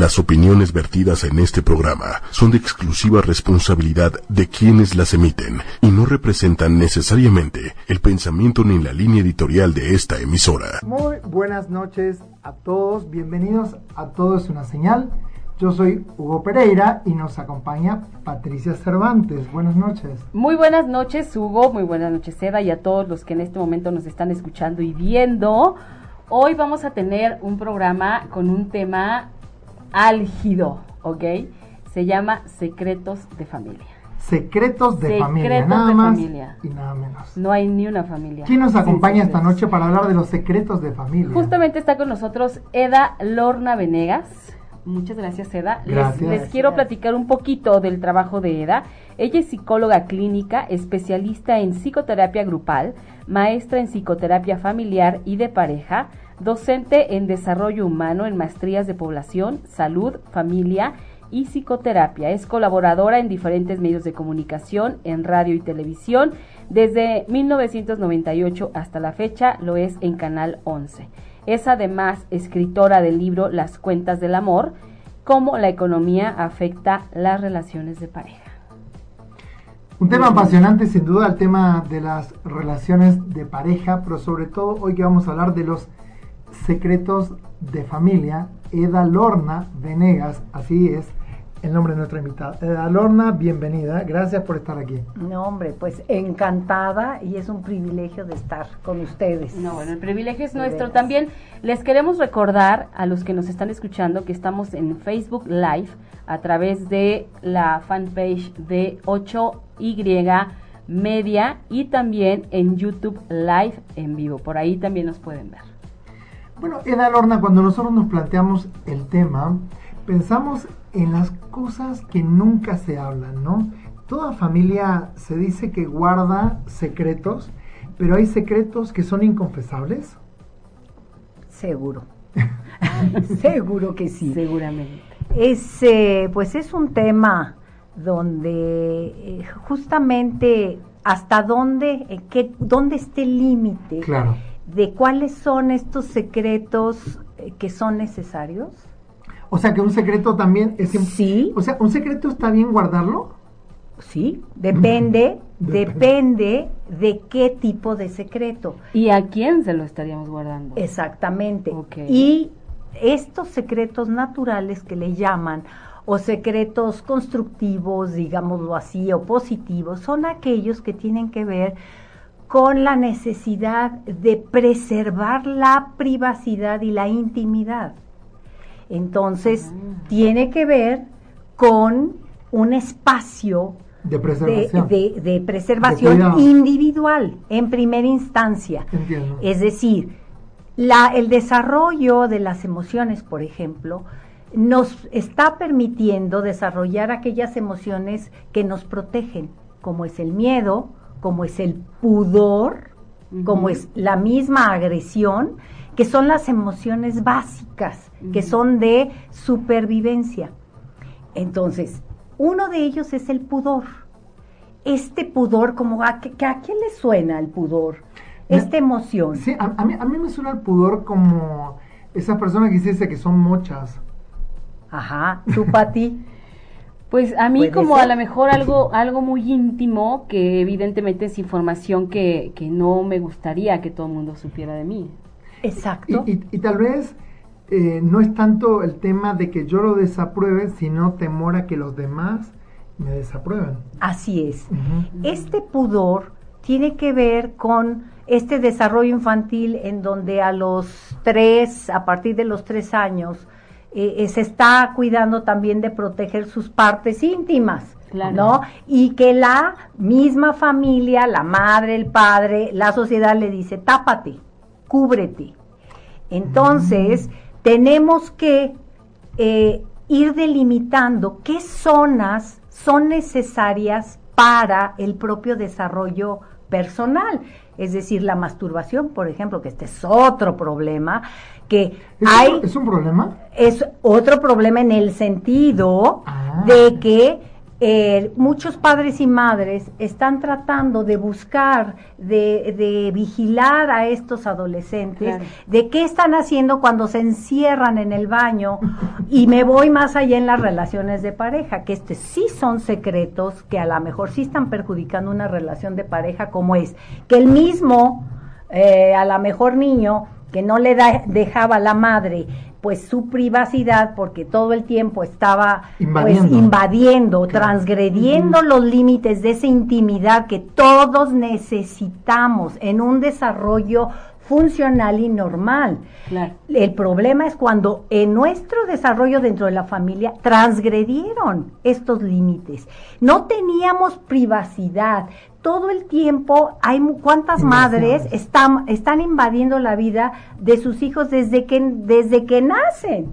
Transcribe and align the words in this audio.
Las 0.00 0.18
opiniones 0.18 0.72
vertidas 0.72 1.24
en 1.24 1.38
este 1.38 1.60
programa 1.60 2.22
son 2.30 2.52
de 2.52 2.56
exclusiva 2.56 3.20
responsabilidad 3.20 4.14
de 4.30 4.48
quienes 4.48 4.96
las 4.96 5.12
emiten 5.12 5.60
y 5.82 5.90
no 5.90 6.06
representan 6.06 6.78
necesariamente 6.78 7.74
el 7.86 8.00
pensamiento 8.00 8.64
ni 8.64 8.78
la 8.78 8.94
línea 8.94 9.20
editorial 9.20 9.74
de 9.74 9.94
esta 9.94 10.18
emisora. 10.18 10.78
Muy 10.86 11.18
buenas 11.22 11.68
noches 11.68 12.24
a 12.42 12.52
todos, 12.52 13.10
bienvenidos 13.10 13.76
a 13.94 14.06
Todo 14.12 14.38
es 14.38 14.48
una 14.48 14.64
señal. 14.64 15.10
Yo 15.58 15.70
soy 15.70 16.06
Hugo 16.16 16.42
Pereira 16.42 17.02
y 17.04 17.12
nos 17.12 17.38
acompaña 17.38 18.06
Patricia 18.24 18.72
Cervantes. 18.76 19.52
Buenas 19.52 19.76
noches. 19.76 20.18
Muy 20.32 20.54
buenas 20.54 20.88
noches, 20.88 21.36
Hugo. 21.36 21.74
Muy 21.74 21.82
buenas 21.82 22.10
noches, 22.10 22.36
Seda, 22.36 22.62
y 22.62 22.70
a 22.70 22.80
todos 22.80 23.06
los 23.06 23.26
que 23.26 23.34
en 23.34 23.42
este 23.42 23.58
momento 23.58 23.90
nos 23.90 24.06
están 24.06 24.30
escuchando 24.30 24.80
y 24.80 24.94
viendo. 24.94 25.76
Hoy 26.30 26.54
vamos 26.54 26.86
a 26.86 26.92
tener 26.92 27.38
un 27.42 27.58
programa 27.58 28.28
con 28.30 28.48
un 28.48 28.70
tema 28.70 29.32
álgido, 29.92 30.80
¿ok? 31.02 31.24
Se 31.92 32.04
llama 32.04 32.42
Secretos 32.46 33.28
de 33.36 33.46
Familia. 33.46 33.86
Secretos 34.18 35.00
de 35.00 35.18
familia, 35.18 35.66
nada 35.66 35.94
más 35.94 36.18
y 36.18 36.28
nada 36.68 36.94
menos. 36.94 37.36
No 37.36 37.50
hay 37.50 37.66
ni 37.66 37.86
una 37.86 38.04
familia. 38.04 38.44
¿Quién 38.44 38.60
nos 38.60 38.76
acompaña 38.76 39.24
esta 39.24 39.40
noche 39.40 39.66
para 39.66 39.86
hablar 39.86 40.08
de 40.08 40.14
los 40.14 40.28
secretos 40.28 40.82
de 40.82 40.92
familia? 40.92 41.32
Justamente 41.32 41.78
está 41.78 41.96
con 41.96 42.08
nosotros 42.10 42.60
Eda 42.72 43.16
Lorna 43.20 43.76
Venegas. 43.76 44.50
Muchas 44.84 45.16
gracias, 45.16 45.54
Eda. 45.54 45.82
Les, 45.84 46.48
quiero 46.50 46.74
platicar 46.74 47.14
un 47.14 47.26
poquito 47.26 47.80
del 47.80 48.00
trabajo 48.00 48.40
de 48.40 48.62
Eda. 48.62 48.84
Ella 49.18 49.40
es 49.40 49.48
psicóloga 49.48 50.04
clínica, 50.04 50.62
especialista 50.62 51.58
en 51.60 51.72
psicoterapia 51.72 52.44
grupal, 52.44 52.94
maestra 53.26 53.78
en 53.78 53.86
psicoterapia 53.86 54.58
familiar 54.58 55.20
y 55.24 55.36
de 55.36 55.48
pareja, 55.48 56.08
docente 56.40 57.16
en 57.16 57.26
desarrollo 57.26 57.86
humano 57.86 58.26
en 58.26 58.36
maestrías 58.36 58.86
de 58.86 58.94
población, 58.94 59.60
salud, 59.68 60.16
familia 60.32 60.94
y 61.30 61.44
psicoterapia. 61.44 62.30
Es 62.30 62.46
colaboradora 62.46 63.18
en 63.18 63.28
diferentes 63.28 63.80
medios 63.80 64.04
de 64.04 64.12
comunicación, 64.12 64.98
en 65.04 65.24
radio 65.24 65.54
y 65.54 65.60
televisión. 65.60 66.32
Desde 66.68 67.24
1998 67.28 68.70
hasta 68.74 69.00
la 69.00 69.12
fecha 69.12 69.58
lo 69.60 69.76
es 69.76 69.96
en 70.00 70.16
Canal 70.16 70.58
11. 70.64 71.08
Es 71.46 71.68
además 71.68 72.26
escritora 72.30 73.00
del 73.00 73.18
libro 73.18 73.48
Las 73.48 73.78
cuentas 73.78 74.20
del 74.20 74.34
amor, 74.34 74.72
cómo 75.24 75.58
la 75.58 75.68
economía 75.68 76.30
afecta 76.30 77.02
las 77.14 77.40
relaciones 77.40 78.00
de 78.00 78.08
pareja. 78.08 78.50
Un 79.98 80.08
tema 80.08 80.28
apasionante 80.28 80.86
sin 80.86 81.04
duda 81.04 81.26
el 81.26 81.36
tema 81.36 81.84
de 81.88 82.00
las 82.00 82.34
relaciones 82.42 83.18
de 83.34 83.44
pareja, 83.44 84.02
pero 84.02 84.16
sobre 84.16 84.46
todo 84.46 84.76
hoy 84.80 84.94
que 84.94 85.02
vamos 85.02 85.28
a 85.28 85.32
hablar 85.32 85.54
de 85.54 85.64
los 85.64 85.88
secretos 86.66 87.34
de 87.60 87.84
familia, 87.84 88.48
Eda 88.72 89.04
Lorna 89.04 89.68
Venegas, 89.80 90.42
así 90.52 90.88
es, 90.88 91.06
el 91.62 91.72
nombre 91.72 91.92
de 91.92 91.98
nuestra 91.98 92.18
invitada. 92.18 92.58
Eh, 92.62 92.76
Alorna, 92.76 93.32
bienvenida, 93.32 94.02
gracias 94.04 94.42
por 94.44 94.56
estar 94.56 94.78
aquí. 94.78 95.00
No, 95.16 95.44
hombre, 95.44 95.74
pues 95.78 96.02
encantada 96.08 97.22
y 97.22 97.36
es 97.36 97.48
un 97.48 97.62
privilegio 97.62 98.24
de 98.24 98.34
estar 98.34 98.66
con 98.82 99.00
ustedes. 99.00 99.56
No, 99.56 99.74
bueno, 99.74 99.92
el 99.92 99.98
privilegio 99.98 100.46
es 100.46 100.54
nuestro. 100.54 100.90
También 100.90 101.28
les 101.62 101.84
queremos 101.84 102.18
recordar 102.18 102.88
a 102.94 103.06
los 103.06 103.24
que 103.24 103.34
nos 103.34 103.48
están 103.48 103.68
escuchando 103.68 104.24
que 104.24 104.32
estamos 104.32 104.72
en 104.74 104.96
Facebook 104.96 105.46
Live 105.46 105.88
a 106.26 106.38
través 106.40 106.88
de 106.88 107.28
la 107.42 107.80
fanpage 107.80 108.54
de 108.54 108.98
8Y 109.04 110.48
Media 110.86 111.58
y 111.68 111.84
también 111.84 112.46
en 112.50 112.76
YouTube 112.76 113.20
Live 113.28 113.74
en 113.96 114.16
vivo. 114.16 114.38
Por 114.38 114.58
ahí 114.58 114.76
también 114.76 115.06
nos 115.06 115.18
pueden 115.18 115.50
ver. 115.50 115.69
Bueno, 116.60 116.80
Eda 116.84 117.08
Lorna, 117.08 117.40
cuando 117.40 117.62
nosotros 117.62 117.90
nos 117.90 118.10
planteamos 118.10 118.68
el 118.84 119.06
tema, 119.06 119.56
pensamos 120.04 120.68
en 120.92 121.12
las 121.12 121.30
cosas 121.50 122.04
que 122.04 122.22
nunca 122.22 122.76
se 122.76 122.98
hablan, 122.98 123.42
¿no? 123.42 123.70
Toda 124.06 124.32
familia 124.32 125.10
se 125.16 125.38
dice 125.38 125.70
que 125.70 125.86
guarda 125.86 126.60
secretos, 126.66 127.50
pero 127.96 128.16
hay 128.16 128.26
secretos 128.26 128.92
que 128.92 129.02
son 129.02 129.22
inconfesables. 129.22 130.18
Seguro. 131.48 132.02
Seguro 133.40 133.94
que 133.94 134.08
sí. 134.08 134.34
Seguramente. 134.34 135.00
Es, 135.34 135.82
eh, 135.82 136.28
pues 136.30 136.54
es 136.54 136.74
un 136.74 136.92
tema 136.92 137.56
donde 137.96 139.14
eh, 139.16 139.44
justamente 139.66 140.78
hasta 141.04 141.42
dónde, 141.42 142.06
eh, 142.10 142.20
qué, 142.28 142.52
dónde 142.58 142.96
esté 142.96 143.22
el 143.22 143.38
límite 143.38 144.00
de 144.74 144.92
cuáles 144.92 145.34
son 145.34 145.70
estos 145.70 146.06
secretos 146.06 147.18
que 147.58 147.70
son 147.70 147.96
necesarios 147.98 148.90
o 149.50 149.58
sea 149.58 149.74
que 149.74 149.80
un 149.80 149.90
secreto 149.90 150.36
también 150.36 150.76
es... 150.78 150.90
Sí. 150.90 151.52
O 151.56 151.60
sea, 151.60 151.76
¿un 151.80 151.90
secreto 151.90 152.28
está 152.28 152.50
bien 152.50 152.72
guardarlo? 152.72 153.34
Sí, 153.98 154.42
depende, 154.54 155.40
depende 155.58 156.68
de 156.88 157.20
qué 157.28 157.50
tipo 157.50 157.96
de 157.96 158.08
secreto. 158.08 158.76
¿Y 158.94 159.10
a 159.10 159.26
quién 159.26 159.64
se 159.64 159.74
lo 159.74 159.82
estaríamos 159.82 160.28
guardando? 160.28 160.76
Exactamente. 160.76 161.72
Y 162.08 162.52
estos 163.02 163.48
secretos 163.48 164.08
naturales 164.08 164.84
que 164.84 164.96
le 164.96 165.14
llaman, 165.14 165.64
o 166.06 166.18
secretos 166.18 167.02
constructivos, 167.02 168.14
digámoslo 168.14 168.74
así, 168.74 169.12
o 169.12 169.22
positivos, 169.24 170.00
son 170.00 170.24
aquellos 170.24 170.80
que 170.80 170.92
tienen 170.92 171.30
que 171.30 171.44
ver 171.44 171.74
con 172.50 172.82
la 172.82 172.96
necesidad 172.96 173.92
de 173.92 174.36
preservar 174.36 175.46
la 175.46 175.92
privacidad 175.96 176.80
y 176.80 176.90
la 176.90 177.06
intimidad. 177.06 177.94
Entonces, 178.88 179.72
tiene 180.08 180.50
que 180.50 180.66
ver 180.66 181.04
con 181.54 182.16
un 182.50 182.72
espacio 182.72 183.76
de 184.02 184.18
preservación, 184.18 184.88
de, 184.88 185.42
preservación 185.46 186.40
individual 186.40 187.36
en 187.50 187.70
primera 187.70 188.08
instancia. 188.08 188.84
Es 189.40 189.60
decir, 189.60 190.16
la, 190.74 191.12
el 191.14 191.28
desarrollo 191.28 192.26
de 192.26 192.40
las 192.40 192.64
emociones, 192.64 193.22
por 193.22 193.42
ejemplo, 193.42 194.02
nos 194.52 195.06
está 195.12 195.56
permitiendo 195.56 196.42
desarrollar 196.42 197.12
aquellas 197.12 197.56
emociones 197.56 198.32
que 198.50 198.64
nos 198.64 198.82
protegen, 198.82 199.50
como 199.80 200.04
es 200.04 200.18
el 200.18 200.32
miedo, 200.32 200.88
como 201.20 201.44
es 201.44 201.60
el 201.60 201.74
pudor, 202.00 202.90
como 203.44 203.68
es 203.68 203.88
la 203.94 204.16
misma 204.16 204.72
agresión, 204.72 205.56
que 205.96 206.04
son 206.04 206.28
las 206.28 206.48
emociones 206.48 207.22
básicas 207.22 208.10
que 208.32 208.42
son 208.42 208.78
de 208.78 209.10
supervivencia. 209.30 210.50
Entonces, 211.34 212.02
uno 212.38 212.68
de 212.68 212.78
ellos 212.78 213.12
es 213.12 213.28
el 213.28 213.40
pudor. 213.40 213.84
Este 214.84 215.24
pudor, 215.24 215.74
como 215.74 216.02
a, 216.02 216.20
qué 216.20 216.32
le 216.38 216.90
suena 216.96 217.38
el 217.38 217.48
pudor? 217.48 217.98
Esta 218.48 218.76
emoción. 218.76 219.36
Sí, 219.36 219.54
a, 219.58 219.84
mí, 219.84 219.94
a 219.98 220.04
mí 220.04 220.18
me 220.18 220.28
suena 220.28 220.50
el 220.50 220.58
pudor 220.58 221.04
como 221.04 221.78
esa 222.14 222.36
persona 222.38 222.68
que 222.68 222.78
dice 222.78 223.08
que 223.08 223.16
son 223.16 223.38
mochas. 223.38 224.00
Ajá, 224.90 225.42
tú 225.54 225.66
para 225.66 225.92
ti. 225.92 226.24
Pues 227.10 227.36
a 227.36 227.48
mí 227.48 227.70
como 227.70 227.96
a 227.96 228.06
lo 228.06 228.16
mejor 228.16 228.50
algo, 228.50 228.92
algo 228.94 229.20
muy 229.20 229.52
íntimo 229.52 230.26
que 230.28 230.60
evidentemente 230.60 231.24
es 231.24 231.38
información 231.38 232.08
que, 232.08 232.52
que 232.54 232.68
no 232.68 233.02
me 233.02 233.18
gustaría 233.18 233.80
que 233.80 233.90
todo 233.90 234.06
el 234.06 234.12
mundo 234.12 234.36
supiera 234.36 234.74
de 234.74 234.84
mí. 234.84 235.10
Exacto. 235.62 236.24
y, 236.26 236.44
y 236.52 236.58
tal 236.58 236.78
vez 236.78 237.14
eh, 237.70 238.00
no 238.02 238.20
es 238.20 238.34
tanto 238.34 238.82
el 238.82 238.96
tema 238.96 239.34
de 239.34 239.50
que 239.50 239.64
yo 239.64 239.80
lo 239.80 239.94
desapruebe, 239.94 240.70
sino 240.70 241.14
temor 241.14 241.54
a 241.54 241.66
que 241.66 241.76
los 241.76 241.94
demás 241.94 242.52
me 242.98 243.12
desaprueben. 243.12 243.78
Así 244.00 244.48
es. 244.48 244.68
Este 245.22 245.62
pudor 245.62 246.32
tiene 246.62 246.96
que 246.96 247.12
ver 247.12 247.54
con 247.54 248.04
este 248.26 248.58
desarrollo 248.58 249.14
infantil 249.14 249.76
en 249.82 250.02
donde 250.02 250.42
a 250.42 250.52
los 250.52 251.16
tres, 251.22 251.90
a 251.90 252.04
partir 252.04 252.34
de 252.34 252.44
los 252.44 252.64
tres 252.64 252.92
años, 252.92 253.46
eh, 253.92 254.14
eh, 254.18 254.28
se 254.28 254.40
está 254.40 254.92
cuidando 254.94 255.42
también 255.42 255.80
de 255.80 255.90
proteger 255.90 256.46
sus 256.46 256.68
partes 256.68 257.22
íntimas. 257.22 257.96
¿no? 258.12 258.62
Y 258.88 259.10
que 259.10 259.32
la 259.32 259.76
misma 259.96 260.52
familia, 260.52 261.28
la 261.28 261.44
madre, 261.44 261.94
el 261.94 262.06
padre, 262.06 262.70
la 262.72 262.92
sociedad 262.92 263.36
le 263.36 263.50
dice, 263.50 263.78
tápate, 263.78 264.40
cúbrete. 264.88 265.54
Entonces, 266.28 267.30
tenemos 267.62 268.32
que 268.32 268.74
eh, 269.38 269.84
ir 270.08 270.34
delimitando 270.34 271.40
qué 271.44 271.60
zonas 271.60 272.60
son 272.68 273.08
necesarias 273.08 274.18
para 274.34 274.94
el 274.98 275.14
propio 275.14 275.56
desarrollo 275.56 276.40
personal. 276.68 277.40
Es 277.80 277.94
decir, 277.94 278.22
la 278.22 278.34
masturbación, 278.36 279.08
por 279.08 279.26
ejemplo, 279.26 279.62
que 279.62 279.68
este 279.68 279.86
es 279.86 280.04
otro 280.04 280.54
problema, 280.54 281.22
que 281.66 281.96
¿Es 282.20 282.28
hay... 282.28 282.52
Un, 282.52 282.64
¿Es 282.66 282.76
un 282.76 282.84
problema? 282.84 283.38
Es 283.56 283.82
otro 284.02 284.38
problema 284.38 284.82
en 284.82 284.92
el 284.92 285.12
sentido 285.12 286.22
ah. 286.26 286.64
de 286.66 287.00
que 287.00 287.40
eh, 287.82 288.30
muchos 288.36 288.76
padres 288.76 289.22
y 289.22 289.26
madres 289.26 289.90
están 289.98 290.38
tratando 290.40 291.02
de 291.02 291.16
buscar, 291.16 291.96
de, 292.18 293.10
vigilar 293.14 293.90
a 293.90 294.06
estos 294.06 294.46
adolescentes, 294.46 295.40
de 295.66 295.88
qué 295.88 296.04
están 296.04 296.34
haciendo 296.34 296.80
cuando 296.80 297.08
se 297.08 297.20
encierran 297.20 297.96
en 297.96 298.12
el 298.12 298.26
baño 298.26 298.80
y 299.30 299.46
me 299.46 299.64
voy 299.64 299.88
más 299.88 300.14
allá 300.14 300.36
en 300.36 300.44
las 300.44 300.60
relaciones 300.60 301.22
de 301.22 301.32
pareja, 301.32 301.84
que 301.84 301.94
este 301.94 302.14
sí 302.14 302.46
son 302.48 302.80
secretos 302.80 303.62
que 303.62 303.78
a 303.78 303.86
lo 303.86 303.98
mejor 304.00 304.30
sí 304.30 304.42
están 304.42 304.68
perjudicando 304.68 305.30
una 305.30 305.48
relación 305.48 305.96
de 305.96 306.04
pareja 306.04 306.50
como 306.50 306.76
es, 306.76 306.94
que 307.28 307.38
el 307.38 307.46
mismo, 307.46 308.26
eh, 308.68 309.14
a 309.14 309.24
lo 309.24 309.38
mejor 309.38 309.78
niño, 309.78 310.26
que 310.52 310.62
no 310.62 310.78
le 310.78 310.96
dejaba 311.26 311.78
la 311.78 311.94
madre 311.94 312.46
pues 312.80 313.02
su 313.06 313.28
privacidad 313.28 314.14
porque 314.14 314.44
todo 314.44 314.72
el 314.72 314.84
tiempo 314.84 315.22
estaba 315.22 315.82
invadiendo, 315.98 316.48
pues, 316.48 316.58
invadiendo 316.58 317.46
transgrediendo 317.46 318.62
los 318.62 318.82
límites 318.82 319.42
de 319.42 319.50
esa 319.50 319.66
intimidad 319.66 320.46
que 320.46 320.60
todos 320.60 321.32
necesitamos 321.32 322.74
en 322.80 323.00
un 323.00 323.20
desarrollo 323.20 324.08
funcional 324.50 325.20
y 325.20 325.28
normal. 325.28 325.98
El 326.68 326.94
problema 326.94 327.46
es 327.46 327.54
cuando 327.54 328.06
en 328.10 328.34
nuestro 328.34 328.84
desarrollo 328.84 329.38
dentro 329.38 329.66
de 329.66 329.70
la 329.70 329.84
familia 329.84 330.32
transgredieron 330.42 331.70
estos 331.84 332.20
límites. 332.20 332.88
No 333.20 333.44
teníamos 333.44 334.18
privacidad, 334.18 335.26
todo 335.62 335.90
el 335.90 336.06
tiempo 336.06 336.78
hay 336.82 336.98
cuántas 337.22 337.62
madres 337.62 338.26
están, 338.32 338.88
están 338.88 339.20
invadiendo 339.20 339.78
la 339.78 339.94
vida 339.94 340.32
de 340.58 340.78
sus 340.78 341.00
hijos 341.00 341.30
desde 341.30 341.66
que, 341.66 341.80
desde 341.80 342.44
que 342.44 342.60
nacen. 342.60 343.32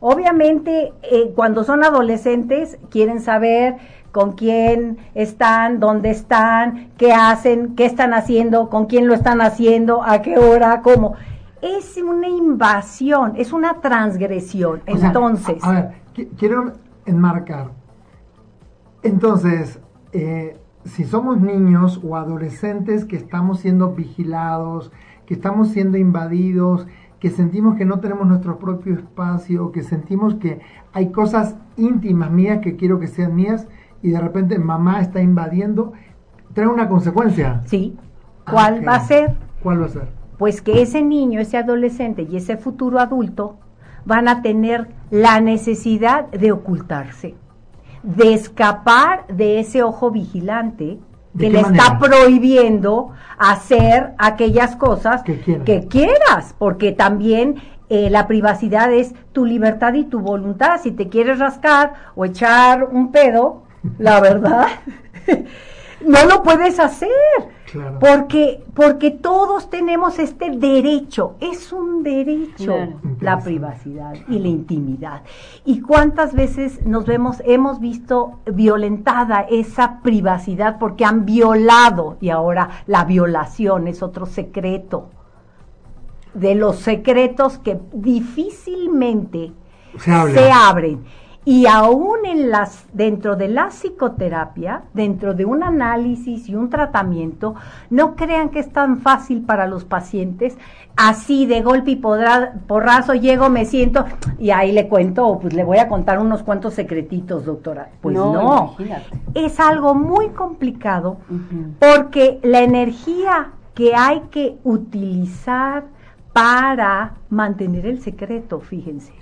Obviamente, 0.00 0.92
eh, 1.02 1.32
cuando 1.34 1.64
son 1.64 1.82
adolescentes, 1.82 2.78
quieren 2.90 3.22
saber 3.22 3.76
con 4.12 4.32
quién 4.32 4.98
están, 5.14 5.80
dónde 5.80 6.10
están, 6.10 6.90
qué 6.96 7.12
hacen, 7.12 7.74
qué 7.76 7.84
están 7.84 8.14
haciendo, 8.14 8.68
con 8.68 8.86
quién 8.86 9.06
lo 9.06 9.14
están 9.14 9.40
haciendo, 9.40 10.02
a 10.02 10.22
qué 10.22 10.38
hora, 10.38 10.80
cómo. 10.82 11.14
Es 11.60 11.96
una 11.96 12.28
invasión, 12.28 13.34
es 13.36 13.52
una 13.52 13.80
transgresión. 13.80 14.82
Entonces. 14.86 15.62
a 15.62 15.72
ver, 15.72 16.28
quiero 16.36 16.72
enmarcar. 17.04 17.70
Entonces, 19.02 19.80
eh, 20.12 20.56
si 20.84 21.04
somos 21.04 21.40
niños 21.40 22.00
o 22.02 22.16
adolescentes 22.16 23.04
que 23.04 23.16
estamos 23.16 23.60
siendo 23.60 23.92
vigilados, 23.92 24.92
que 25.26 25.34
estamos 25.34 25.68
siendo 25.68 25.98
invadidos, 25.98 26.86
que 27.20 27.30
sentimos 27.30 27.76
que 27.76 27.84
no 27.84 28.00
tenemos 28.00 28.26
nuestro 28.26 28.58
propio 28.58 28.94
espacio, 28.94 29.72
que 29.72 29.82
sentimos 29.82 30.34
que 30.36 30.60
hay 30.92 31.10
cosas 31.10 31.56
íntimas 31.76 32.30
mías 32.30 32.60
que 32.60 32.76
quiero 32.76 33.00
que 33.00 33.08
sean 33.08 33.34
mías 33.34 33.66
y 34.02 34.10
de 34.10 34.20
repente 34.20 34.58
mamá 34.58 35.00
está 35.00 35.20
invadiendo, 35.20 35.92
trae 36.52 36.66
una 36.66 36.88
consecuencia. 36.88 37.62
Sí. 37.66 37.96
Ah, 38.46 38.52
¿Cuál 38.52 38.86
va 38.86 38.94
a 38.94 39.00
ser? 39.00 39.34
¿Cuál 39.62 39.82
va 39.82 39.86
a 39.86 39.90
ser? 39.90 40.08
Pues 40.38 40.62
que 40.62 40.82
ese 40.82 41.02
niño, 41.02 41.40
ese 41.40 41.56
adolescente 41.56 42.22
y 42.22 42.36
ese 42.36 42.56
futuro 42.56 43.00
adulto 43.00 43.58
van 44.04 44.28
a 44.28 44.42
tener 44.42 44.88
la 45.10 45.40
necesidad 45.40 46.28
de 46.30 46.52
ocultarse 46.52 47.34
de 48.02 48.32
escapar 48.32 49.26
de 49.28 49.60
ese 49.60 49.82
ojo 49.82 50.10
vigilante 50.10 50.98
que 51.38 51.50
le 51.50 51.60
está 51.60 51.98
prohibiendo 51.98 53.10
hacer 53.38 54.14
aquellas 54.18 54.76
cosas 54.76 55.22
que, 55.22 55.86
quieras, 55.88 56.54
porque 56.58 56.92
también 56.92 57.56
eh, 57.90 58.10
la 58.10 58.26
privacidad 58.26 58.92
es 58.92 59.14
tu 59.32 59.44
libertad 59.44 59.94
y 59.94 60.04
tu 60.04 60.20
voluntad. 60.20 60.80
Si 60.82 60.90
te 60.90 61.08
quieres 61.08 61.38
rascar 61.38 61.92
o 62.16 62.24
echar 62.24 62.88
un 62.90 63.12
pedo, 63.12 63.62
la 63.98 64.20
verdad, 64.20 64.66
no 66.06 66.24
lo 66.24 66.42
puedes 66.42 66.78
hacer. 66.78 67.08
Porque, 68.00 68.64
porque 68.74 69.10
todos 69.10 69.68
tenemos 69.68 70.18
este 70.18 70.50
derecho, 70.50 71.36
es 71.40 71.72
un 71.72 72.02
derecho. 72.02 72.74
La 73.20 73.38
privacidad 73.40 74.14
y 74.28 74.38
la 74.38 74.48
intimidad. 74.48 75.22
¿Y 75.64 75.80
cuántas 75.80 76.32
veces 76.32 76.84
nos 76.86 77.04
vemos, 77.04 77.42
hemos 77.44 77.78
visto 77.80 78.40
violentada 78.46 79.46
esa 79.50 80.00
privacidad 80.00 80.78
porque 80.78 81.04
han 81.04 81.26
violado 81.26 82.16
y 82.20 82.30
ahora 82.30 82.70
la 82.86 83.04
violación 83.04 83.86
es 83.86 84.02
otro 84.02 84.24
secreto? 84.24 85.10
De 86.32 86.54
los 86.54 86.76
secretos 86.76 87.58
que 87.58 87.78
difícilmente 87.92 89.52
se 89.98 90.50
abren 90.50 91.04
y 91.48 91.64
aún 91.64 92.26
en 92.26 92.50
las, 92.50 92.84
dentro 92.92 93.34
de 93.34 93.48
la 93.48 93.70
psicoterapia, 93.70 94.82
dentro 94.92 95.32
de 95.32 95.46
un 95.46 95.62
análisis 95.62 96.46
y 96.46 96.54
un 96.54 96.68
tratamiento, 96.68 97.54
no 97.88 98.16
crean 98.16 98.50
que 98.50 98.58
es 98.58 98.70
tan 98.70 98.98
fácil 98.98 99.40
para 99.40 99.66
los 99.66 99.86
pacientes, 99.86 100.58
así 100.94 101.46
de 101.46 101.62
golpe 101.62 101.92
y 101.92 101.96
porrazo 101.96 103.14
llego, 103.14 103.48
me 103.48 103.64
siento 103.64 104.04
y 104.38 104.50
ahí 104.50 104.72
le 104.72 104.88
cuento, 104.88 105.38
pues 105.40 105.54
le 105.54 105.64
voy 105.64 105.78
a 105.78 105.88
contar 105.88 106.18
unos 106.18 106.42
cuantos 106.42 106.74
secretitos, 106.74 107.46
doctora. 107.46 107.92
Pues 108.02 108.14
no, 108.14 108.76
es 109.32 109.58
algo 109.58 109.94
muy 109.94 110.28
complicado 110.28 111.16
porque 111.78 112.40
la 112.42 112.60
energía 112.60 113.52
que 113.72 113.94
hay 113.94 114.20
que 114.30 114.58
utilizar 114.64 115.84
para 116.34 117.14
mantener 117.30 117.86
el 117.86 118.02
secreto, 118.02 118.60
fíjense, 118.60 119.14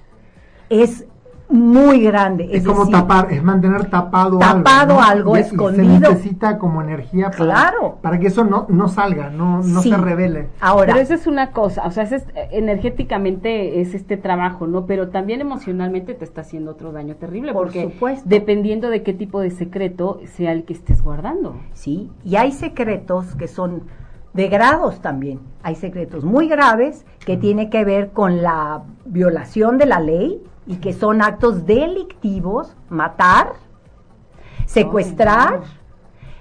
es 0.68 1.06
muy 1.48 2.00
grande. 2.00 2.48
Es, 2.52 2.64
como 2.64 2.88
tapar, 2.88 3.32
es 3.32 3.42
mantener 3.42 3.88
tapado, 3.88 4.38
tapado 4.38 5.00
algo, 5.00 5.36
escondido. 5.36 5.84
se 5.84 6.00
necesita 6.00 6.58
como 6.58 6.82
energía 6.82 7.30
para, 7.30 7.44
claro. 7.44 7.98
para 8.02 8.18
que 8.18 8.26
eso 8.28 8.44
no, 8.44 8.66
no 8.68 8.88
salga, 8.88 9.30
no, 9.30 9.62
no 9.62 9.82
se 9.82 9.96
revele. 9.96 10.48
Ahora, 10.60 10.94
pero 10.94 11.00
eso 11.00 11.14
es 11.14 11.26
una 11.26 11.52
cosa, 11.52 11.86
o 11.86 11.90
sea, 11.90 12.04
es, 12.04 12.26
energéticamente 12.50 13.80
es 13.80 13.94
este 13.94 14.16
trabajo, 14.16 14.66
¿no? 14.66 14.86
Pero 14.86 15.08
también 15.08 15.40
emocionalmente 15.40 16.14
te 16.14 16.24
está 16.24 16.40
haciendo 16.40 16.72
otro 16.72 16.92
daño 16.92 17.16
terrible, 17.16 17.52
Por 17.52 17.66
porque 17.66 17.84
supuesto. 17.84 18.28
dependiendo 18.28 18.90
de 18.90 19.02
qué 19.02 19.12
tipo 19.12 19.40
de 19.40 19.50
secreto 19.50 20.20
sea 20.24 20.52
el 20.52 20.64
que 20.64 20.72
estés 20.72 21.02
guardando. 21.02 21.60
Sí, 21.72 22.10
y 22.24 22.36
hay 22.36 22.52
secretos 22.52 23.34
que 23.36 23.48
son 23.48 23.82
de 24.36 24.48
grados 24.48 25.00
también. 25.00 25.40
Hay 25.62 25.76
secretos 25.76 26.24
muy 26.24 26.46
graves 26.46 27.06
que 27.24 27.36
tiene 27.36 27.70
que 27.70 27.84
ver 27.84 28.10
con 28.10 28.42
la 28.42 28.82
violación 29.06 29.78
de 29.78 29.86
la 29.86 29.98
ley, 29.98 30.42
y 30.66 30.76
que 30.76 30.92
son 30.92 31.22
actos 31.22 31.66
delictivos, 31.66 32.76
matar, 32.88 33.54
secuestrar, 34.66 35.60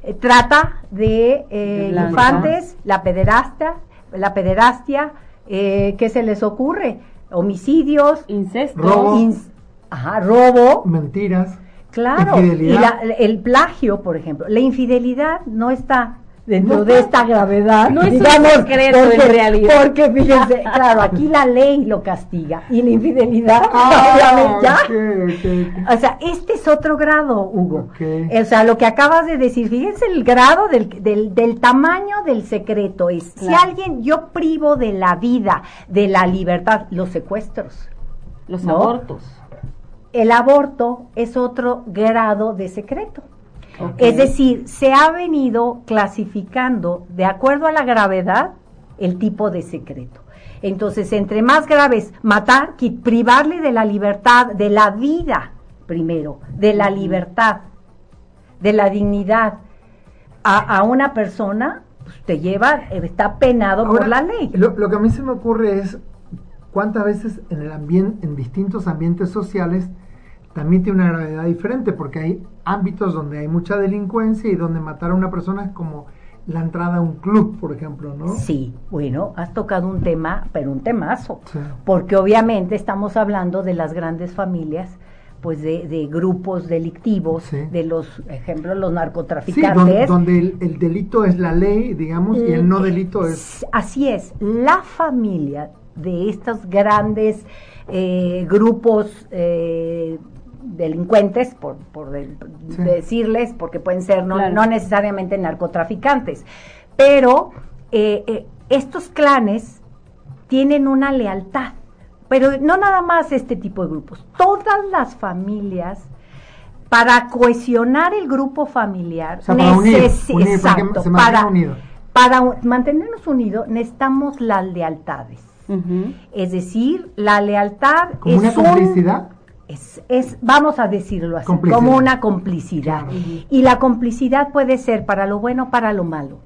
eh, 0.04 0.14
trata 0.14 0.82
de 0.92 1.46
eh, 1.50 1.96
infantes, 2.08 2.76
la 2.84 3.04
pederastia, 3.04 3.76
la 4.12 4.34
pederastia, 4.34 5.14
eh, 5.48 5.96
¿qué 5.98 6.10
se 6.10 6.24
les 6.24 6.44
ocurre? 6.44 7.00
Homicidios, 7.32 8.24
incesto, 8.28 8.82
robo, 8.82 9.32
ajá, 9.90 10.20
robo, 10.20 10.86
mentiras, 10.86 11.58
claro, 11.92 12.42
y 12.42 12.78
el 13.20 13.40
plagio, 13.40 14.02
por 14.02 14.18
ejemplo, 14.18 14.48
la 14.48 14.60
infidelidad 14.60 15.42
no 15.46 15.70
está 15.70 16.20
dentro 16.46 16.86
de 16.86 17.00
esta 17.00 17.26
gravedad. 17.26 17.90
No 17.90 18.02
es 18.02 18.12
digamos, 18.12 18.58
un 18.58 18.68
secreto 18.68 19.00
porque, 19.00 19.16
en 19.16 19.32
realidad. 19.32 19.82
Porque 19.82 20.12
fíjense, 20.12 20.64
claro, 20.74 21.02
aquí 21.02 21.28
la 21.28 21.46
ley 21.46 21.86
lo 21.86 22.04
castiga 22.04 22.64
y 22.70 22.82
la 22.82 22.90
infidelidad, 22.90 23.64
ah, 23.74 24.38
obviamente, 24.38 25.74
O 25.92 25.98
sea, 25.98 26.18
este 26.22 26.54
es 26.54 26.68
otro 26.68 26.98
grado, 26.98 27.42
Hugo. 27.42 27.90
O 28.00 28.46
sea, 28.46 28.64
lo 28.64 28.78
que 28.78 28.86
acabas 28.86 29.26
de 29.26 29.38
decir, 29.38 29.70
fíjense 29.70 30.06
el 30.06 30.24
grado 30.24 30.68
del, 30.68 30.90
del, 31.02 31.34
del 31.34 31.60
tamaño 31.60 32.24
del 32.26 32.44
secreto 32.44 33.10
es, 33.10 33.34
si 33.38 33.54
alguien, 33.54 34.04
yo 34.04 34.28
privo 34.28 34.76
de 34.76 34.94
la 34.94 35.16
vida, 35.16 35.64
de 35.88 36.08
la 36.08 36.28
libertad, 36.28 36.88
los 36.92 37.10
secuestros. 37.10 37.90
Los 38.48 38.68
abortos. 38.68 39.24
El 40.14 40.32
aborto 40.32 41.08
es 41.16 41.36
otro 41.36 41.84
grado 41.88 42.54
de 42.54 42.70
secreto. 42.70 43.24
Es 43.98 44.18
decir, 44.18 44.68
se 44.68 44.94
ha 44.94 45.12
venido 45.12 45.82
clasificando 45.86 47.06
de 47.10 47.26
acuerdo 47.26 47.68
a 47.68 47.72
la 47.72 47.84
gravedad 47.84 48.54
el 48.98 49.18
tipo 49.18 49.50
de 49.50 49.62
secreto. 49.62 50.22
Entonces, 50.62 51.12
entre 51.14 51.42
más 51.42 51.68
graves, 51.68 52.14
matar, 52.22 52.76
privarle 53.04 53.62
de 53.62 53.72
la 53.72 53.86
libertad, 53.86 54.48
de 54.48 54.70
la 54.70 54.92
vida, 54.92 55.52
primero, 55.86 56.40
de 56.58 56.74
la 56.74 56.90
libertad, 56.90 57.62
de 58.62 58.74
la 58.74 58.90
dignidad 58.90 59.60
a, 60.44 60.84
una 60.84 61.14
persona, 61.14 61.84
pues, 62.04 62.24
te 62.24 62.40
lleva, 62.40 62.84
está 62.92 63.40
penado 63.40 63.86
por 63.86 64.08
la 64.08 64.22
ley. 64.22 64.52
Lo, 64.54 64.76
lo, 64.78 64.90
que 64.90 64.96
a 64.96 65.00
mí 65.00 65.10
se 65.10 65.24
me 65.24 65.32
ocurre 65.32 65.80
es 65.80 65.98
cuántas 66.72 67.04
veces 67.04 67.42
en 67.50 67.62
el 67.62 67.72
ambiente, 67.72 68.26
en 68.28 68.36
distintos 68.36 68.88
ambientes 68.88 69.30
sociales, 69.32 69.90
también 70.56 70.84
tiene 70.84 71.04
una 71.04 71.12
gravedad 71.12 71.44
diferente, 71.44 71.92
porque 71.92 72.20
hay 72.20 72.44
ámbitos 72.64 73.14
donde 73.14 73.40
hay 73.40 73.48
mucha 73.50 73.78
delincuencia 73.78 74.50
y 74.50 74.56
donde 74.56 74.80
matar 74.80 75.12
a 75.12 75.14
una 75.14 75.30
persona 75.30 75.66
es 75.66 75.72
como 75.72 76.06
la 76.48 76.62
entrada 76.62 76.96
a 76.96 77.02
un 77.02 77.16
club, 77.16 77.60
por 77.60 77.74
ejemplo, 77.74 78.16
¿no? 78.18 78.30
Sí, 78.36 78.74
bueno, 78.90 79.34
has 79.36 79.54
tocado 79.54 79.90
un 79.90 80.02
tema, 80.02 80.48
pero 80.54 80.72
un 80.72 80.80
temazo, 80.80 81.42
porque 81.84 82.16
obviamente 82.16 82.76
estamos 82.76 83.18
hablando 83.18 83.64
de 83.64 83.74
las 83.74 83.92
grandes 83.92 84.32
familias, 84.32 84.98
pues 85.42 85.62
de, 85.62 86.08
grupos 86.10 86.70
delictivos, 86.70 87.52
de 87.52 87.84
los 87.84 88.24
ejemplos 88.30 88.78
los 88.78 88.94
narcotraficantes. 88.94 90.08
Sí, 90.08 90.08
donde, 90.08 90.56
el, 90.62 90.80
delito 90.80 91.26
es 91.26 91.38
la 91.38 91.52
ley, 91.52 91.96
digamos, 91.96 92.38
y 92.38 92.54
el 92.54 92.66
no 92.66 92.80
delito 92.80 93.28
es... 93.28 93.66
Así 93.74 94.08
es, 94.08 94.34
la 94.40 94.84
familia 94.84 95.72
de 95.98 96.30
estos 96.30 96.66
grandes 96.70 97.46
eh, 97.90 98.48
grupos 98.50 99.28
eh, 99.32 100.18
delincuentes, 100.66 101.56
por, 101.56 101.78
decirles, 102.10 103.54
porque 103.58 103.80
pueden 103.80 104.02
ser 104.02 104.26
no, 104.26 104.50
no 104.50 104.66
necesariamente 104.66 105.38
narcotraficantes, 105.38 106.46
pero 106.96 107.52
eh, 107.92 108.46
estos 108.70 109.10
clanes 109.10 109.82
tienen 110.48 110.88
una 110.88 111.12
lealtad 111.12 111.74
pero 112.28 112.58
no 112.60 112.78
nada 112.78 113.02
más 113.02 113.32
este 113.32 113.56
tipo 113.56 113.84
de 113.84 113.90
grupos, 113.90 114.26
todas 114.38 114.86
las 114.92 115.16
familias 115.16 116.04
para 116.90 117.28
cohesionar 117.28 118.14
el 118.14 118.28
grupo 118.28 118.66
familiar, 118.66 119.42
para, 119.46 119.76
exacto, 119.76 121.04
para, 121.12 121.50
para 122.14 122.58
mantenernos 122.64 123.26
unidos 123.28 123.68
necesitamos 123.68 124.40
las 124.40 124.66
lealtades. 124.66 125.40
Es 126.32 126.52
decir, 126.52 127.12
la 127.16 127.42
lealtad 127.42 128.20
¿Como 128.20 128.36
es 128.36 128.42
una 128.42 128.54
complicidad? 128.54 129.30
Es, 129.68 130.02
es, 130.10 130.38
vamos 130.42 130.80
a 130.80 130.88
decirlo 130.88 131.38
así, 131.38 131.48
como 131.48 131.96
una 131.96 132.20
complicidad. 132.20 133.06
Y 133.50 133.62
la 133.62 133.80
complicidad 133.80 134.52
puede 134.52 134.78
ser 134.78 135.06
para 135.06 135.26
lo 135.26 135.40
bueno, 135.40 135.72
para 135.72 135.94
lo 135.94 136.04
malo. 136.04 136.40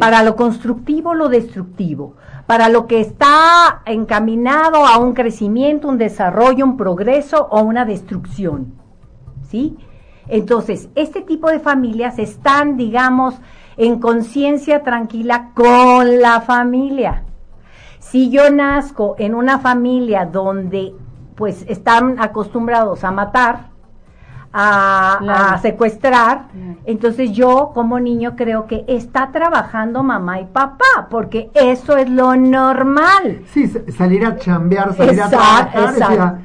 Para 0.00 0.22
lo 0.22 0.36
constructivo, 0.36 1.14
lo 1.14 1.28
destructivo. 1.28 2.14
Para 2.46 2.68
lo 2.68 2.86
que 2.86 3.00
está 3.00 3.82
encaminado 3.84 4.86
a 4.86 4.98
un 4.98 5.12
crecimiento, 5.12 5.88
un 5.88 5.98
desarrollo, 5.98 6.64
un 6.64 6.76
progreso 6.76 7.46
o 7.50 7.60
una 7.60 7.84
destrucción. 7.84 8.74
¿Sí? 9.48 9.76
Entonces, 10.28 10.88
este 10.94 11.20
tipo 11.20 11.50
de 11.50 11.60
familias 11.60 12.18
están, 12.18 12.76
digamos, 12.76 13.34
en 13.76 14.00
conciencia 14.00 14.82
tranquila 14.82 15.50
con 15.54 16.20
la 16.20 16.40
familia. 16.40 17.24
Si 17.98 18.30
yo 18.30 18.50
nazco 18.50 19.14
en 19.18 19.34
una 19.34 19.58
familia 19.58 20.24
donde 20.24 20.94
pues 21.36 21.64
están 21.68 22.16
acostumbrados 22.18 23.04
a 23.04 23.10
matar, 23.12 23.68
a, 24.52 25.58
secuestrar. 25.60 26.46
Entonces 26.86 27.32
yo 27.32 27.72
como 27.74 28.00
niño 28.00 28.36
creo 28.36 28.66
que 28.66 28.84
está 28.88 29.30
trabajando 29.30 30.02
mamá 30.02 30.40
y 30.40 30.46
papá, 30.46 31.08
porque 31.10 31.50
eso 31.54 31.96
es 31.96 32.08
lo 32.08 32.36
normal. 32.36 33.42
Sí, 33.52 33.70
salir 33.96 34.24
a 34.24 34.36
chambear, 34.36 34.94
salir 34.94 35.20
a 35.20 35.28
trabajar, 35.28 36.38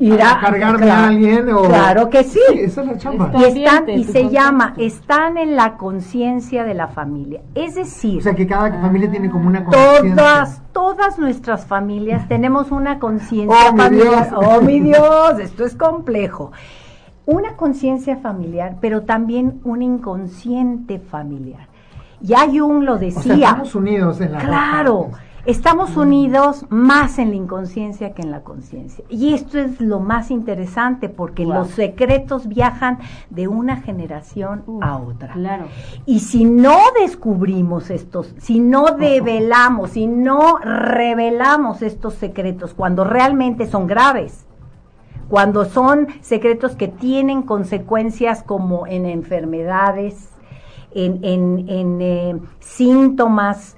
Ir 0.00 0.20
a, 0.20 0.38
cargarme 0.40 0.90
a 0.90 1.06
alguien 1.06 1.48
o... 1.50 1.62
Claro 1.62 2.10
que 2.10 2.24
sí. 2.24 2.40
esa 2.54 2.82
es 2.82 2.86
la 2.86 2.98
chamba. 2.98 3.32
Y, 3.34 3.44
están, 3.44 3.88
y 3.88 4.04
se 4.04 4.28
llama, 4.28 4.74
están 4.76 5.38
en 5.38 5.56
la 5.56 5.76
conciencia 5.76 6.64
de 6.64 6.74
la 6.74 6.88
familia. 6.88 7.40
Es 7.54 7.74
decir... 7.74 8.18
O 8.18 8.22
sea, 8.22 8.34
que 8.34 8.46
cada 8.46 8.70
familia 8.80 9.10
tiene 9.10 9.30
como 9.30 9.48
una 9.48 9.64
conciencia. 9.64 10.14
Todas, 10.14 10.62
todas 10.72 11.18
nuestras 11.18 11.66
familias 11.66 12.28
tenemos 12.28 12.70
una 12.70 12.98
conciencia 12.98 13.70
oh, 13.72 13.76
familiar. 13.76 14.30
Oh, 14.36 14.60
mi 14.60 14.80
Dios, 14.86 15.38
esto 15.38 15.64
es 15.64 15.74
complejo 15.74 16.52
una 17.26 17.56
conciencia 17.56 18.16
familiar, 18.16 18.76
pero 18.80 19.02
también 19.02 19.60
un 19.64 19.82
inconsciente 19.82 21.00
familiar. 21.00 21.68
Ya 22.20 22.46
Jung 22.46 22.84
lo 22.84 22.96
decía. 22.96 23.34
estamos 23.34 23.74
unidos 23.74 24.20
en 24.20 24.32
la 24.32 24.38
Claro, 24.38 25.10
estamos 25.46 25.96
unidos 25.96 26.66
más 26.68 27.18
en 27.18 27.30
la 27.30 27.36
inconsciencia 27.36 28.12
que 28.14 28.22
en 28.22 28.30
la 28.30 28.42
conciencia. 28.42 29.04
Y 29.08 29.32
esto 29.32 29.58
es 29.58 29.80
lo 29.80 30.00
más 30.00 30.30
interesante 30.30 31.08
porque 31.08 31.46
los 31.46 31.68
secretos 31.68 32.48
viajan 32.48 32.98
de 33.30 33.48
una 33.48 33.76
generación 33.76 34.64
a 34.82 34.98
otra. 34.98 35.34
Claro. 35.34 35.66
Y 36.04 36.20
si 36.20 36.44
no 36.44 36.78
descubrimos 37.00 37.90
estos, 37.90 38.34
si 38.38 38.60
no 38.60 38.96
develamos, 38.98 39.90
si 39.90 40.06
no 40.06 40.58
revelamos 40.58 41.82
estos 41.82 42.14
secretos 42.14 42.74
cuando 42.74 43.04
realmente 43.04 43.66
son 43.66 43.86
graves, 43.86 44.46
cuando 45.28 45.64
son 45.64 46.08
secretos 46.20 46.76
que 46.76 46.88
tienen 46.88 47.42
consecuencias 47.42 48.42
como 48.42 48.86
en 48.86 49.06
enfermedades, 49.06 50.30
en, 50.92 51.20
en, 51.68 52.00
eh, 52.00 52.40
síntomas 52.60 53.75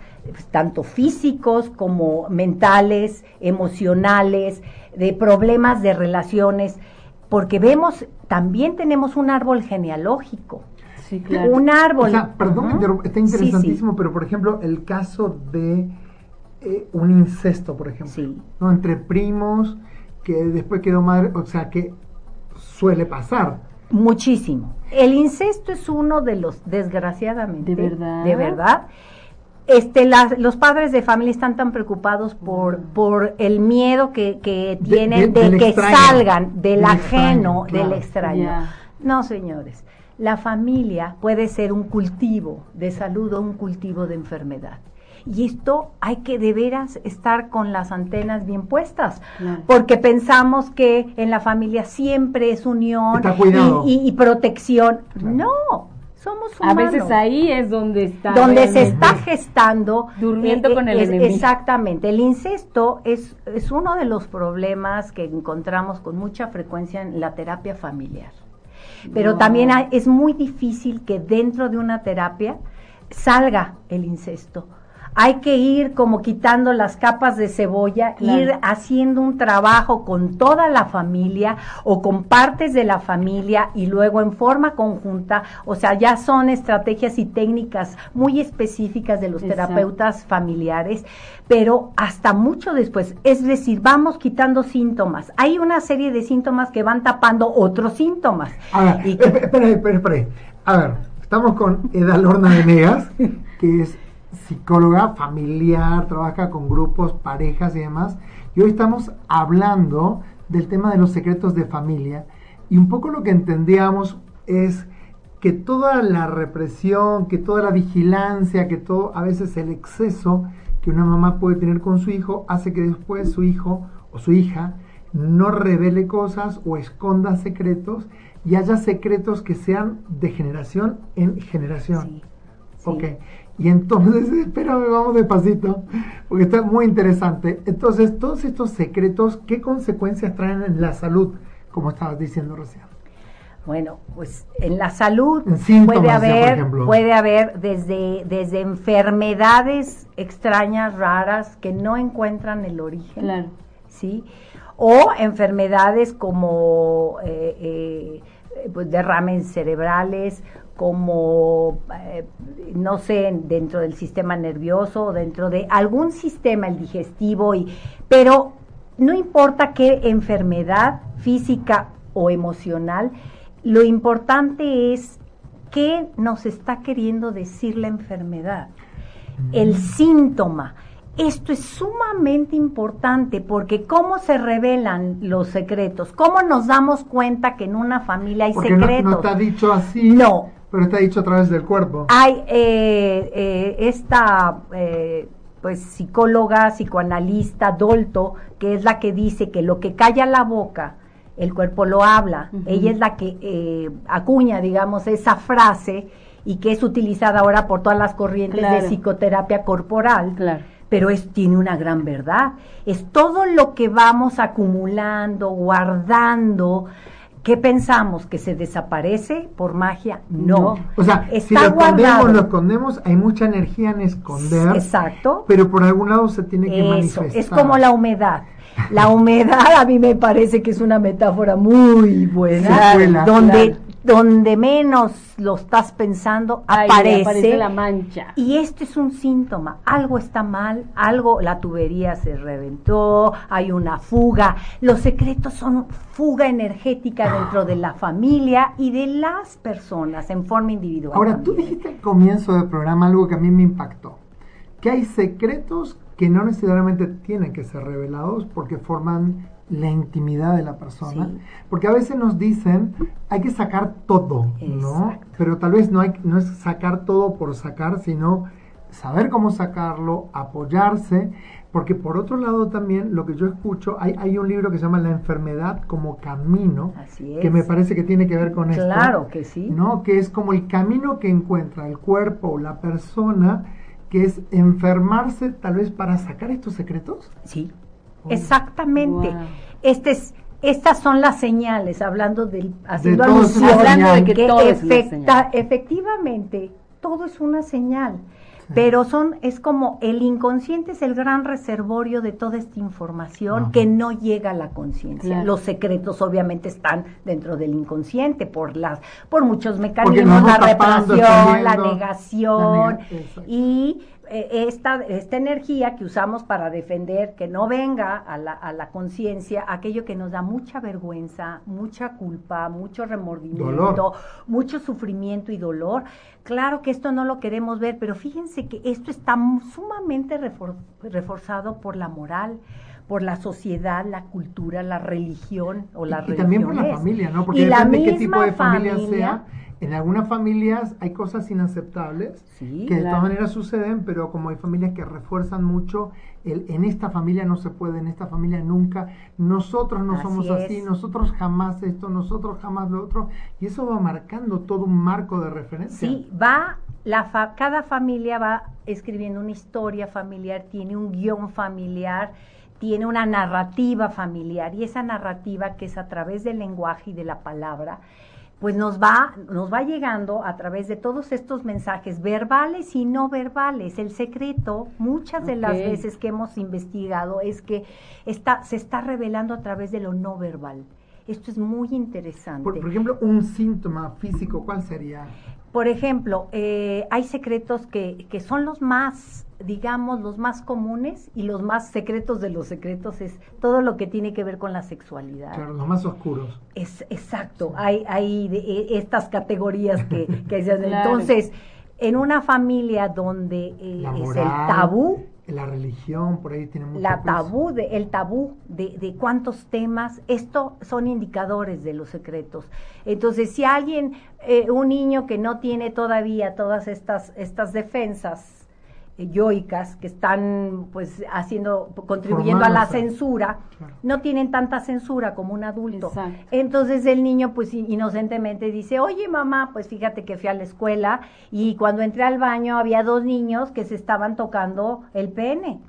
tanto 0.50 0.82
físicos 0.82 1.70
como 1.70 2.28
mentales, 2.28 3.24
emocionales, 3.40 4.62
de 4.96 5.12
problemas 5.12 5.82
de 5.82 5.94
relaciones, 5.94 6.78
porque 7.28 7.58
vemos, 7.58 8.06
también 8.26 8.76
tenemos 8.76 9.16
un 9.16 9.30
árbol 9.30 9.62
genealógico. 9.62 10.62
Sí, 11.08 11.20
claro. 11.20 11.52
Un 11.52 11.70
árbol. 11.70 12.08
O 12.08 12.10
sea, 12.10 12.34
perdón, 12.34 13.00
está 13.04 13.20
interesantísimo, 13.20 13.96
pero 13.96 14.12
por 14.12 14.24
ejemplo, 14.24 14.60
el 14.62 14.84
caso 14.84 15.38
de 15.52 15.88
eh, 16.60 16.88
un 16.92 17.10
incesto, 17.10 17.76
por 17.76 17.88
ejemplo, 17.88 18.42
¿no? 18.60 18.70
entre 18.70 18.96
primos, 18.96 19.78
que 20.22 20.44
después 20.44 20.82
quedó 20.82 21.00
madre, 21.00 21.30
o 21.34 21.46
sea, 21.46 21.70
que 21.70 21.94
suele 22.56 23.06
pasar. 23.06 23.60
Muchísimo. 23.90 24.74
El 24.90 25.14
incesto 25.14 25.72
es 25.72 25.88
uno 25.88 26.20
de 26.20 26.36
los, 26.36 26.62
desgraciadamente, 26.66 27.74
de 27.74 27.88
verdad, 27.88 28.24
de 28.24 28.36
verdad 28.36 28.86
este, 29.68 30.10
los 30.38 30.56
padres 30.56 30.92
de 30.92 31.02
familia 31.02 31.30
están 31.30 31.56
tan 31.56 31.72
preocupados 31.72 32.34
por, 32.34 32.80
por 32.80 33.34
el 33.38 33.60
miedo 33.60 34.12
que, 34.12 34.40
que 34.42 34.78
tienen 34.82 35.32
de, 35.32 35.56
que 35.58 35.72
salgan 35.74 36.62
del, 36.62 36.84
ajeno, 36.84 37.66
del 37.70 37.92
extraño. 37.92 38.50
No, 38.98 39.22
señores, 39.22 39.84
la 40.16 40.38
familia 40.38 41.16
puede 41.20 41.48
ser 41.48 41.72
un 41.72 41.84
cultivo 41.84 42.64
de 42.72 42.90
salud 42.90 43.32
o 43.34 43.40
un 43.40 43.52
cultivo 43.52 44.06
de 44.06 44.14
enfermedad. 44.14 44.78
Y 45.26 45.44
esto 45.44 45.90
hay 46.00 46.16
que 46.16 46.38
de 46.38 46.54
veras 46.54 46.98
estar 47.04 47.50
con 47.50 47.72
las 47.72 47.92
antenas 47.92 48.46
bien 48.46 48.66
puestas, 48.66 49.20
porque 49.66 49.98
pensamos 49.98 50.70
que 50.70 51.12
en 51.16 51.30
la 51.30 51.40
familia 51.40 51.84
siempre 51.84 52.50
es 52.50 52.64
unión 52.64 53.20
y, 53.84 54.10
protección. 54.12 55.00
No, 55.20 55.90
somos 56.20 56.58
humanos. 56.58 56.82
A 56.82 56.90
veces 56.90 57.10
ahí 57.10 57.50
es 57.50 57.70
donde 57.70 58.04
está. 58.04 58.32
Donde 58.32 58.68
se 58.68 58.82
está 58.82 59.14
gestando. 59.14 60.08
Durmiendo 60.20 60.70
eh, 60.70 60.74
con 60.74 60.88
el 60.88 61.00
enemigo. 61.00 61.24
Exactamente. 61.24 62.08
El 62.08 62.20
incesto 62.20 63.00
es, 63.04 63.36
es 63.46 63.70
uno 63.70 63.96
de 63.96 64.04
los 64.04 64.26
problemas 64.26 65.12
que 65.12 65.24
encontramos 65.24 66.00
con 66.00 66.16
mucha 66.16 66.48
frecuencia 66.48 67.02
en 67.02 67.20
la 67.20 67.34
terapia 67.34 67.74
familiar. 67.74 68.32
Pero 69.14 69.36
también 69.36 69.70
es 69.92 70.08
muy 70.08 70.32
difícil 70.32 71.04
que 71.04 71.20
dentro 71.20 71.68
de 71.68 71.78
una 71.78 72.02
terapia 72.02 72.58
salga 73.10 73.76
el 73.88 74.04
incesto 74.04 74.66
hay 75.20 75.40
que 75.40 75.56
ir 75.56 75.94
como 75.94 76.22
quitando 76.22 76.72
las 76.72 76.96
capas 76.96 77.36
de 77.36 77.48
cebolla, 77.48 78.14
ir 78.20 78.52
haciendo 78.62 79.20
un 79.20 79.36
trabajo 79.36 80.04
con 80.04 80.38
toda 80.38 80.68
la 80.68 80.84
familia 80.84 81.56
o 81.82 82.02
con 82.02 82.22
partes 82.22 82.72
de 82.72 82.84
la 82.84 83.00
familia 83.00 83.70
y 83.74 83.86
luego 83.86 84.20
en 84.20 84.30
forma 84.30 84.76
conjunta, 84.76 85.42
o 85.64 85.74
sea, 85.74 85.94
ya 85.94 86.16
son 86.16 86.48
estrategias 86.50 87.18
y 87.18 87.24
técnicas 87.24 87.96
muy 88.14 88.40
específicas 88.40 89.20
de 89.20 89.28
los 89.28 89.42
terapeutas 89.42 90.22
familiares, 90.22 91.04
pero 91.48 91.90
hasta 91.96 92.32
mucho 92.32 92.72
después, 92.72 93.16
es 93.24 93.42
decir, 93.42 93.80
vamos 93.80 94.18
quitando 94.18 94.62
síntomas. 94.62 95.32
Hay 95.36 95.58
una 95.58 95.80
serie 95.80 96.12
de 96.12 96.22
síntomas 96.22 96.70
que 96.70 96.84
van 96.84 97.02
tapando 97.02 97.52
otros 97.52 97.94
síntomas. 97.94 98.52
A 98.70 98.84
ver, 98.84 99.04
y 99.04 99.10
espera, 99.14 99.66
espera, 99.66 99.96
espera. 99.96 100.26
A 100.64 100.76
ver, 100.76 100.94
estamos 101.20 101.54
con 101.54 101.90
Eda 101.92 102.16
Lorna 102.16 102.50
Negas, 102.64 103.08
que 103.58 103.82
es 103.82 103.98
psicóloga 104.32 105.14
familiar, 105.14 106.06
trabaja 106.06 106.50
con 106.50 106.68
grupos, 106.68 107.12
parejas 107.12 107.74
y 107.76 107.80
demás. 107.80 108.18
Y 108.54 108.62
hoy 108.62 108.70
estamos 108.70 109.12
hablando 109.28 110.22
del 110.48 110.68
tema 110.68 110.90
de 110.90 110.98
los 110.98 111.10
secretos 111.10 111.54
de 111.54 111.64
familia. 111.64 112.26
Y 112.70 112.76
un 112.76 112.88
poco 112.88 113.08
lo 113.08 113.22
que 113.22 113.30
entendíamos 113.30 114.18
es 114.46 114.86
que 115.40 115.52
toda 115.52 116.02
la 116.02 116.26
represión, 116.26 117.26
que 117.26 117.38
toda 117.38 117.62
la 117.62 117.70
vigilancia, 117.70 118.68
que 118.68 118.76
todo, 118.76 119.16
a 119.16 119.22
veces 119.22 119.56
el 119.56 119.70
exceso 119.70 120.44
que 120.82 120.90
una 120.90 121.04
mamá 121.04 121.38
puede 121.38 121.56
tener 121.56 121.80
con 121.80 121.98
su 121.98 122.10
hijo, 122.10 122.44
hace 122.48 122.72
que 122.72 122.82
después 122.82 123.32
su 123.32 123.42
hijo 123.44 123.86
o 124.12 124.18
su 124.18 124.32
hija 124.32 124.74
no 125.12 125.50
revele 125.50 126.06
cosas 126.06 126.60
o 126.64 126.76
esconda 126.76 127.36
secretos 127.36 128.08
y 128.44 128.56
haya 128.56 128.76
secretos 128.76 129.42
que 129.42 129.54
sean 129.54 130.00
de 130.08 130.30
generación 130.30 131.00
en 131.16 131.40
generación. 131.40 132.22
Sí, 132.78 133.18
y 133.58 133.68
entonces, 133.68 134.32
espérame, 134.46 134.90
vamos 134.90 135.14
despacito, 135.14 135.82
porque 136.28 136.44
está 136.44 136.62
muy 136.62 136.84
interesante. 136.84 137.60
Entonces, 137.66 138.18
todos 138.18 138.44
estos 138.44 138.70
secretos, 138.70 139.38
¿qué 139.46 139.60
consecuencias 139.60 140.34
traen 140.36 140.62
en 140.62 140.80
la 140.80 140.92
salud, 140.92 141.34
como 141.70 141.90
estabas 141.90 142.18
diciendo 142.18 142.56
recién? 142.56 142.84
Bueno, 143.66 143.98
pues 144.14 144.46
en 144.60 144.78
la 144.78 144.88
salud 144.88 145.42
puede 145.84 146.10
haber, 146.10 146.66
puede 146.86 147.12
haber 147.12 147.60
desde, 147.60 148.24
desde 148.26 148.60
enfermedades 148.62 150.06
extrañas, 150.16 150.94
raras, 150.94 151.58
que 151.58 151.74
no 151.74 151.98
encuentran 151.98 152.64
el 152.64 152.80
origen, 152.80 153.24
claro. 153.24 153.48
¿sí? 153.88 154.24
o 154.80 155.10
enfermedades 155.18 156.14
como 156.14 157.16
eh, 157.24 158.22
eh, 158.54 158.70
pues 158.72 158.88
derrames 158.90 159.48
cerebrales, 159.48 160.44
como, 160.78 161.80
eh, 161.92 162.24
no 162.72 162.98
sé, 162.98 163.36
dentro 163.36 163.80
del 163.80 163.94
sistema 163.94 164.36
nervioso, 164.36 165.12
dentro 165.12 165.50
de 165.50 165.66
algún 165.70 166.12
sistema, 166.12 166.68
el 166.68 166.78
digestivo, 166.78 167.52
y, 167.56 167.66
pero 168.06 168.52
no 168.96 169.12
importa 169.12 169.72
qué 169.72 170.02
enfermedad 170.04 171.00
física 171.16 171.88
o 172.14 172.30
emocional, 172.30 173.10
lo 173.64 173.82
importante 173.82 174.92
es 174.92 175.18
qué 175.72 176.06
nos 176.16 176.46
está 176.46 176.78
queriendo 176.82 177.32
decir 177.32 177.76
la 177.76 177.88
enfermedad, 177.88 178.68
el 179.50 179.74
síntoma. 179.74 180.76
Esto 181.16 181.52
es 181.52 181.58
sumamente 181.58 182.54
importante 182.54 183.40
porque 183.40 183.82
cómo 183.82 184.20
se 184.20 184.38
revelan 184.38 185.18
los 185.22 185.48
secretos, 185.48 186.12
cómo 186.12 186.42
nos 186.42 186.68
damos 186.68 187.02
cuenta 187.02 187.56
que 187.56 187.64
en 187.64 187.74
una 187.74 187.98
familia 187.98 188.44
hay 188.44 188.54
secretos. 188.54 189.02
No, 189.02 189.10
no 189.10 189.16
está 189.16 189.34
dicho 189.34 189.72
así. 189.72 190.12
No. 190.12 190.56
Pero 190.70 190.82
está 190.82 190.98
dicho 190.98 191.20
a 191.20 191.22
través 191.22 191.48
del 191.48 191.62
cuerpo. 191.62 192.06
Hay 192.08 192.44
eh, 192.46 193.30
eh, 193.34 193.76
esta 193.78 194.58
eh, 194.72 195.28
pues 195.62 195.80
psicóloga, 195.80 196.70
psicoanalista, 196.70 197.72
Dolto, 197.72 198.34
que 198.58 198.74
es 198.74 198.84
la 198.84 198.98
que 198.98 199.12
dice 199.12 199.50
que 199.50 199.62
lo 199.62 199.80
que 199.80 199.94
calla 199.94 200.26
la 200.26 200.44
boca, 200.44 200.96
el 201.36 201.54
cuerpo 201.54 201.84
lo 201.84 202.02
habla. 202.02 202.50
Ella 202.66 202.90
es 202.90 202.98
la 202.98 203.16
que 203.16 203.90
acuña, 204.06 204.60
digamos, 204.60 205.06
esa 205.06 205.36
frase 205.36 206.08
y 206.44 206.56
que 206.56 206.72
es 206.72 206.82
utilizada 206.82 207.40
ahora 207.40 207.66
por 207.66 207.82
todas 207.82 207.98
las 207.98 208.14
corrientes 208.14 208.60
de 208.60 208.88
psicoterapia 208.88 209.64
corporal. 209.64 210.34
Claro 210.36 210.62
pero 210.88 211.10
es, 211.10 211.32
tiene 211.32 211.56
una 211.56 211.76
gran 211.76 212.04
verdad. 212.04 212.52
Es 212.86 213.04
todo 213.12 213.44
lo 213.44 213.74
que 213.74 213.88
vamos 213.88 214.38
acumulando, 214.38 215.50
guardando. 215.50 216.86
¿Qué 217.48 217.56
pensamos? 217.56 218.26
¿Que 218.26 218.36
se 218.36 218.54
desaparece 218.54 219.48
por 219.56 219.72
magia? 219.72 220.20
No. 220.28 220.76
O 220.96 221.02
sea, 221.02 221.30
si 221.40 221.54
lo 221.54 221.62
escondemos, 221.62 222.30
lo 222.30 222.40
escondemos, 222.40 223.00
hay 223.06 223.16
mucha 223.16 223.46
energía 223.46 223.92
en 223.92 224.02
esconder. 224.02 224.76
Exacto. 224.76 225.46
Pero 225.48 225.70
por 225.70 225.82
algún 225.82 226.10
lado 226.10 226.28
se 226.28 226.42
tiene 226.42 226.68
que 226.68 226.82
manifestar. 226.82 227.34
Es 227.34 227.48
como 227.48 227.78
la 227.78 227.90
humedad. 227.90 228.42
La 228.90 229.08
humedad 229.08 229.76
a 229.78 229.86
mí 229.86 229.98
me 229.98 230.14
parece 230.14 230.60
que 230.60 230.72
es 230.72 230.82
una 230.82 230.98
metáfora 230.98 231.56
muy 231.56 232.26
buena, 232.26 233.24
donde 233.24 233.78
donde 234.02 234.56
menos 234.56 235.34
lo 235.38 235.56
estás 235.56 235.92
pensando, 235.92 236.64
aparece, 236.66 237.56
la 237.56 237.68
mancha. 237.68 238.28
Y 238.36 238.56
este 238.56 238.84
es 238.84 238.96
un 238.96 239.12
síntoma, 239.12 239.78
algo 239.84 240.18
está 240.18 240.42
mal, 240.42 240.84
algo, 240.94 241.40
la 241.40 241.60
tubería 241.60 242.16
se 242.16 242.36
reventó, 242.36 243.32
hay 243.48 243.72
una 243.72 243.98
fuga. 243.98 244.56
Los 244.80 245.00
secretos 245.00 245.54
son 245.54 245.86
fuga 245.88 246.48
energética 246.48 247.32
dentro 247.32 247.64
de 247.64 247.76
la 247.76 247.94
familia 247.94 248.74
y 248.78 248.90
de 248.90 249.06
las 249.06 249.56
personas 249.56 250.30
en 250.30 250.46
forma 250.46 250.72
individual. 250.72 251.16
Ahora, 251.16 251.42
tú 251.42 251.54
dijiste 251.54 251.88
al 251.88 252.00
comienzo 252.00 252.54
del 252.54 252.68
programa 252.68 253.06
algo 253.06 253.28
que 253.28 253.34
a 253.34 253.38
mí 253.38 253.50
me 253.50 253.62
impactó, 253.62 254.18
que 254.80 254.90
hay 254.90 255.04
secretos 255.04 255.98
que 256.16 256.28
no 256.28 256.44
necesariamente 256.44 257.06
tienen 257.06 257.52
que 257.52 257.64
ser 257.64 257.84
revelados 257.84 258.46
porque 258.46 258.76
forman 258.76 259.48
la 259.70 259.90
intimidad 259.90 260.56
de 260.56 260.62
la 260.62 260.76
persona, 260.76 261.30
porque 261.68 261.86
a 261.86 261.92
veces 261.92 262.16
nos 262.16 262.38
dicen 262.38 262.94
hay 263.28 263.40
que 263.40 263.50
sacar 263.50 263.94
todo, 264.06 264.52
¿no? 264.60 265.18
Pero 265.36 265.58
tal 265.58 265.72
vez 265.72 265.90
no 265.90 266.00
hay 266.00 266.12
no 266.24 266.38
es 266.38 266.46
sacar 266.46 267.04
todo 267.04 267.34
por 267.34 267.54
sacar, 267.54 268.00
sino 268.00 268.46
saber 268.90 269.28
cómo 269.28 269.50
sacarlo, 269.50 270.28
apoyarse, 270.32 271.30
porque 271.72 271.94
por 271.94 272.16
otro 272.16 272.36
lado 272.36 272.68
también 272.68 273.14
lo 273.14 273.26
que 273.26 273.34
yo 273.34 273.46
escucho, 273.46 273.96
hay, 274.00 274.14
hay 274.18 274.38
un 274.38 274.48
libro 274.48 274.70
que 274.70 274.78
se 274.78 274.84
llama 274.84 274.98
La 274.98 275.10
enfermedad 275.10 275.82
como 275.86 276.16
camino, 276.16 276.94
que 277.40 277.50
me 277.50 277.62
parece 277.62 277.94
que 277.94 278.02
tiene 278.02 278.26
que 278.26 278.36
ver 278.36 278.52
con 278.52 278.70
esto. 278.70 278.84
Claro 278.84 279.28
que 279.28 279.44
sí. 279.44 279.68
¿no? 279.70 280.02
Que 280.02 280.18
es 280.18 280.30
como 280.30 280.52
el 280.52 280.66
camino 280.66 281.18
que 281.18 281.28
encuentra 281.28 281.88
el 281.88 281.98
cuerpo 281.98 282.48
o 282.48 282.58
la 282.58 282.80
persona, 282.80 283.66
que 284.08 284.24
es 284.24 284.40
enfermarse 284.50 285.50
tal 285.50 285.74
vez 285.74 285.90
para 285.90 286.16
sacar 286.16 286.50
estos 286.50 286.74
secretos. 286.74 287.30
Sí. 287.44 287.70
Exactamente. 288.28 289.34
Este 289.82 290.10
es, 290.10 290.34
estas 290.62 291.00
son 291.00 291.20
las 291.20 291.38
señales, 291.38 292.02
hablando 292.02 292.46
del, 292.46 292.74
haciendo 292.86 293.24
alusión, 293.24 293.78
de 294.24 294.24
que, 294.24 294.46
todo 294.46 294.60
es 294.60 294.82
efectivamente 295.52 296.72
todo 297.00 297.24
es 297.24 297.40
una 297.40 297.62
señal. 297.62 298.18
Pero 298.74 299.04
son, 299.04 299.36
es 299.40 299.60
como 299.60 299.98
el 300.02 300.20
inconsciente 300.20 300.92
es 300.92 301.00
el 301.00 301.14
gran 301.14 301.44
reservorio 301.44 302.20
de 302.20 302.32
toda 302.32 302.58
esta 302.58 302.78
información 302.78 303.72
que 303.72 303.86
no 303.86 304.12
llega 304.12 304.50
a 304.50 304.54
la 304.54 304.68
conciencia. 304.70 305.42
Los 305.42 305.60
secretos 305.60 306.20
obviamente 306.20 306.68
están 306.68 307.06
dentro 307.24 307.56
del 307.56 307.72
inconsciente 307.72 308.44
por 308.44 308.76
las, 308.76 309.00
por 309.30 309.46
muchos 309.46 309.78
mecanismos, 309.78 310.42
la 310.42 310.58
represión, 310.58 311.64
la 311.64 311.76
negación 311.76 312.98
y 313.46 314.02
esta, 314.30 315.02
esta 315.02 315.36
energía 315.36 315.96
que 315.96 316.04
usamos 316.04 316.42
para 316.42 316.70
defender 316.70 317.34
que 317.34 317.48
no 317.48 317.68
venga 317.68 318.16
a 318.16 318.38
la, 318.38 318.52
a 318.52 318.72
la 318.72 318.90
conciencia 318.90 319.64
aquello 319.66 320.04
que 320.04 320.16
nos 320.16 320.30
da 320.30 320.42
mucha 320.42 320.80
vergüenza, 320.80 321.60
mucha 321.66 322.14
culpa, 322.16 322.68
mucho 322.68 323.06
remordimiento, 323.06 324.12
mucho 324.46 324.78
sufrimiento 324.78 325.52
y 325.52 325.56
dolor. 325.56 326.04
Claro 326.42 326.82
que 326.82 326.90
esto 326.90 327.12
no 327.12 327.24
lo 327.24 327.40
queremos 327.40 327.78
ver, 327.78 327.98
pero 327.98 328.14
fíjense 328.14 328.68
que 328.68 328.80
esto 328.84 329.10
está 329.10 329.36
sumamente 329.74 330.38
reforzado 331.02 331.80
por 331.80 331.96
la 331.96 332.08
moral 332.08 332.58
por 333.08 333.22
la 333.22 333.36
sociedad, 333.36 334.04
la 334.06 334.24
cultura, 334.24 334.82
la 334.82 334.98
religión 334.98 335.86
o 335.94 336.04
la 336.04 336.24
y, 336.28 336.32
y 336.32 336.36
también 336.36 336.62
por 336.62 336.74
la 336.74 336.96
familia, 336.96 337.30
¿no? 337.30 337.44
Porque 337.44 337.64
depende 337.64 337.98
de 337.98 338.04
qué 338.04 338.12
tipo 338.12 338.40
de 338.40 338.52
familia 338.52 338.98
sea. 338.98 339.44
En 339.80 339.94
algunas 339.94 340.28
familias 340.28 340.96
hay 340.98 341.12
cosas 341.12 341.50
inaceptables 341.52 342.44
que 342.58 342.94
de 342.96 343.02
todas 343.02 343.22
maneras 343.22 343.52
suceden, 343.52 344.04
pero 344.04 344.32
como 344.32 344.48
hay 344.48 344.56
familias 344.56 344.92
que 344.92 345.04
refuerzan 345.04 345.62
mucho 345.62 346.10
el 346.44 346.66
en 346.68 346.84
esta 346.84 347.10
familia 347.10 347.44
no 347.44 347.56
se 347.56 347.70
puede, 347.70 347.98
en 347.98 348.08
esta 348.08 348.26
familia 348.26 348.60
nunca, 348.60 349.08
nosotros 349.36 350.02
no 350.04 350.20
somos 350.20 350.50
así, 350.50 350.82
nosotros 350.82 351.32
jamás 351.32 351.82
esto, 351.82 352.08
nosotros 352.08 352.58
jamás 352.60 352.90
lo 352.90 353.04
otro, 353.04 353.28
y 353.60 353.66
eso 353.66 353.86
va 353.86 354.00
marcando 354.00 354.60
todo 354.60 354.84
un 354.84 354.96
marco 354.96 355.40
de 355.40 355.50
referencia. 355.50 356.08
Sí, 356.08 356.28
va, 356.40 356.78
la 357.04 357.30
cada 357.56 357.82
familia 357.82 358.38
va 358.38 358.62
escribiendo 358.86 359.40
una 359.40 359.50
historia 359.50 360.06
familiar, 360.06 360.64
tiene 360.70 360.96
un 360.96 361.12
guion 361.12 361.50
familiar, 361.50 362.32
tiene 362.78 363.06
una 363.06 363.26
narrativa 363.26 364.08
familiar, 364.08 364.74
y 364.74 364.84
esa 364.84 365.02
narrativa 365.02 365.76
que 365.76 365.86
es 365.86 365.98
a 365.98 366.08
través 366.08 366.44
del 366.44 366.58
lenguaje 366.58 367.10
y 367.10 367.14
de 367.14 367.24
la 367.24 367.40
palabra, 367.40 368.00
pues 368.60 368.74
nos 368.74 369.00
va, 369.00 369.34
nos 369.48 369.72
va 369.72 369.82
llegando 369.82 370.44
a 370.44 370.56
través 370.56 370.88
de 370.88 370.96
todos 370.96 371.30
estos 371.30 371.64
mensajes 371.64 372.20
verbales 372.20 372.96
y 372.96 373.04
no 373.04 373.28
verbales. 373.28 373.98
El 373.98 374.10
secreto, 374.10 374.88
muchas 374.98 375.46
de 375.46 375.54
las 375.54 375.74
veces 375.74 376.16
que 376.16 376.28
hemos 376.28 376.58
investigado, 376.58 377.40
es 377.40 377.62
que 377.62 377.84
está, 378.26 378.64
se 378.64 378.76
está 378.76 379.00
revelando 379.00 379.54
a 379.54 379.62
través 379.62 379.92
de 379.92 380.00
lo 380.00 380.12
no 380.12 380.36
verbal. 380.36 380.84
Esto 381.28 381.50
es 381.50 381.58
muy 381.58 381.88
interesante. 381.92 382.64
Por, 382.64 382.88
ejemplo, 382.88 383.18
un 383.20 383.44
síntoma 383.44 384.12
físico, 384.18 384.64
¿cuál 384.64 384.82
sería? 384.82 385.26
Por 385.72 385.88
ejemplo, 385.88 386.48
eh, 386.52 387.06
hay 387.10 387.24
secretos 387.24 387.86
que, 387.86 388.26
que 388.30 388.40
son 388.40 388.64
los 388.64 388.80
más 388.80 389.46
digamos, 389.64 390.20
los 390.20 390.38
más 390.38 390.62
comunes 390.62 391.30
y 391.34 391.42
los 391.42 391.62
más 391.62 391.88
secretos 391.90 392.40
de 392.40 392.50
los 392.50 392.68
secretos 392.68 393.20
es 393.20 393.40
todo 393.60 393.80
lo 393.80 393.96
que 393.96 394.06
tiene 394.06 394.32
que 394.32 394.44
ver 394.44 394.58
con 394.58 394.72
la 394.72 394.82
sexualidad. 394.82 395.54
Claro, 395.54 395.74
los 395.74 395.86
más 395.86 396.04
oscuros. 396.04 396.60
Es 396.74 397.04
exacto, 397.10 397.72
hay, 397.76 398.04
hay 398.06 398.48
e, 398.52 398.98
estas 398.98 399.28
categorías 399.28 400.04
que, 400.04 400.26
que 400.48 400.58
Entonces, 400.68 401.52
en 401.98 402.16
una 402.16 402.40
familia 402.42 403.08
donde 403.08 403.74
eh, 403.80 404.04
es 404.22 404.36
el 404.36 404.48
tabú, 404.68 405.26
la 405.52 405.66
religión, 405.66 406.40
por 406.42 406.52
ahí 406.52 406.66
tiene 406.66 406.86
mucho 406.86 407.00
La 407.00 407.22
tabú, 407.22 407.72
de, 407.72 407.96
el 407.96 408.08
tabú 408.08 408.56
de, 408.68 408.96
de, 408.98 409.14
cuántos 409.14 409.66
temas, 409.66 410.20
esto 410.28 410.76
son 410.82 411.06
indicadores 411.06 411.82
de 411.84 411.94
los 411.94 412.10
secretos. 412.10 412.70
Entonces, 413.04 413.52
si 413.52 413.64
alguien, 413.64 414.12
eh, 414.46 414.70
un 414.70 414.88
niño 414.88 415.26
que 415.26 415.38
no 415.38 415.58
tiene 415.60 415.90
todavía 415.90 416.54
todas 416.54 416.86
estas, 416.88 417.32
estas 417.36 417.72
defensas, 417.72 418.57
yoicas 419.18 419.96
que 419.96 420.06
están 420.06 420.86
pues 420.92 421.24
haciendo 421.32 421.88
contribuyendo 422.06 422.64
a 422.64 422.68
la 422.68 422.86
censura 422.86 423.58
no 424.02 424.20
tienen 424.20 424.52
tanta 424.52 424.78
censura 424.80 425.34
como 425.34 425.54
un 425.54 425.64
adulto. 425.64 426.12
Entonces 426.52 427.04
el 427.04 427.24
niño 427.24 427.52
pues 427.52 427.74
inocentemente 427.74 428.70
dice 428.70 429.00
oye 429.00 429.26
mamá 429.26 429.70
pues 429.72 429.88
fíjate 429.88 430.24
que 430.24 430.38
fui 430.38 430.48
a 430.48 430.54
la 430.54 430.62
escuela 430.62 431.20
y 431.50 431.74
cuando 431.74 432.02
entré 432.02 432.22
al 432.22 432.38
baño 432.38 432.78
había 432.78 433.02
dos 433.02 433.24
niños 433.24 433.72
que 433.72 433.84
se 433.84 433.96
estaban 433.96 434.36
tocando 434.36 435.02
el 435.14 435.30
pene 435.32 435.80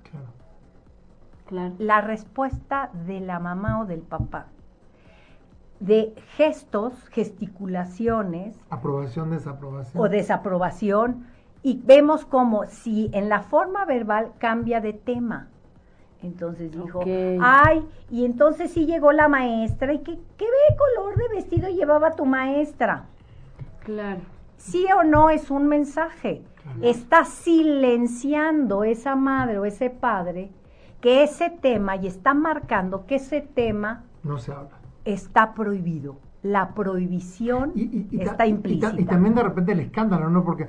claro. 1.48 1.76
la 1.78 2.02
respuesta 2.02 2.89
de 3.06 3.20
la 3.20 3.39
mamá 3.39 3.82
o 3.82 3.86
del 3.86 4.02
papá 4.02 4.48
de 5.80 6.13
gestos 6.36 6.94
gesticulaciones 7.10 8.60
aprobación 8.70 9.32
desaprobación. 9.32 10.04
o 10.04 10.10
desaprobación 10.10 11.26
y 11.63 11.82
vemos 11.84 12.26
como 12.26 12.65
si 12.65 13.10
en 13.13 13.30
la 13.30 13.41
forma 13.41 13.86
verbal 13.86 14.32
cambia 14.38 14.82
de 14.82 14.93
tema. 14.93 15.48
Entonces 16.22 16.72
dijo, 16.72 17.02
ay, 17.41 17.88
y 18.10 18.26
entonces 18.26 18.72
sí 18.72 18.86
llegó 18.86 19.12
la 19.12 19.30
maestra, 19.30 19.93
¿y 19.93 20.00
qué, 20.00 20.19
qué 20.38 20.45
color 20.78 21.17
de 21.17 21.36
vestido 21.36 21.69
llevaba 21.69 22.12
tu 22.12 22.26
maestra? 22.26 23.06
Claro. 23.86 24.22
Sí 24.58 24.86
o 24.95 25.04
no 25.04 25.30
es 25.30 25.50
un 25.50 25.67
mensaje. 25.67 26.43
Está 26.82 27.24
silenciando 27.26 28.84
esa 28.84 29.15
madre 29.15 29.58
o 29.58 29.65
ese 29.65 29.89
padre 29.89 30.52
que 31.02 31.24
ese 31.24 31.50
tema 31.50 31.95
y 31.95 32.08
está 32.08 32.34
marcando 32.34 33.06
que 33.06 33.15
ese 33.15 33.41
tema 33.41 34.04
no 34.24 34.38
se 34.38 34.52
habla. 34.52 34.78
Está 35.06 35.54
prohibido. 35.54 36.17
La 36.43 36.74
prohibición 36.74 37.74
está 38.12 38.48
implícita. 38.48 38.93
Y, 38.98 39.06
también 39.06 39.36
de 39.36 39.43
repente 39.43 39.74
el 39.74 39.82
escándalo, 39.82 40.30
¿no? 40.30 40.45
Porque 40.45 40.67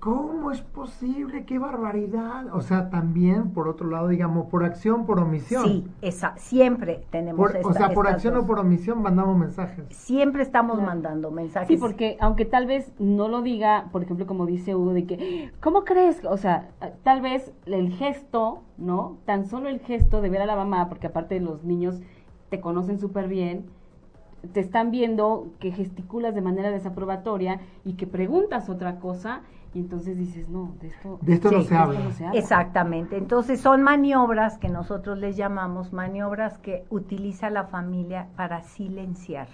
¿Cómo 0.00 0.52
es 0.52 0.60
posible? 0.60 1.44
¡Qué 1.44 1.58
barbaridad! 1.58 2.54
O 2.54 2.60
sea, 2.60 2.88
también, 2.88 3.50
por 3.50 3.66
otro 3.66 3.90
lado, 3.90 4.06
digamos, 4.06 4.46
por 4.46 4.62
acción, 4.62 5.06
por 5.06 5.18
omisión. 5.18 5.64
Sí, 5.64 5.88
esa, 6.02 6.36
siempre 6.36 7.04
tenemos 7.10 7.50
O 7.64 7.72
sea, 7.72 7.92
por 7.92 8.06
acción 8.06 8.36
o 8.36 8.46
por 8.46 8.60
omisión 8.60 9.02
mandamos 9.02 9.36
mensajes. 9.36 9.84
Siempre 9.90 10.42
estamos 10.44 10.80
mandando 10.80 11.32
mensajes. 11.32 11.66
Sí, 11.66 11.76
porque 11.76 12.16
aunque 12.20 12.44
tal 12.44 12.66
vez 12.66 12.92
no 13.00 13.26
lo 13.26 13.42
diga, 13.42 13.88
por 13.90 14.04
ejemplo, 14.04 14.24
como 14.28 14.46
dice 14.46 14.76
Hugo, 14.76 14.92
de 14.92 15.04
que, 15.04 15.50
¿cómo 15.60 15.84
crees? 15.84 16.24
O 16.24 16.36
sea, 16.36 16.68
tal 17.02 17.20
vez 17.20 17.52
el 17.66 17.90
gesto, 17.90 18.62
¿no? 18.76 19.18
Tan 19.24 19.46
solo 19.46 19.68
el 19.68 19.80
gesto 19.80 20.20
de 20.20 20.30
ver 20.30 20.42
a 20.42 20.46
la 20.46 20.54
mamá, 20.54 20.88
porque 20.88 21.08
aparte 21.08 21.40
los 21.40 21.64
niños 21.64 22.00
te 22.50 22.60
conocen 22.60 23.00
súper 23.00 23.26
bien, 23.26 23.66
te 24.52 24.60
están 24.60 24.92
viendo 24.92 25.48
que 25.58 25.72
gesticulas 25.72 26.36
de 26.36 26.40
manera 26.40 26.70
desaprobatoria 26.70 27.60
y 27.84 27.94
que 27.94 28.06
preguntas 28.06 28.68
otra 28.68 29.00
cosa 29.00 29.42
y 29.74 29.80
entonces 29.80 30.16
dices, 30.16 30.48
no, 30.48 30.74
de 30.80 30.88
esto, 30.88 31.18
de 31.20 31.34
esto, 31.34 31.50
no, 31.50 31.62
se 31.62 31.76
habla. 31.76 32.00
Exactamente. 32.32 33.16
Entonces 33.18 33.60
son 33.60 33.82
maniobras 33.82 34.58
que 34.58 34.68
nosotros 34.68 35.18
les 35.18 35.36
llamamos 35.36 35.92
maniobras 35.92 36.58
que 36.58 36.86
utiliza 36.88 37.50
la 37.50 37.64
familia 37.64 38.28
para 38.36 38.62
silenciar 38.62 39.48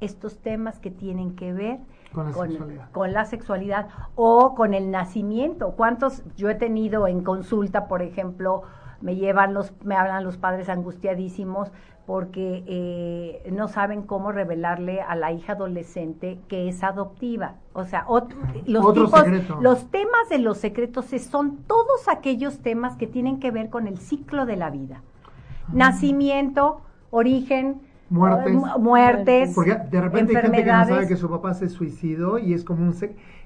estos 0.00 0.38
temas 0.38 0.78
que 0.78 0.90
tienen 0.90 1.34
que 1.34 1.52
ver 1.52 1.78
con 2.12 2.26
la, 2.26 2.32
sexualidad. 2.32 2.90
con 2.92 3.12
la 3.12 3.24
sexualidad 3.24 3.88
o 4.14 4.54
con 4.54 4.72
el 4.72 4.90
nacimiento. 4.90 5.72
¿Cuántos 5.72 6.22
yo 6.36 6.48
he 6.48 6.54
tenido 6.54 7.06
en 7.06 7.22
consulta, 7.22 7.86
por 7.86 8.02
ejemplo, 8.02 8.62
me 9.00 9.16
llevan 9.16 9.52
los, 9.52 9.72
me 9.84 9.96
hablan 9.96 10.24
los 10.24 10.36
padres 10.36 10.68
angustiadísimos 10.68 11.72
porque 12.10 12.64
eh, 12.66 13.50
no 13.52 13.68
saben 13.68 14.02
cómo 14.02 14.32
revelarle 14.32 15.00
a 15.00 15.14
la 15.14 15.30
hija 15.30 15.52
adolescente 15.52 16.40
que 16.48 16.68
es 16.68 16.82
adoptiva. 16.82 17.54
O 17.72 17.84
sea, 17.84 18.04
los, 18.66 18.84
los 19.60 19.90
temas 19.92 20.28
de 20.28 20.38
los 20.38 20.58
secretos 20.58 21.04
son 21.20 21.58
todos 21.68 22.08
aquellos 22.08 22.58
temas 22.62 22.96
que 22.96 23.06
tienen 23.06 23.38
que 23.38 23.52
ver 23.52 23.70
con 23.70 23.86
el 23.86 23.98
ciclo 23.98 24.44
de 24.44 24.56
la 24.56 24.70
vida. 24.70 25.02
Ah. 25.68 25.70
Nacimiento, 25.72 26.80
origen, 27.10 27.80
muertes, 28.08 28.56
muertes 28.80 29.52
porque 29.54 29.76
de 29.76 30.00
repente 30.00 30.36
hay 30.36 30.42
gente 30.42 30.64
que 30.64 30.72
no 30.72 30.84
sabe 30.86 31.06
que 31.06 31.16
su 31.16 31.30
papá 31.30 31.54
se 31.54 31.68
suicidó 31.68 32.40
y 32.40 32.54
es 32.54 32.64
como 32.64 32.82
un 32.82 32.92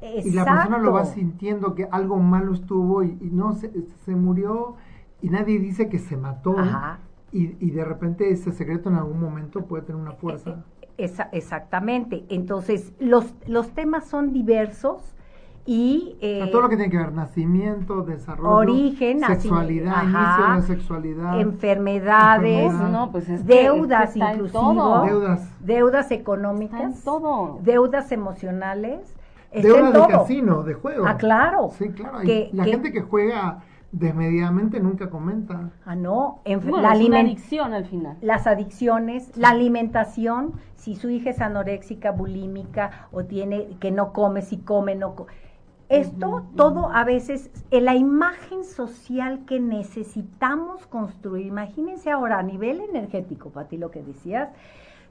y 0.01 0.31
la 0.31 0.47
persona 0.47 0.79
lo 0.79 0.95
va 0.95 1.05
sintiendo 1.05 1.75
que 1.75 1.87
algo 1.93 2.17
malo 2.17 2.55
estuvo 2.55 3.03
y, 3.03 3.15
no 3.31 3.53
se, 3.53 3.71
se, 4.07 4.17
murió 4.17 4.77
y 5.21 5.29
nadie 5.29 5.59
dice 5.59 5.91
que 5.91 5.99
se 5.99 6.17
mató 6.17 6.59
Ajá. 6.59 7.01
Y, 7.35 7.71
de 7.73 7.85
repente 7.85 8.31
ese 8.31 8.53
secreto 8.53 8.89
en 8.89 8.95
algún 8.95 9.19
momento 9.19 9.65
puede 9.65 9.83
tener 9.83 10.01
una 10.01 10.13
fuerza. 10.13 10.65
Eh, 10.81 10.87
eh, 11.07 11.13
exactamente. 11.33 12.25
Entonces, 12.29 12.93
los, 13.01 13.35
los 13.49 13.73
temas 13.73 14.07
son 14.07 14.33
diversos 14.33 15.17
y... 15.67 16.17
Eh, 16.21 16.49
todo 16.53 16.63
lo 16.63 16.69
que 16.69 16.77
tiene 16.77 16.93
que 16.93 16.99
ver, 16.99 17.13
nacimiento, 17.13 18.03
desarrollo, 18.03 18.51
origen, 18.51 19.19
sexualidad, 19.19 20.05
inicio 20.05 20.45
de 20.45 20.55
la 20.55 20.63
sexualidad, 20.63 21.41
enfermedades, 21.41 22.73
pues 23.11 23.45
deudas 23.45 24.15
inclusive, 24.15 24.61
deudas, 25.07 25.49
deudas 25.59 26.11
económicas, 26.13 27.03
todo. 27.03 27.59
deudas 27.63 28.13
emocionales. 28.13 29.01
Deudas 29.53 29.93
de 29.93 30.07
casino, 30.09 30.63
de 30.63 30.75
juego. 30.75 31.05
Ah, 31.07 31.17
claro. 31.17 31.71
Sí, 31.79 31.89
claro. 31.91 32.19
la 32.53 32.65
gente 32.65 32.93
que 32.93 33.01
juega 33.01 33.63
desmedidamente 33.95 34.81
nunca 34.81 35.09
comenta. 35.09 35.71
Ah, 35.87 35.95
no, 35.95 36.41
en, 36.45 36.61
la 36.83 36.91
adicción 36.91 37.73
al 37.73 37.87
final. 37.87 38.17
Las 38.21 38.47
adicciones, 38.47 39.37
la 39.37 39.51
alimentación, 39.51 40.55
si 40.75 40.97
su 40.97 41.11
hija 41.11 41.31
es 41.31 41.41
anoréxica, 41.41 42.11
bulímica 42.11 43.09
o 43.13 43.25
tiene 43.25 43.77
que 43.79 43.93
no 43.93 44.13
come, 44.13 44.43
si 44.43 44.59
come, 44.59 44.97
no 44.97 45.15
come. 45.15 45.33
Esto 45.89 46.45
todo 46.57 46.91
a 46.93 47.05
veces, 47.05 47.51
en 47.71 47.85
la 47.85 47.95
imagen 47.95 48.65
social 48.65 49.45
que 49.47 49.61
necesitamos 49.61 50.87
construir, 50.87 51.47
imagínense 51.47 52.11
ahora 52.11 52.39
a 52.39 52.43
nivel 52.43 52.81
energético, 52.81 53.51
Pati, 53.51 53.77
lo 53.77 53.91
que 53.91 54.03
decías, 54.03 54.49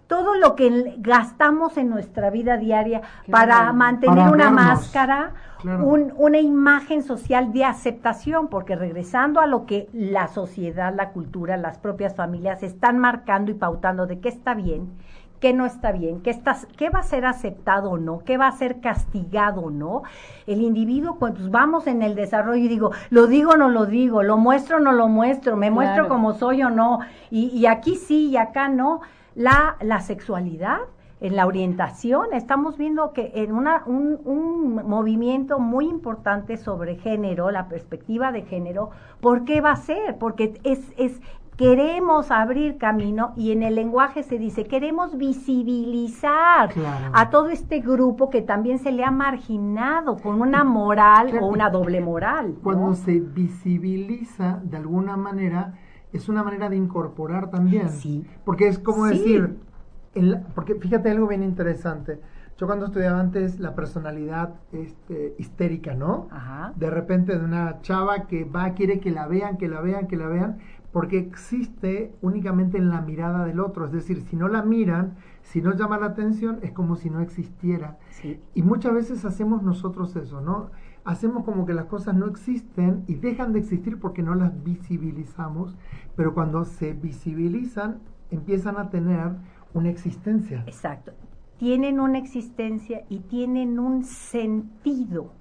todo 0.07 0.35
lo 0.35 0.55
que 0.55 0.95
gastamos 0.97 1.77
en 1.77 1.89
nuestra 1.89 2.29
vida 2.29 2.57
diaria 2.57 3.01
para 3.29 3.71
mantener 3.73 4.31
una 4.31 4.51
máscara, 4.51 5.31
una 5.63 6.39
imagen 6.39 7.03
social 7.03 7.53
de 7.53 7.63
aceptación, 7.65 8.47
porque 8.47 8.75
regresando 8.75 9.39
a 9.39 9.47
lo 9.47 9.65
que 9.65 9.89
la 9.93 10.27
sociedad, 10.27 10.93
la 10.93 11.11
cultura, 11.11 11.57
las 11.57 11.77
propias 11.77 12.15
familias 12.15 12.63
están 12.63 12.99
marcando 12.99 13.51
y 13.51 13.55
pautando 13.55 14.05
de 14.05 14.19
qué 14.19 14.29
está 14.29 14.53
bien, 14.53 14.91
qué 15.39 15.51
no 15.53 15.65
está 15.65 15.91
bien, 15.91 16.21
qué, 16.21 16.29
estás, 16.29 16.67
qué 16.77 16.89
va 16.89 16.99
a 16.99 17.03
ser 17.03 17.25
aceptado 17.25 17.91
o 17.91 17.97
no, 17.97 18.19
qué 18.23 18.37
va 18.37 18.47
a 18.47 18.51
ser 18.53 18.79
castigado 18.79 19.61
o 19.61 19.71
no. 19.71 20.03
El 20.47 20.61
individuo, 20.61 21.17
pues 21.19 21.49
vamos 21.49 21.87
en 21.87 22.01
el 22.01 22.15
desarrollo 22.15 22.63
y 22.63 22.69
digo, 22.69 22.91
lo 23.09 23.27
digo 23.27 23.51
o 23.51 23.57
no 23.57 23.67
lo 23.67 23.85
digo, 23.85 24.23
lo 24.23 24.37
muestro 24.37 24.77
o 24.77 24.79
no 24.79 24.93
lo 24.93 25.09
muestro, 25.09 25.57
me 25.57 25.69
muestro 25.69 26.07
como 26.07 26.33
soy 26.33 26.63
o 26.63 26.69
no, 26.69 26.99
y, 27.29 27.47
y 27.47 27.65
aquí 27.65 27.95
sí 27.95 28.29
y 28.29 28.37
acá 28.37 28.69
no 28.69 29.01
la, 29.36 29.78
la 29.82 30.00
sexualidad, 30.02 30.80
en 31.24 31.38
la 31.38 31.48
orientación. 31.48 32.34
Estamos 32.34 32.78
viendo 32.78 33.13
que 33.13 33.32
en 33.36 33.54
una, 33.54 33.84
un, 33.86 34.19
un, 34.26 34.76
movimiento 34.86 35.58
muy 35.58 35.88
importante 35.88 36.58
sobre 36.58 36.98
género, 36.98 37.50
la 37.50 37.69
perspectiva 37.69 38.34
de 38.34 38.41
género, 38.41 38.91
¿por 39.22 39.46
qué 39.46 39.62
va 39.62 39.72
a 39.72 39.78
ser? 39.78 40.17
Porque 40.17 40.60
es, 40.63 40.82
es 40.98 41.22
queremos 41.56 42.30
abrir 42.30 42.78
camino 42.78 43.32
y 43.38 43.52
en 43.52 43.63
el 43.63 43.76
lenguaje 43.76 44.24
se 44.24 44.38
dice, 44.38 44.65
queremos 44.65 45.17
visibilizar 45.17 46.72
a 47.13 47.30
todo 47.30 47.50
este 47.50 47.80
grupo 47.80 48.30
que 48.30 48.41
también 48.41 48.80
se 48.80 48.91
le 48.91 49.06
ha 49.06 49.12
marginado 49.12 50.17
con 50.17 50.41
una 50.41 50.63
moral 50.63 51.38
o 51.39 51.48
una 51.48 51.69
doble 51.69 52.02
moral. 52.02 52.56
Cuando 52.63 52.93
se 52.96 53.19
visibiliza 53.19 54.60
de 54.63 54.78
alguna 54.78 55.15
manera, 55.15 55.76
es 56.13 56.30
una 56.30 56.43
manera 56.43 56.69
de 56.69 56.76
incorporar 56.76 57.49
también. 57.49 57.89
Sí. 57.89 58.26
Porque 58.45 58.67
es 58.67 58.80
como 58.80 59.06
decir, 59.06 59.58
porque 60.56 60.76
fíjate 60.76 61.10
algo 61.10 61.28
bien 61.28 61.43
interesante. 61.43 62.19
Yo 62.58 62.67
cuando 62.67 62.86
estudiaba 62.86 63.19
antes 63.19 63.60
la 63.60 63.73
personalidad 63.73 64.54
este, 64.71 65.36
histérica, 65.39 65.95
¿no? 65.95 66.28
Ajá. 66.32 66.71
De 66.76 66.89
repente 66.89 67.38
de 67.38 67.43
una 67.43 67.82
chava 67.82 68.28
que 68.28 68.45
va, 68.45 68.73
quiere 68.73 68.99
que 68.99 69.10
la 69.10 69.28
vean, 69.28 69.58
que 69.58 69.67
la 69.67 69.82
vean, 69.82 70.08
que 70.08 70.17
la 70.17 70.28
vean, 70.28 70.60
porque 70.91 71.17
existe 71.17 72.13
únicamente 72.21 72.78
en 72.78 72.89
la 72.89 73.02
mirada 73.02 73.43
del 73.43 73.60
otro. 73.60 73.86
Es 73.86 73.91
decir, 73.91 74.21
si 74.21 74.36
no 74.36 74.47
la 74.47 74.62
miran, 74.62 75.15
si 75.41 75.62
no 75.62 75.73
llama 75.73 75.97
la 75.97 76.06
atención, 76.06 76.60
es 76.62 76.71
como 76.71 76.95
si 76.95 77.10
no 77.10 77.21
existiera. 77.21 77.97
Sí. 78.12 78.39
Y 78.54 78.62
muchas 78.62 78.93
veces 78.93 79.26
hacemos 79.26 79.63
nosotros 79.63 80.15
eso, 80.15 80.39
¿no? 80.39 80.69
Hacemos 81.05 81.43
como 81.43 81.65
que 81.65 81.73
las 81.73 81.85
cosas 81.85 82.15
no 82.15 82.27
existen 82.27 83.03
y 83.07 83.15
dejan 83.15 83.53
de 83.53 83.59
existir 83.59 83.99
porque 83.99 84.23
no 84.23 84.35
las 84.35 84.63
visibilizamos, 84.63 85.75
pero 86.15 86.33
cuando 86.33 86.65
se 86.65 86.93
visibilizan 86.93 87.99
empiezan 88.31 88.77
a 88.77 88.89
tener 88.89 89.33
una 89.73 89.89
existencia. 89.89 90.63
Exacto. 90.67 91.13
Tienen 91.57 91.99
una 91.99 92.17
existencia 92.17 93.03
y 93.09 93.19
tienen 93.19 93.79
un 93.79 94.03
sentido. 94.03 95.31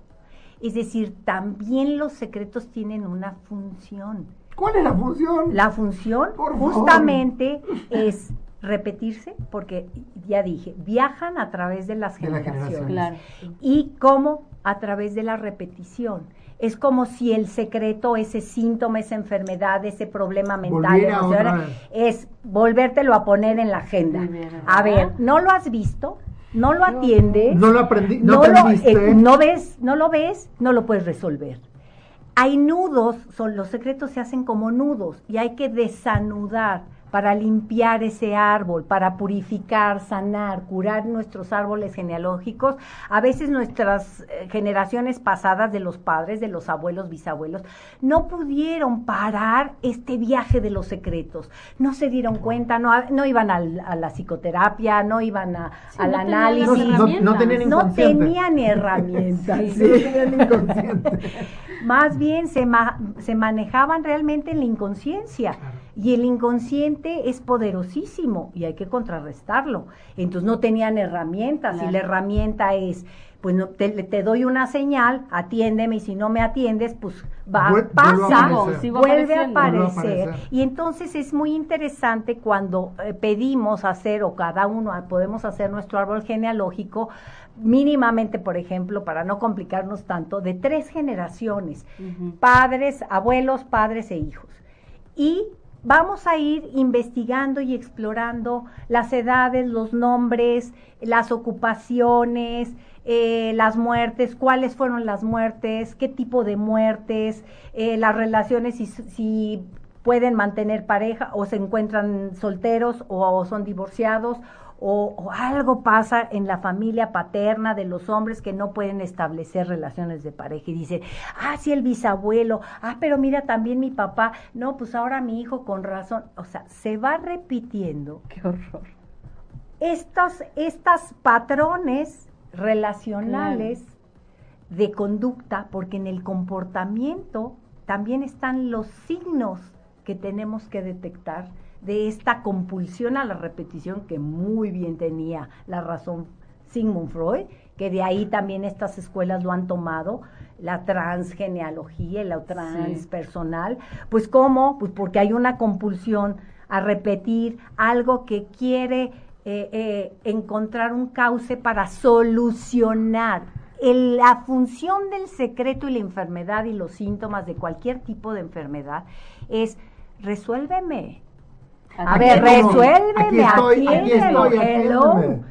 Es 0.61 0.75
decir, 0.75 1.16
también 1.25 1.98
los 1.98 2.12
secretos 2.12 2.68
tienen 2.68 3.07
una 3.07 3.33
función. 3.44 4.27
¿Cuál 4.55 4.77
es 4.77 4.85
la 4.85 4.94
función? 4.94 5.55
La 5.55 5.70
función 5.70 6.31
justamente 6.37 7.62
es 7.90 8.33
repetirse, 8.62 9.35
porque 9.51 9.88
ya 10.29 10.42
dije, 10.42 10.75
viajan 10.79 11.38
a 11.38 11.51
través 11.51 11.87
de 11.87 11.96
las 11.96 12.16
generaciones. 12.16 13.20
¿Y 13.61 13.92
cómo? 13.98 14.44
A 14.62 14.79
través 14.79 15.14
de 15.14 15.25
la 15.25 15.37
repetición. 15.37 16.22
Es 16.61 16.77
como 16.77 17.07
si 17.07 17.33
el 17.33 17.48
secreto, 17.48 18.16
ese 18.16 18.40
síntoma, 18.40 19.01
esa 19.01 19.16
enfermedad, 19.16 19.85
ese 19.85 20.07
problema 20.07 20.57
mental, 20.57 21.75
es 21.92 22.29
volvértelo 22.44 23.14
a 23.14 23.25
poner 23.25 23.59
en 23.59 23.70
la 23.70 23.79
agenda. 23.79 24.29
A 24.66 24.83
ver, 24.83 25.11
¿no 25.18 25.40
lo 25.40 25.51
has 25.51 25.68
visto? 25.70 26.18
¿No 26.53 26.72
lo 26.72 26.85
atiendes? 26.85 27.57
No 27.57 27.72
lo 27.72 27.81
aprendí, 27.81 28.18
no, 28.18 28.46
lo, 28.46 28.70
eh, 28.70 29.14
no 29.14 29.38
ves, 29.38 29.79
no 29.81 29.96
lo 29.96 30.11
ves, 30.11 30.51
no 30.61 30.72
lo 30.72 30.87
puedes 30.87 31.05
resolver. 31.05 31.59
Hay 32.35 32.59
nudos, 32.59 33.16
son, 33.35 33.57
los 33.57 33.68
secretos 33.68 34.12
se 34.12 34.20
hacen 34.20 34.44
como 34.44 34.70
nudos 34.70 35.22
y 35.29 35.38
hay 35.38 35.57
que 35.57 35.68
desanudar 35.68 36.85
para 37.12 37.35
limpiar 37.35 38.03
ese 38.03 38.35
árbol, 38.35 38.85
para 38.85 39.18
purificar, 39.18 40.01
sanar, 40.01 40.62
curar 40.62 41.05
nuestros 41.05 41.53
árboles 41.53 41.94
genealógicos. 41.94 42.77
A 43.11 43.20
veces 43.20 43.51
nuestras 43.51 44.22
eh, 44.22 44.48
generaciones 44.51 45.20
pasadas 45.20 45.70
de 45.72 45.81
los 45.81 45.98
padres, 45.98 46.40
de 46.40 46.48
los 46.48 46.70
abuelos, 46.70 47.11
bisabuelos, 47.11 47.62
no 48.01 48.29
pudieron 48.29 49.05
parar 49.05 49.75
este 49.83 50.16
viaje 50.16 50.62
de 50.62 50.70
los 50.70 50.87
secretos. 50.87 51.51
No 51.79 51.92
se 51.92 52.09
dieron 52.09 52.37
cuenta, 52.37 52.79
no, 52.79 52.90
no 53.11 53.27
iban 53.27 53.51
a 53.51 53.61
la 53.94 54.09
psicoterapia, 54.09 55.03
no 55.03 55.20
iban 55.20 55.55
a, 55.55 55.70
al 55.98 56.14
análisis. 56.14 56.98
no, 57.20 57.37
tenían 57.37 57.68
no 57.68 57.92
tenían 57.92 58.59
herramientas. 58.59 59.61
Más 61.85 62.16
bien 62.16 62.48
se, 62.48 62.66
se 63.18 63.35
manejaban 63.35 64.03
realmente 64.03 64.51
en 64.51 64.61
la 64.61 64.64
inconsciencia. 64.64 65.59
Y 65.95 66.15
el 66.15 66.25
inconsciente 66.25 67.29
es 67.29 67.41
poderosísimo 67.41 68.51
y 68.55 68.65
hay 68.65 68.75
que 68.75 68.87
contrarrestarlo. 68.87 69.87
Entonces 70.17 70.47
no 70.47 70.59
tenían 70.59 70.97
herramientas. 70.97 71.83
Y 71.83 71.91
la 71.91 71.99
herramienta 71.99 72.75
es, 72.75 73.05
pues 73.43 73.55
no, 73.55 73.69
te, 73.69 73.91
te, 73.91 74.23
doy 74.23 74.45
una 74.45 74.69
señal, 74.69 75.27
atiéndeme 75.31 75.97
y 75.97 76.01
si 76.01 76.15
no 76.15 76.31
me 76.31 76.41
atiendes, 76.41 76.95
pues 76.95 77.25
va, 77.53 77.89
pasa, 77.93 78.49
vuelve 78.91 79.35
a 79.35 79.49
aparecer. 79.49 80.31
Y 80.51 80.63
entonces 80.63 81.15
es 81.15 81.35
muy 81.35 81.53
interesante 81.55 82.39
cuando 82.39 82.93
eh, 83.05 83.13
pedimos 83.13 83.85
hacer 83.85 84.23
o 84.23 84.35
cada 84.35 84.67
uno 84.67 84.93
podemos 85.09 85.45
hacer 85.45 85.71
nuestro 85.71 85.99
árbol 85.99 86.23
genealógico 86.23 87.11
mínimamente, 87.57 88.39
por 88.39 88.57
ejemplo, 88.57 89.05
para 89.05 89.25
no 89.25 89.39
complicarnos 89.39 90.05
tanto, 90.05 90.41
de 90.41 90.55
tres 90.55 90.89
generaciones, 90.89 91.85
padres, 92.41 93.05
abuelos, 93.11 93.65
padres 93.65 94.11
e 94.11 94.17
hijos. 94.17 94.49
Y 95.17 95.49
vamos 95.85 96.27
a 96.27 96.37
ir 96.37 96.71
investigando 96.75 97.61
y 97.61 97.75
explorando 97.75 98.64
las 98.88 99.12
edades, 99.12 99.66
los 99.66 99.92
nombres, 99.92 100.73
las 101.01 101.33
ocupaciones, 101.33 102.73
eh, 103.05 103.53
las 103.55 103.77
muertes, 103.77 104.37
cuáles 104.37 104.77
fueron 104.77 105.05
las 105.07 105.25
muertes, 105.25 105.95
qué 105.95 106.09
tipo 106.09 106.45
de 106.45 106.57
muertes, 106.57 107.45
eh, 107.73 107.97
las 107.97 108.14
relaciones, 108.14 108.77
si, 108.77 108.87
si 108.87 109.64
pueden 110.03 110.35
mantener 110.35 110.87
pareja 110.87 111.31
o 111.33 111.47
se 111.47 111.57
encuentran 111.57 112.35
solteros 112.37 113.05
o 113.09 113.45
son 113.45 113.64
divorciados 113.64 114.38
o, 114.85 115.31
algo 115.31 115.83
pasa 115.83 116.27
en 116.29 116.49
la 116.49 116.59
familia 116.59 117.12
paterna 117.12 117.75
de 117.75 117.85
los 117.85 118.09
hombres 118.09 118.42
que 118.42 118.53
no 118.53 118.73
pueden 118.73 119.01
establecer 119.01 119.68
relaciones 119.68 120.25
de 120.25 120.33
pareja 120.33 120.73
y 120.73 120.75
dicen, 120.75 121.03
ah, 121.38 121.57
sí, 121.57 121.73
el 121.73 121.83
bisabuelo, 121.83 122.61
ah, 122.81 122.97
pero 122.99 123.16
mira 123.16 123.42
también 123.42 123.79
mi 123.79 123.92
papá, 123.92 124.33
no, 124.55 124.77
pues 124.77 124.97
ahora 124.97 125.21
mi 125.21 125.40
hijo 125.40 125.64
con 125.64 125.85
razón, 125.85 126.25
o 126.37 126.45
sea, 126.45 126.64
se 126.66 126.97
va 126.97 127.16
repitiendo. 127.16 128.23
Qué 128.29 128.40
horror. 128.40 128.83
Estos, 129.79 130.42
estas 130.57 131.14
patrones 131.23 132.29
relacionales 132.53 133.85
de 134.68 134.90
conducta, 134.90 135.68
porque 135.71 135.97
en 135.97 136.09
el 136.09 136.25
comportamiento 136.25 137.55
también 137.87 138.25
están 138.25 138.73
los 138.73 138.88
signos 139.07 139.61
que 140.05 140.16
tenemos 140.16 140.68
que 140.68 140.83
detectar 140.83 141.51
de 141.83 142.09
esta 142.09 142.42
compulsión 142.42 143.16
a 143.16 143.25
la 143.25 143.35
repetición 143.35 144.03
que 144.03 144.18
muy 144.18 144.71
bien 144.71 144.97
tenía 144.97 145.49
la 145.66 145.81
razón 145.81 146.27
Sigmund 146.68 147.11
Freud, 147.11 147.47
que 147.77 147.90
de 147.90 148.03
ahí 148.03 148.27
también 148.27 148.64
estas 148.64 148.99
escuelas 148.99 149.42
lo 149.45 149.53
han 149.53 149.66
tomado, 149.66 150.23
la 150.59 150.85
transgenealogía, 150.85 152.25
la 152.25 152.45
transpersonal, 152.45 153.79
pues 154.09 154.29
cómo, 154.29 154.79
pues 154.79 154.92
porque 154.92 155.18
hay 155.18 155.33
una 155.33 155.59
compulsión 155.59 156.37
a 156.68 156.81
repetir 156.81 157.59
algo 157.77 158.25
que 158.25 158.47
quiere 158.47 159.12
eh, 159.45 159.68
eh, 159.73 160.16
encontrar 160.25 160.92
un 160.92 161.09
cauce 161.09 161.57
para 161.57 161.88
solucionar. 161.88 163.42
la 163.83 164.45
función 164.47 165.11
del 165.11 165.27
secreto 165.27 165.88
y 165.88 165.95
la 165.95 165.99
enfermedad 165.99 166.64
y 166.66 166.73
los 166.73 166.92
síntomas 166.92 167.45
de 167.45 167.57
cualquier 167.57 167.99
tipo 167.99 168.33
de 168.33 168.40
enfermedad 168.40 169.05
es 169.49 169.77
resuélveme, 170.21 171.21
a 171.99 172.19
ver, 172.19 172.43
resuélveme, 172.43 173.45
aquí 173.45 174.13
estoy, 174.13 175.43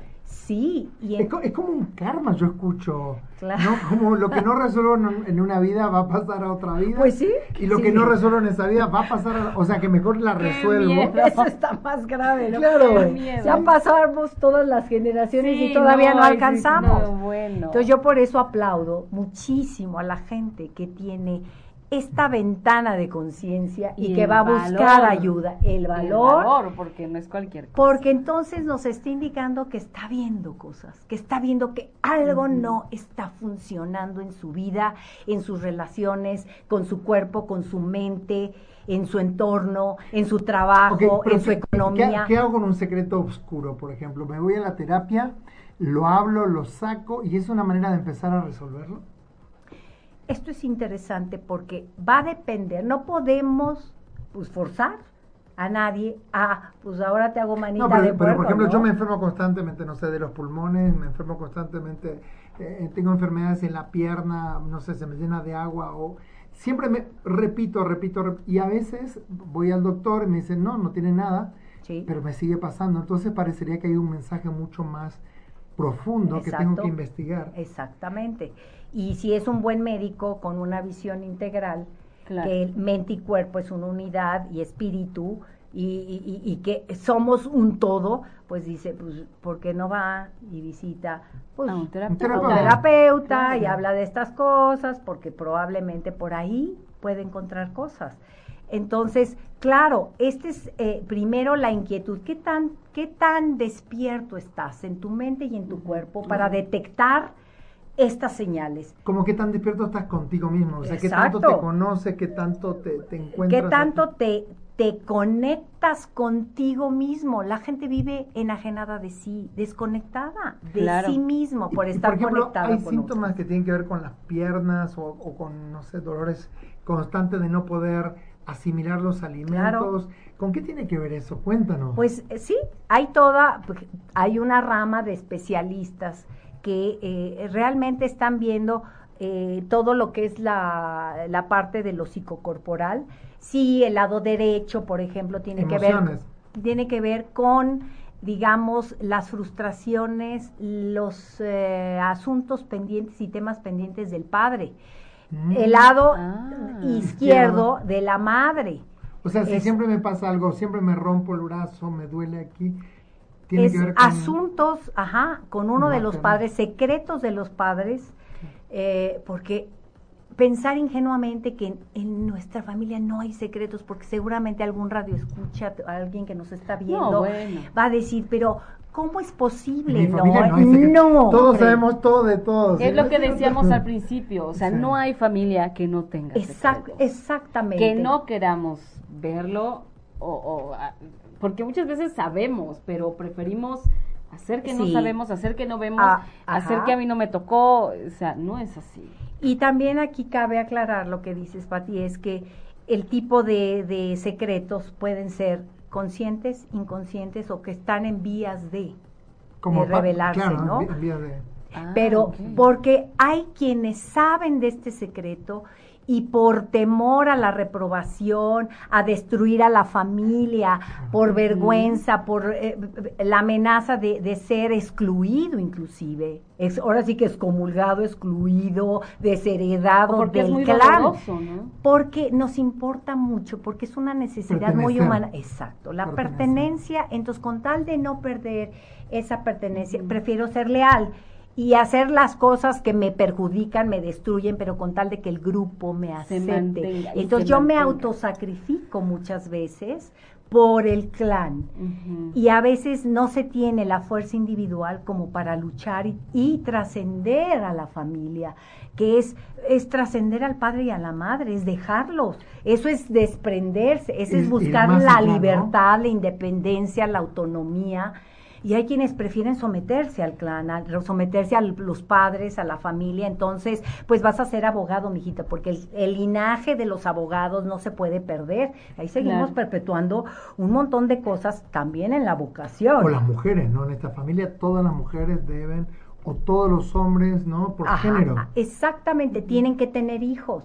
Sí. 0.52 0.92
Y 1.02 1.16
es, 1.16 1.30
como 1.30 1.70
un 1.70 1.86
karma, 1.96 2.36
yo 2.36 2.48
escucho. 2.48 3.20
Claro. 3.40 3.72
Como 3.90 4.16
lo 4.16 4.30
que 4.30 4.42
no 4.42 4.56
resuelvo 4.56 4.96
en 5.26 5.40
una 5.40 5.60
vida 5.60 5.88
va 5.88 6.00
a 6.00 6.08
pasar 6.08 6.44
a 6.44 6.52
otra 6.52 6.74
vida. 6.74 6.98
Pues 6.98 7.18
sí. 7.18 7.32
Y 7.58 7.68
lo 7.68 7.80
que 7.80 7.92
no 7.92 8.06
resuelvo 8.06 8.40
en 8.40 8.48
esa 8.48 8.68
vida 8.68 8.88
va 8.88 9.06
a 9.06 9.10
pasar 9.10 9.36
a 9.38 9.58
O 9.58 9.64
sea, 9.64 9.80
que 9.80 9.88
mejor 9.88 10.20
la 10.20 10.34
resuelvo. 10.34 10.94
Eso 11.26 11.46
está 11.46 11.80
más 11.82 12.06
grave, 12.06 12.50
¿no? 12.50 12.60
Claro. 12.60 13.14
Ya 13.16 13.58
pasamos 13.64 14.36
todas 14.36 14.68
las 14.68 14.90
generaciones 14.90 15.58
y 15.58 15.74
todavía 15.74 16.14
no, 16.14 16.24
alcanzamos. 16.24 17.20
bueno. 17.20 17.68
Entonces 17.68 17.88
yo 17.88 18.02
por 18.02 18.20
eso 18.20 18.40
aplaudo 18.40 19.08
muchísimo 19.12 20.00
a 20.00 20.04
la 20.04 20.18
gente 20.18 20.72
que 20.76 20.88
tiene 20.88 21.44
esta 21.92 22.30
ventana 22.30 22.96
de 22.96 23.10
conciencia 23.10 23.94
y, 23.98 24.16
que 24.16 24.26
va 24.26 24.40
a 24.40 24.44
buscar 24.44 25.04
ayuda, 25.04 25.58
el 25.62 25.88
valor, 25.88 26.72
porque 26.74 27.06
no 27.06 27.20
es 27.20 27.28
cualquier 27.28 27.66
cosa. 27.66 27.76
Porque 27.76 28.12
entonces 28.12 28.64
nos 28.64 28.86
está 28.86 29.10
indicando 29.10 29.68
que 29.68 29.76
está 29.76 30.08
viendo 30.08 30.58
cosas, 30.58 30.98
que 31.10 31.16
está 31.16 31.42
viendo 31.42 31.74
que 31.74 31.92
algo 32.02 32.48
no 32.48 32.88
está 32.92 33.32
funcionando 33.32 34.22
en 34.22 34.32
su 34.32 34.54
vida, 34.54 34.96
en 35.28 35.42
sus 35.42 35.62
relaciones, 35.62 36.48
con 36.70 36.86
su 36.86 37.04
cuerpo, 37.04 37.46
con 37.46 37.66
su 37.66 37.82
mente, 37.82 38.54
en 38.88 39.06
su 39.06 39.20
entorno, 39.20 39.98
en 40.14 40.26
su 40.26 40.40
trabajo, 40.40 41.24
en 41.26 41.42
su 41.42 41.52
economía. 41.52 42.24
¿qué, 42.26 42.36
¿Qué 42.36 42.40
hago 42.40 42.54
con 42.54 42.64
un 42.64 42.74
secreto 42.74 43.20
oscuro, 43.20 43.76
por 43.76 43.92
ejemplo? 43.92 44.26
Me 44.26 44.40
voy 44.40 44.54
a 44.54 44.62
la 44.62 44.78
terapia, 44.78 45.34
lo 45.78 46.08
hablo, 46.08 46.46
lo 46.46 46.64
saco 46.64 47.22
y 47.22 47.36
es 47.36 47.50
una 47.50 47.66
manera 47.66 47.90
de 47.90 47.98
empezar 47.98 48.32
a 48.32 48.40
resolverlo 48.40 49.11
esto 50.32 50.52
es 50.52 50.64
interesante 50.64 51.38
porque 51.38 51.88
va 52.08 52.20
a 52.20 52.24
depender, 52.24 52.84
no 52.84 53.04
podemos 53.04 53.94
pues 54.32 54.50
forzar 54.50 54.98
a 55.58 55.70
nadie 55.70 56.18
a, 56.34 56.72
pues 56.82 57.02
ahora 57.02 57.34
te 57.34 57.40
hago 57.40 57.58
manita 57.58 57.84
no, 57.84 57.90
pero, 57.90 58.02
de 58.02 58.14
pero 58.14 58.36
por 58.36 58.46
ejemplo, 58.46 58.70
yo 58.70 58.80
me 58.80 58.90
enfermo 58.90 59.20
constantemente, 59.20 59.86
no 59.86 59.96
sé, 59.96 60.10
de 60.10 60.20
los 60.20 60.32
pulmones, 60.32 60.96
me 60.96 61.06
enfermo 61.06 61.38
constantemente, 61.38 62.20
eh, 62.60 62.90
tengo 62.96 63.12
enfermedades 63.12 63.62
en 63.64 63.74
la 63.74 63.92
pierna, 63.92 64.60
no 64.60 64.80
sé, 64.80 64.96
se 64.96 65.06
me 65.06 65.18
llena 65.18 65.44
de 65.44 65.54
agua 65.54 65.96
o 65.96 66.18
siempre 66.54 66.90
me 66.90 67.08
repito, 67.24 67.84
repito, 67.84 68.38
y 68.48 68.60
a 68.60 68.66
veces 68.66 69.20
voy 69.30 69.72
al 69.72 69.84
doctor 69.84 70.24
y 70.24 70.28
me 70.28 70.38
dicen, 70.38 70.64
no, 70.64 70.78
no 70.78 70.92
tiene 70.92 71.12
nada, 71.12 71.54
pero 72.06 72.22
me 72.22 72.34
sigue 72.34 72.58
pasando. 72.58 73.00
Entonces 73.00 73.32
parecería 73.32 73.80
que 73.80 73.88
hay 73.88 73.96
un 73.96 74.10
mensaje 74.10 74.50
mucho 74.50 74.84
más 74.84 75.20
profundo 75.82 76.42
que 76.42 76.52
tengo 76.52 76.82
que 76.82 76.88
investigar. 76.88 77.52
Exactamente. 77.56 78.54
Y 78.94 79.16
si 79.16 79.34
es 79.34 79.48
un 79.48 79.62
buen 79.62 79.82
médico 79.82 80.40
con 80.40 80.58
una 80.58 80.82
visión 80.82 81.24
integral, 81.24 81.86
que 82.28 82.72
mente 82.76 83.14
y 83.14 83.18
cuerpo 83.18 83.60
es 83.60 83.72
una 83.72 83.88
unidad 83.88 84.50
y 84.52 84.62
espíritu, 84.62 85.42
y, 85.74 86.42
y, 86.44 86.56
que 86.58 86.94
somos 86.96 87.46
un 87.46 87.80
todo, 87.80 88.24
pues 88.48 88.66
dice, 88.66 88.94
pues, 88.94 89.24
¿por 89.40 89.62
qué 89.62 89.74
no 89.74 89.88
va 89.88 90.28
y 90.52 90.60
visita 90.60 91.22
pues, 91.56 91.72
un 91.72 91.90
terapeuta, 91.90 93.56
y 93.56 93.66
habla 93.66 93.94
de 93.94 94.04
estas 94.04 94.32
cosas? 94.32 95.00
Porque 95.00 95.32
probablemente 95.32 96.12
por 96.12 96.34
ahí 96.34 96.78
puede 97.00 97.22
encontrar 97.22 97.72
cosas. 97.72 98.18
Entonces, 98.72 99.38
claro, 99.60 100.12
este 100.18 100.50
es 100.50 100.72
eh, 100.78 101.04
primero 101.08 101.56
la 101.56 101.72
inquietud. 101.72 102.20
¿Qué 102.26 102.36
tan, 102.36 102.72
¿Qué 102.94 103.08
tan 103.08 103.58
despierto 103.58 104.38
estás 104.38 104.84
en 104.84 105.00
tu 105.00 105.10
mente 105.10 105.46
y 105.46 105.56
en 105.56 105.68
tu 105.68 105.84
cuerpo 105.84 106.24
para 106.24 106.50
detectar 106.50 107.34
estas 107.98 108.36
señales. 108.36 108.96
Como 109.04 109.24
que 109.24 109.34
tan 109.34 109.52
despierto 109.52 109.86
estás 109.86 110.06
contigo 110.06 110.50
mismo, 110.50 110.80
o 110.80 110.84
sea, 110.84 110.98
qué 110.98 111.10
tanto 111.10 111.40
te 111.40 111.58
conoces, 111.58 112.16
qué 112.16 112.28
tanto 112.28 112.76
te, 112.76 113.00
te 113.02 113.18
encuentras. 113.18 113.64
Qué 113.64 113.70
tanto 113.70 114.10
te, 114.10 114.46
te 114.76 114.98
conectas 115.00 116.08
contigo 116.08 116.90
mismo. 116.90 117.44
La 117.44 117.58
gente 117.58 117.88
vive 117.88 118.28
enajenada 118.34 119.00
de 119.00 119.10
sí, 119.10 119.50
desconectada 119.56 120.58
de 120.74 121.04
sí 121.06 121.20
mismo 121.20 121.70
por 121.70 121.88
estar 121.88 122.12
por 122.12 122.20
ejemplo, 122.20 122.52
Hay 122.56 122.80
síntomas 122.80 123.36
que 123.36 123.46
tienen 123.46 123.66
que 123.66 123.72
ver 123.72 123.86
con 123.86 124.02
las 124.02 124.14
piernas 124.28 124.98
o, 124.98 125.16
con, 125.38 125.72
no 125.72 125.84
sé, 125.84 126.00
dolores 126.00 126.50
constantes 126.84 127.40
de 127.42 127.50
no 127.50 127.66
poder 127.66 128.16
asimilar 128.46 129.02
los 129.02 129.24
alimentos. 129.24 130.10
¿Con 130.38 130.52
qué 130.52 130.62
tiene 130.62 130.88
que 130.88 130.98
ver 130.98 131.14
eso? 131.14 131.40
Cuéntanos. 131.40 131.96
Pues 131.96 132.24
eh, 132.30 132.40
sí, 132.40 132.56
hay 132.88 133.08
toda, 133.08 133.62
hay 134.16 134.40
una 134.40 134.62
rama 134.62 135.04
de 135.04 135.14
especialistas 135.14 136.26
que 136.62 137.00
eh, 137.02 137.48
realmente 137.52 138.06
están 138.06 138.40
viendo 138.40 138.84
eh, 139.20 139.64
todo 139.70 139.94
lo 139.94 140.12
que 140.12 140.26
es 140.26 140.40
la, 140.40 141.26
la, 141.30 141.48
parte 141.48 141.84
de 141.84 141.94
lo 141.94 142.06
psicocorporal. 142.06 143.06
Sí, 143.40 143.84
el 143.84 143.96
lado 143.96 144.20
derecho, 144.20 144.86
por 144.86 145.02
ejemplo, 145.02 145.42
tiene 145.42 145.68
que 145.68 145.78
ver 145.78 146.20
tiene 146.62 146.88
que 146.88 147.00
ver 147.00 147.28
con 147.34 147.90
digamos 148.22 148.96
las 149.02 149.32
frustraciones, 149.32 150.52
los 150.60 151.42
eh, 151.42 152.00
asuntos 152.02 152.64
pendientes 152.64 153.20
y 153.20 153.28
temas 153.28 153.60
pendientes 153.60 154.12
del 154.12 154.24
padre. 154.24 154.74
Mm. 155.32 155.52
El 155.54 155.72
lado 155.72 156.14
ah. 156.18 156.80
izquierdo 156.84 157.80
de 157.86 158.02
la 158.02 158.18
madre 158.18 158.82
O 159.24 159.30
sea, 159.30 159.46
si 159.46 159.60
siempre 159.62 159.88
me 159.88 160.00
pasa 160.00 160.30
algo, 160.30 160.52
siempre 160.52 160.82
me 160.82 160.94
rompo 160.96 161.34
el 161.34 161.42
brazo, 161.42 161.90
me 161.90 162.08
duele 162.08 162.40
aquí, 162.40 162.76
tiene 163.48 163.66
es 163.66 163.72
que 163.72 163.80
ver 163.80 163.94
con 163.94 164.06
asuntos, 164.06 164.92
ajá, 164.96 165.42
con 165.50 165.70
uno 165.70 165.90
de 165.90 166.00
los 166.00 166.18
padres, 166.18 166.54
secretos 166.54 167.22
de 167.22 167.32
los 167.32 167.50
padres, 167.50 168.14
eh, 168.70 169.22
porque 169.26 169.70
pensar 170.36 170.78
ingenuamente 170.78 171.56
que 171.56 171.76
en, 171.94 172.28
nuestra 172.28 172.64
familia 172.64 173.00
no 173.00 173.22
hay 173.22 173.34
secretos, 173.34 173.84
porque 173.84 174.06
seguramente 174.06 174.64
algún 174.64 174.90
radio 174.90 175.16
escucha, 175.16 175.74
alguien 175.86 176.26
que 176.26 176.36
nos 176.36 176.52
está 176.52 176.78
viendo, 176.78 177.26
va 177.78 177.86
a 177.86 177.90
decir, 177.90 178.26
pero 178.30 178.62
¿cómo 178.92 179.20
es 179.20 179.32
posible? 179.32 180.08
no, 180.08 181.10
no, 181.10 181.30
todos 181.30 181.58
sabemos 181.58 182.02
todo 182.02 182.24
de 182.24 182.38
todos. 182.38 182.82
Es 182.82 182.96
lo 182.96 183.10
que 183.10 183.20
decíamos 183.20 183.70
al 183.72 183.84
principio, 183.84 184.48
o 184.48 184.54
sea, 184.54 184.70
no 184.70 184.96
hay 184.96 185.14
familia 185.14 185.74
que 185.74 185.88
no 185.88 186.06
tenga 186.06 186.36
secretos. 186.36 187.00
Exactamente. 187.00 187.78
Que 187.78 187.96
no 187.96 188.26
queramos 188.26 188.80
verlo, 189.10 189.84
o, 190.20 190.76
porque 191.40 191.64
muchas 191.64 191.88
veces 191.88 192.14
sabemos, 192.14 192.82
pero 192.86 193.14
preferimos 193.14 193.82
hacer 194.32 194.64
que 194.64 194.74
no 194.74 194.88
sabemos, 194.88 195.32
hacer 195.32 195.56
que 195.56 195.66
no 195.66 195.78
vemos, 195.78 196.00
ah, 196.04 196.26
hacer 196.46 196.84
que 196.86 196.94
a 196.94 196.98
mí 196.98 197.06
no 197.06 197.16
me 197.16 197.28
tocó, 197.28 197.88
o 197.88 198.10
sea, 198.18 198.36
no 198.36 198.60
es 198.60 198.78
así. 198.78 199.10
Y 199.42 199.56
también 199.56 200.00
aquí 200.00 200.26
cabe 200.26 200.60
aclarar 200.60 201.08
lo 201.08 201.22
que 201.22 201.34
dices, 201.34 201.66
Pati, 201.66 202.00
es 202.00 202.18
que 202.18 202.44
el 202.88 203.06
tipo 203.06 203.44
de, 203.44 204.16
secretos 204.18 204.94
pueden 205.00 205.30
ser 205.30 205.64
conscientes, 205.92 206.66
inconscientes 206.74 207.52
o 207.52 207.62
que 207.62 207.70
están 207.70 208.06
en 208.06 208.24
vías 208.24 208.72
de, 208.72 208.96
revelarse, 209.62 210.50
¿no? 210.50 210.80
Pero 211.94 212.32
ah, 212.34 212.44
porque 212.56 213.10
hay 213.18 213.46
quienes 213.54 214.00
saben 214.00 214.60
de 214.60 214.70
este 214.70 214.90
secreto 214.92 215.64
y 216.08 216.22
por 216.22 216.64
temor 216.68 217.30
a 217.30 217.36
la 217.36 217.52
reprobación, 217.52 218.70
a 218.90 219.04
destruir 219.04 219.64
a 219.64 219.70
la 219.70 219.86
familia, 219.86 220.80
por 221.12 221.34
vergüenza, 221.34 222.26
por 222.26 222.54
eh, 222.54 222.78
la 223.20 223.40
amenaza 223.40 223.98
de, 223.98 224.36
ser 224.36 224.72
excluido 224.72 225.60
inclusive. 225.60 226.42
Es, 226.58 226.80
ahora 226.80 227.04
sí 227.04 227.16
que 227.16 227.26
es 227.26 227.38
comulgado, 227.38 228.04
excluido, 228.04 229.02
desheredado 229.20 230.26
del 230.28 230.64
clan. 230.64 231.14
Porque 231.82 232.30
nos 232.32 232.58
importa 232.58 233.16
mucho, 233.16 233.62
porque 233.62 233.86
es 233.86 233.98
una 233.98 234.14
necesidad 234.14 234.76
muy 234.76 235.00
humana. 235.00 235.30
Exacto, 235.34 235.94
la 235.94 236.12
pertenencia, 236.12 237.08
entonces 237.10 237.42
con 237.42 237.62
tal 237.62 237.86
de 237.86 237.98
no 237.98 238.22
perder 238.22 238.72
esa 239.12 239.44
pertenencia, 239.44 240.02
prefiero 240.08 240.48
ser 240.48 240.70
leal 240.70 241.14
y 241.56 241.74
hacer 241.74 242.10
las 242.10 242.36
cosas 242.36 242.82
que 242.82 242.94
me 242.94 243.12
perjudican, 243.12 243.90
me 243.90 244.02
destruyen, 244.02 244.58
pero 244.58 244.78
con 244.78 244.94
tal 244.94 245.10
de 245.10 245.22
que 245.22 245.30
el 245.30 245.40
grupo 245.40 245.94
me 245.94 246.14
acepte. 246.14 247.12
Entonces 247.16 247.50
yo 247.50 247.62
me 247.62 247.78
autosacrifico 247.78 249.02
muchas 249.02 249.50
veces 249.50 250.12
por 250.52 250.86
el 250.86 251.08
clan. 251.08 251.70
Y 252.36 252.50
a 252.50 252.60
veces 252.60 253.06
no 253.06 253.30
se 253.30 253.46
tiene 253.46 253.86
la 253.86 254.02
fuerza 254.02 254.36
individual 254.36 255.02
como 255.06 255.30
para 255.30 255.56
luchar 255.56 256.08
y, 256.34 256.58
trascender 256.58 257.64
a 257.64 257.74
la 257.74 257.88
familia, 257.88 258.56
que 258.98 259.18
es, 259.18 259.38
es 259.70 259.88
trascender 259.88 260.44
al 260.44 260.58
padre 260.58 260.84
y 260.84 260.90
a 260.90 260.98
la 260.98 261.14
madre, 261.14 261.54
es 261.54 261.64
dejarlos, 261.64 262.38
eso 262.66 262.90
es 262.90 263.12
desprenderse, 263.12 264.22
eso 264.22 264.36
es, 264.36 264.50
buscar 264.50 264.90
la 264.90 265.22
libertad, 265.22 266.02
la 266.02 266.10
independencia, 266.10 267.08
la 267.08 267.20
autonomía 267.20 268.14
y 268.64 268.76
hay 268.76 268.86
quienes 268.86 269.14
prefieren 269.14 269.56
someterse 269.56 270.22
al 270.22 270.34
clan, 270.34 270.70
someterse 271.04 271.56
a 271.56 271.62
los 271.62 272.04
padres, 272.04 272.60
a 272.60 272.64
la 272.64 272.78
familia, 272.78 273.28
entonces 273.28 273.84
pues 274.08 274.22
vas 274.22 274.40
a 274.40 274.46
ser 274.46 274.66
abogado, 274.66 275.10
mijita, 275.10 275.44
porque 275.44 275.80
el, 275.94 276.14
linaje 276.14 276.76
de 276.76 276.86
los 276.86 277.06
abogados 277.06 277.66
no 277.66 277.80
se 277.80 277.92
puede 277.92 278.22
perder. 278.22 278.72
Ahí 278.98 279.08
seguimos 279.08 279.52
perpetuando 279.52 280.26
un 280.58 280.72
montón 280.72 281.08
de 281.08 281.22
cosas 281.22 281.64
también 281.72 282.14
en 282.14 282.26
la 282.26 282.36
vocación. 282.36 283.04
O 283.04 283.10
las 283.10 283.24
mujeres, 283.24 283.70
¿no? 283.70 283.86
En 283.86 283.92
esta 283.92 284.10
familia 284.10 284.58
todas 284.58 284.84
las 284.84 284.94
mujeres 284.94 285.46
deben 285.48 285.88
o 286.24 286.36
todos 286.36 286.70
los 286.70 286.96
hombres, 286.96 287.48
¿no? 287.48 287.76
Por 287.76 287.88
género. 287.98 288.36
Exactamente, 288.56 289.42
tienen 289.42 289.78
que 289.78 289.88
tener 289.88 290.22
hijos. 290.22 290.64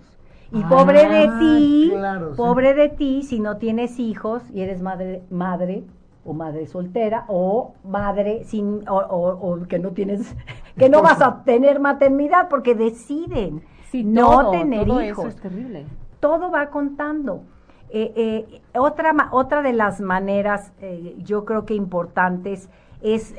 Y 0.52 0.62
ah, 0.62 0.68
pobre 0.68 1.08
de 1.08 1.28
ti, 1.40 1.92
pobre 2.36 2.74
de 2.74 2.88
ti 2.88 3.22
si 3.22 3.40
no 3.40 3.56
tienes 3.56 3.98
hijos 3.98 4.48
y 4.50 4.60
eres 4.60 4.80
madre, 4.80 5.22
madre 5.30 5.84
o 6.26 6.32
madre 6.32 6.66
soltera 6.66 7.24
o 7.28 7.74
madre 7.84 8.44
sin 8.44 8.84
o, 8.88 9.58
que 9.68 9.78
no 9.78 9.90
tienes 9.90 10.34
que 10.78 10.88
no 10.88 11.02
vas 11.02 11.20
a 11.22 11.44
tener 11.44 11.80
maternidad 11.80 12.48
porque 12.48 12.74
deciden 12.74 13.62
no 14.04 14.50
tener 14.50 14.88
hijos. 14.88 15.26
es 15.26 15.36
terrible. 15.36 15.86
Todo 16.20 16.50
va 16.50 16.70
contando. 16.70 17.42
Eh, 17.88 18.12
eh, 18.16 18.62
otra 18.78 19.14
otra 19.30 19.62
de 19.62 19.72
las 19.72 20.00
maneras 20.00 20.72
eh, 20.80 21.16
yo 21.18 21.44
creo 21.44 21.64
que 21.64 21.74
importantes 21.74 22.68
es 23.00 23.34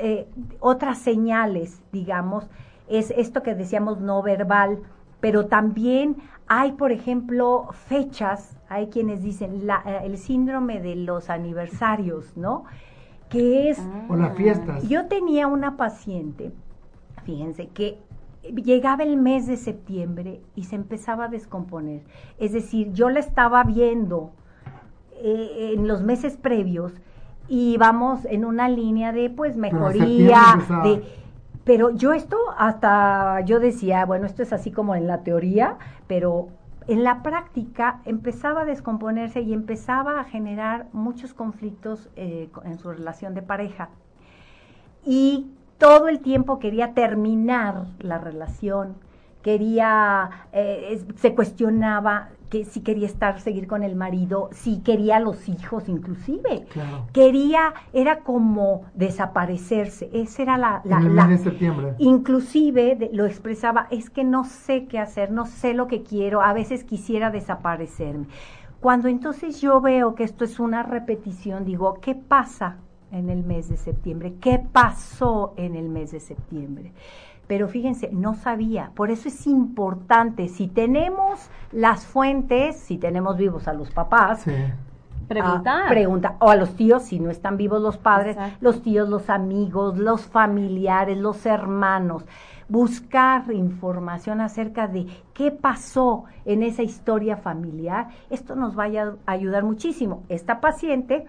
otras 0.60 1.00
señales, 1.00 1.82
digamos, 1.92 2.48
es 2.88 3.12
esto 3.12 3.44
que 3.44 3.56
decíamos 3.56 4.00
no 4.00 4.22
verbal, 4.22 4.80
pero 5.20 5.48
también 5.48 6.16
hay, 6.48 6.74
por 6.74 6.92
ejemplo, 6.92 7.68
fechas, 7.88 8.58
hay 8.70 8.88
quienes 8.88 9.22
dicen 9.22 9.68
la, 9.68 9.82
eh, 9.86 10.02
el 10.06 10.18
síndrome 10.18 10.80
de 10.80 10.96
los 10.96 11.30
aniversarios, 11.30 12.36
¿no? 12.38 12.64
Que 13.30 13.70
es... 13.70 13.82
o 14.08 14.16
las 14.16 14.36
fiestas. 14.36 14.88
Yo 14.88 15.08
tenía 15.08 15.48
una 15.48 15.76
paciente, 15.76 16.52
fíjense, 17.24 17.68
que 17.68 18.00
llegaba 18.56 19.04
el 19.04 19.18
mes 19.18 19.48
de 19.48 19.58
septiembre 19.58 20.42
y 20.56 20.64
se 20.64 20.76
empezaba 20.76 21.26
a 21.26 21.28
descomponer. 21.28 22.04
Es 22.40 22.54
decir, 22.54 22.94
yo 22.94 23.10
la 23.10 23.20
estaba 23.20 23.64
viendo 23.64 24.32
eh, 25.22 25.74
en 25.76 25.88
los 25.88 26.04
meses 26.04 26.38
previos 26.38 26.94
y 27.50 27.78
vamos 27.78 28.26
en 28.26 28.46
una 28.46 28.70
línea 28.70 29.12
de 29.12 29.30
pues 29.30 29.58
mejoría, 29.58 30.60
de 30.84 31.04
pero 31.68 31.92
yo 31.92 32.14
esto 32.14 32.38
hasta 32.58 33.42
yo 33.42 33.60
decía, 33.60 34.06
bueno, 34.06 34.26
esto 34.26 34.42
es 34.42 34.54
así 34.54 34.72
como 34.72 34.96
en 34.96 35.06
la 35.06 35.24
teoría, 35.24 35.76
pero 36.08 36.48
en 36.88 37.04
la 37.04 37.22
práctica 37.22 38.00
empezaba 38.06 38.62
a 38.62 38.66
descomponerse 38.66 39.42
y 39.42 39.52
empezaba 39.52 40.22
a 40.22 40.24
generar 40.24 40.88
muchos 40.94 41.34
conflictos 41.34 42.08
eh, 42.16 42.50
en 42.64 42.80
su 42.80 42.90
relación 42.90 43.34
de 43.34 43.42
pareja. 43.42 43.90
Y 45.06 45.52
todo 45.78 46.08
el 46.08 46.22
tiempo 46.22 46.58
quería 46.58 46.94
terminar 46.94 47.88
la 48.00 48.18
relación, 48.18 48.96
quería, 49.48 50.30
eh, 50.52 51.02
se 51.16 51.34
cuestionaba 51.34 52.32
que 52.50 52.66
si 52.66 52.82
quería 52.82 53.06
estar, 53.06 53.40
seguir 53.40 53.66
con 53.66 53.82
el 53.82 53.96
marido, 53.96 54.50
si 54.52 54.80
quería 54.80 55.22
los 55.22 55.48
hijos 55.48 55.88
inclusive. 55.88 56.66
Quería, 57.14 57.74
era 57.94 58.20
como 58.24 58.82
desaparecerse. 58.94 60.10
Esa 60.12 60.42
era 60.42 60.58
la... 60.58 60.82
la, 60.84 60.98
en 60.98 61.30
de 61.30 61.38
septiembre. 61.38 61.94
Inclusive 61.98 63.10
lo 63.14 63.26
expresaba, 63.26 63.88
es 63.90 64.10
que 64.10 64.26
no 64.26 64.44
sé 64.44 64.88
qué 64.88 65.00
hacer, 65.00 65.32
no 65.32 65.46
sé 65.46 65.74
lo 65.74 65.88
que 65.88 66.04
quiero, 66.04 66.42
a 66.42 66.52
veces 66.52 66.84
quisiera 66.84 67.32
desaparecerme. 67.32 68.28
Cuando 68.82 69.08
entonces 69.08 69.62
yo 69.62 69.80
veo 69.80 70.14
que 70.14 70.26
esto 70.26 70.44
es 70.44 70.60
una 70.60 70.84
repetición, 70.84 71.64
digo, 71.64 72.00
¿qué 72.02 72.16
pasa 72.16 72.80
en 73.12 73.30
el 73.30 73.44
mes 73.44 73.70
de 73.70 73.78
septiembre? 73.78 74.36
¿Qué 74.42 74.60
pasó 74.60 75.54
en 75.58 75.76
el 75.76 75.90
mes 75.90 76.12
de 76.12 76.20
septiembre? 76.20 76.94
pero 77.48 77.70
fíjense, 77.70 78.10
no 78.12 78.36
sabía. 78.36 78.92
Por 78.94 79.10
eso 79.10 79.30
es 79.30 79.48
importante, 79.48 80.50
si 80.50 80.68
tenemos 80.68 81.50
las 81.72 82.06
fuentes, 82.06 82.76
si 82.78 82.98
tenemos 82.98 83.38
vivos 83.38 83.68
a 83.68 83.74
los 83.74 83.90
papás, 83.90 84.46
Preguntar. 85.28 85.90
pregunta, 85.90 86.36
o 86.40 86.50
a 86.50 86.56
los 86.56 86.76
tíos, 86.76 87.04
si 87.04 87.20
no 87.20 87.30
están 87.30 87.58
vivos 87.58 87.82
los 87.82 87.98
padres, 87.98 88.38
los 88.62 88.82
tíos, 88.82 89.10
los 89.10 89.30
amigos, 89.30 89.98
los 89.98 90.26
familiares, 90.26 91.18
los 91.18 91.46
hermanos. 91.46 92.26
Buscar 92.70 93.52
información 93.52 94.42
acerca 94.42 94.88
de 94.88 95.08
qué 95.34 95.52
pasó 95.52 96.26
en 96.46 96.64
esa 96.64 96.84
historia 96.84 97.38
familiar. 97.38 98.10
Esto 98.30 98.56
nos 98.56 98.78
va 98.78 98.86
a 98.86 99.32
ayudar 99.32 99.64
muchísimo. 99.64 100.24
Esta 100.28 100.60
paciente 100.60 101.26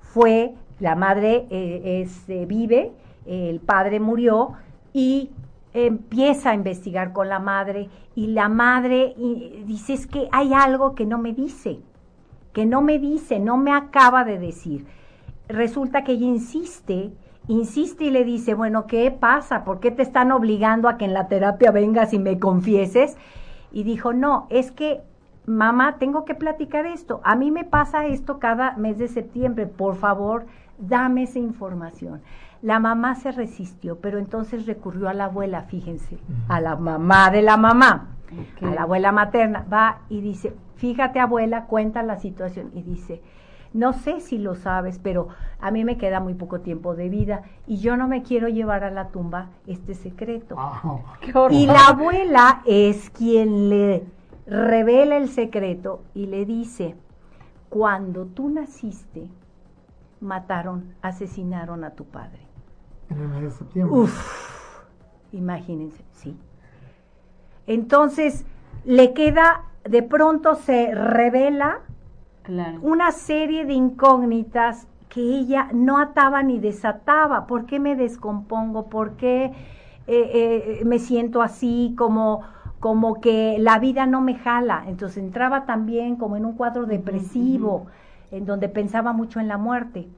fue, 0.00 0.54
la 0.80 0.94
madre 0.94 1.46
eh, 1.50 2.02
es, 2.02 2.28
eh, 2.28 2.46
vive, 2.46 2.92
el 3.26 3.60
padre 3.60 4.00
murió 4.00 4.52
y 4.92 5.30
empieza 5.74 6.50
a 6.50 6.54
investigar 6.54 7.12
con 7.12 7.28
la 7.28 7.38
madre 7.38 7.90
y 8.14 8.28
la 8.28 8.48
madre 8.48 9.14
dice 9.66 9.92
es 9.92 10.06
que 10.06 10.28
hay 10.32 10.54
algo 10.54 10.94
que 10.94 11.04
no 11.04 11.18
me 11.18 11.34
dice, 11.34 11.80
que 12.52 12.64
no 12.64 12.80
me 12.80 12.98
dice, 12.98 13.38
no 13.38 13.58
me 13.58 13.72
acaba 13.72 14.24
de 14.24 14.38
decir. 14.38 14.86
Resulta 15.48 16.04
que 16.04 16.12
ella 16.12 16.26
insiste, 16.26 17.12
insiste 17.48 18.04
y 18.04 18.10
le 18.10 18.24
dice, 18.24 18.54
bueno, 18.54 18.86
¿qué 18.86 19.10
pasa? 19.10 19.64
¿Por 19.64 19.78
qué 19.80 19.90
te 19.90 20.02
están 20.02 20.32
obligando 20.32 20.88
a 20.88 20.96
que 20.96 21.04
en 21.04 21.12
la 21.12 21.28
terapia 21.28 21.70
vengas 21.70 22.14
y 22.14 22.18
me 22.18 22.38
confieses? 22.38 23.16
Y 23.70 23.82
dijo, 23.82 24.12
no, 24.14 24.46
es 24.48 24.70
que 24.70 25.02
mamá, 25.48 25.96
tengo 25.98 26.24
que 26.24 26.34
platicar 26.34 26.86
esto. 26.86 27.20
A 27.24 27.34
mí 27.34 27.50
me 27.50 27.64
pasa 27.64 28.06
esto 28.06 28.38
cada 28.38 28.76
mes 28.76 28.98
de 28.98 29.08
septiembre. 29.08 29.66
Por 29.66 29.96
favor, 29.96 30.46
dame 30.78 31.24
esa 31.24 31.38
información 31.38 32.22
La 32.62 32.80
mamá 32.80 33.14
se 33.14 33.32
resistió, 33.32 33.98
pero 34.00 34.18
entonces 34.18 34.66
recurrió 34.66 35.08
a 35.08 35.14
la 35.14 35.26
abuela, 35.26 35.62
fíjense, 35.62 36.18
a 36.48 36.60
la 36.60 36.76
mamá 36.76 37.30
de 37.30 37.42
la 37.42 37.56
mamá, 37.56 38.16
a 38.60 38.66
la 38.66 38.82
abuela 38.82 39.12
materna. 39.12 39.64
Va 39.72 40.00
y 40.08 40.20
dice, 40.20 40.54
fíjate 40.74 41.20
abuela, 41.20 41.66
cuenta 41.66 42.02
la 42.02 42.18
situación 42.18 42.70
y 42.74 42.82
dice, 42.82 43.22
no 43.72 43.92
sé 43.92 44.20
si 44.20 44.38
lo 44.38 44.54
sabes, 44.54 44.98
pero 44.98 45.28
a 45.60 45.70
mí 45.70 45.84
me 45.84 45.98
queda 45.98 46.20
muy 46.20 46.34
poco 46.34 46.60
tiempo 46.60 46.96
de 46.96 47.08
vida 47.08 47.42
y 47.66 47.78
yo 47.78 47.96
no 47.96 48.08
me 48.08 48.22
quiero 48.22 48.48
llevar 48.48 48.82
a 48.82 48.90
la 48.90 49.08
tumba 49.08 49.50
este 49.66 49.94
secreto. 49.94 50.56
Ah, 50.58 50.98
y 51.50 51.66
la 51.66 51.88
abuela 51.88 52.62
es 52.66 53.10
quien 53.10 53.68
le 53.68 54.04
revela 54.46 55.16
el 55.16 55.28
secreto 55.28 56.02
y 56.14 56.26
le 56.26 56.46
dice, 56.46 56.96
cuando 57.68 58.26
tú 58.26 58.48
naciste, 58.48 59.28
mataron, 60.20 60.94
asesinaron 61.02 61.84
a 61.84 61.90
tu 61.90 62.04
padre. 62.04 62.40
En 63.10 63.18
el 63.20 63.28
mes 63.28 63.42
de 63.42 63.50
septiembre. 63.50 63.98
Uf, 63.98 64.84
imagínense, 65.32 66.04
sí. 66.12 66.36
Entonces, 67.66 68.44
le 68.84 69.12
queda, 69.14 69.64
de 69.84 70.02
pronto 70.02 70.54
se 70.54 70.94
revela 70.94 71.80
una 72.80 73.12
serie 73.12 73.66
de 73.66 73.74
incógnitas 73.74 74.88
que 75.08 75.20
ella 75.20 75.68
no 75.72 75.98
ataba 75.98 76.42
ni 76.42 76.58
desataba. 76.58 77.46
¿Por 77.46 77.66
qué 77.66 77.78
me 77.78 77.94
descompongo? 77.94 78.88
¿Por 78.88 79.16
qué 79.16 79.44
eh, 79.44 79.52
eh, 80.06 80.82
me 80.86 80.98
siento 80.98 81.42
así 81.42 81.94
como 81.98 82.42
como 82.80 83.20
que 83.20 83.56
la 83.58 83.78
vida 83.78 84.06
no 84.06 84.20
me 84.20 84.34
jala. 84.34 84.84
Entonces 84.86 85.18
entraba 85.18 85.66
también 85.66 86.16
como 86.16 86.36
en 86.36 86.44
un 86.44 86.52
cuadro 86.54 86.86
depresivo, 86.86 87.86
en 88.30 88.46
donde 88.46 88.68
pensaba 88.68 89.12
mucho 89.12 89.40
en 89.40 89.48
la 89.48 89.58
muerte. 89.58 90.08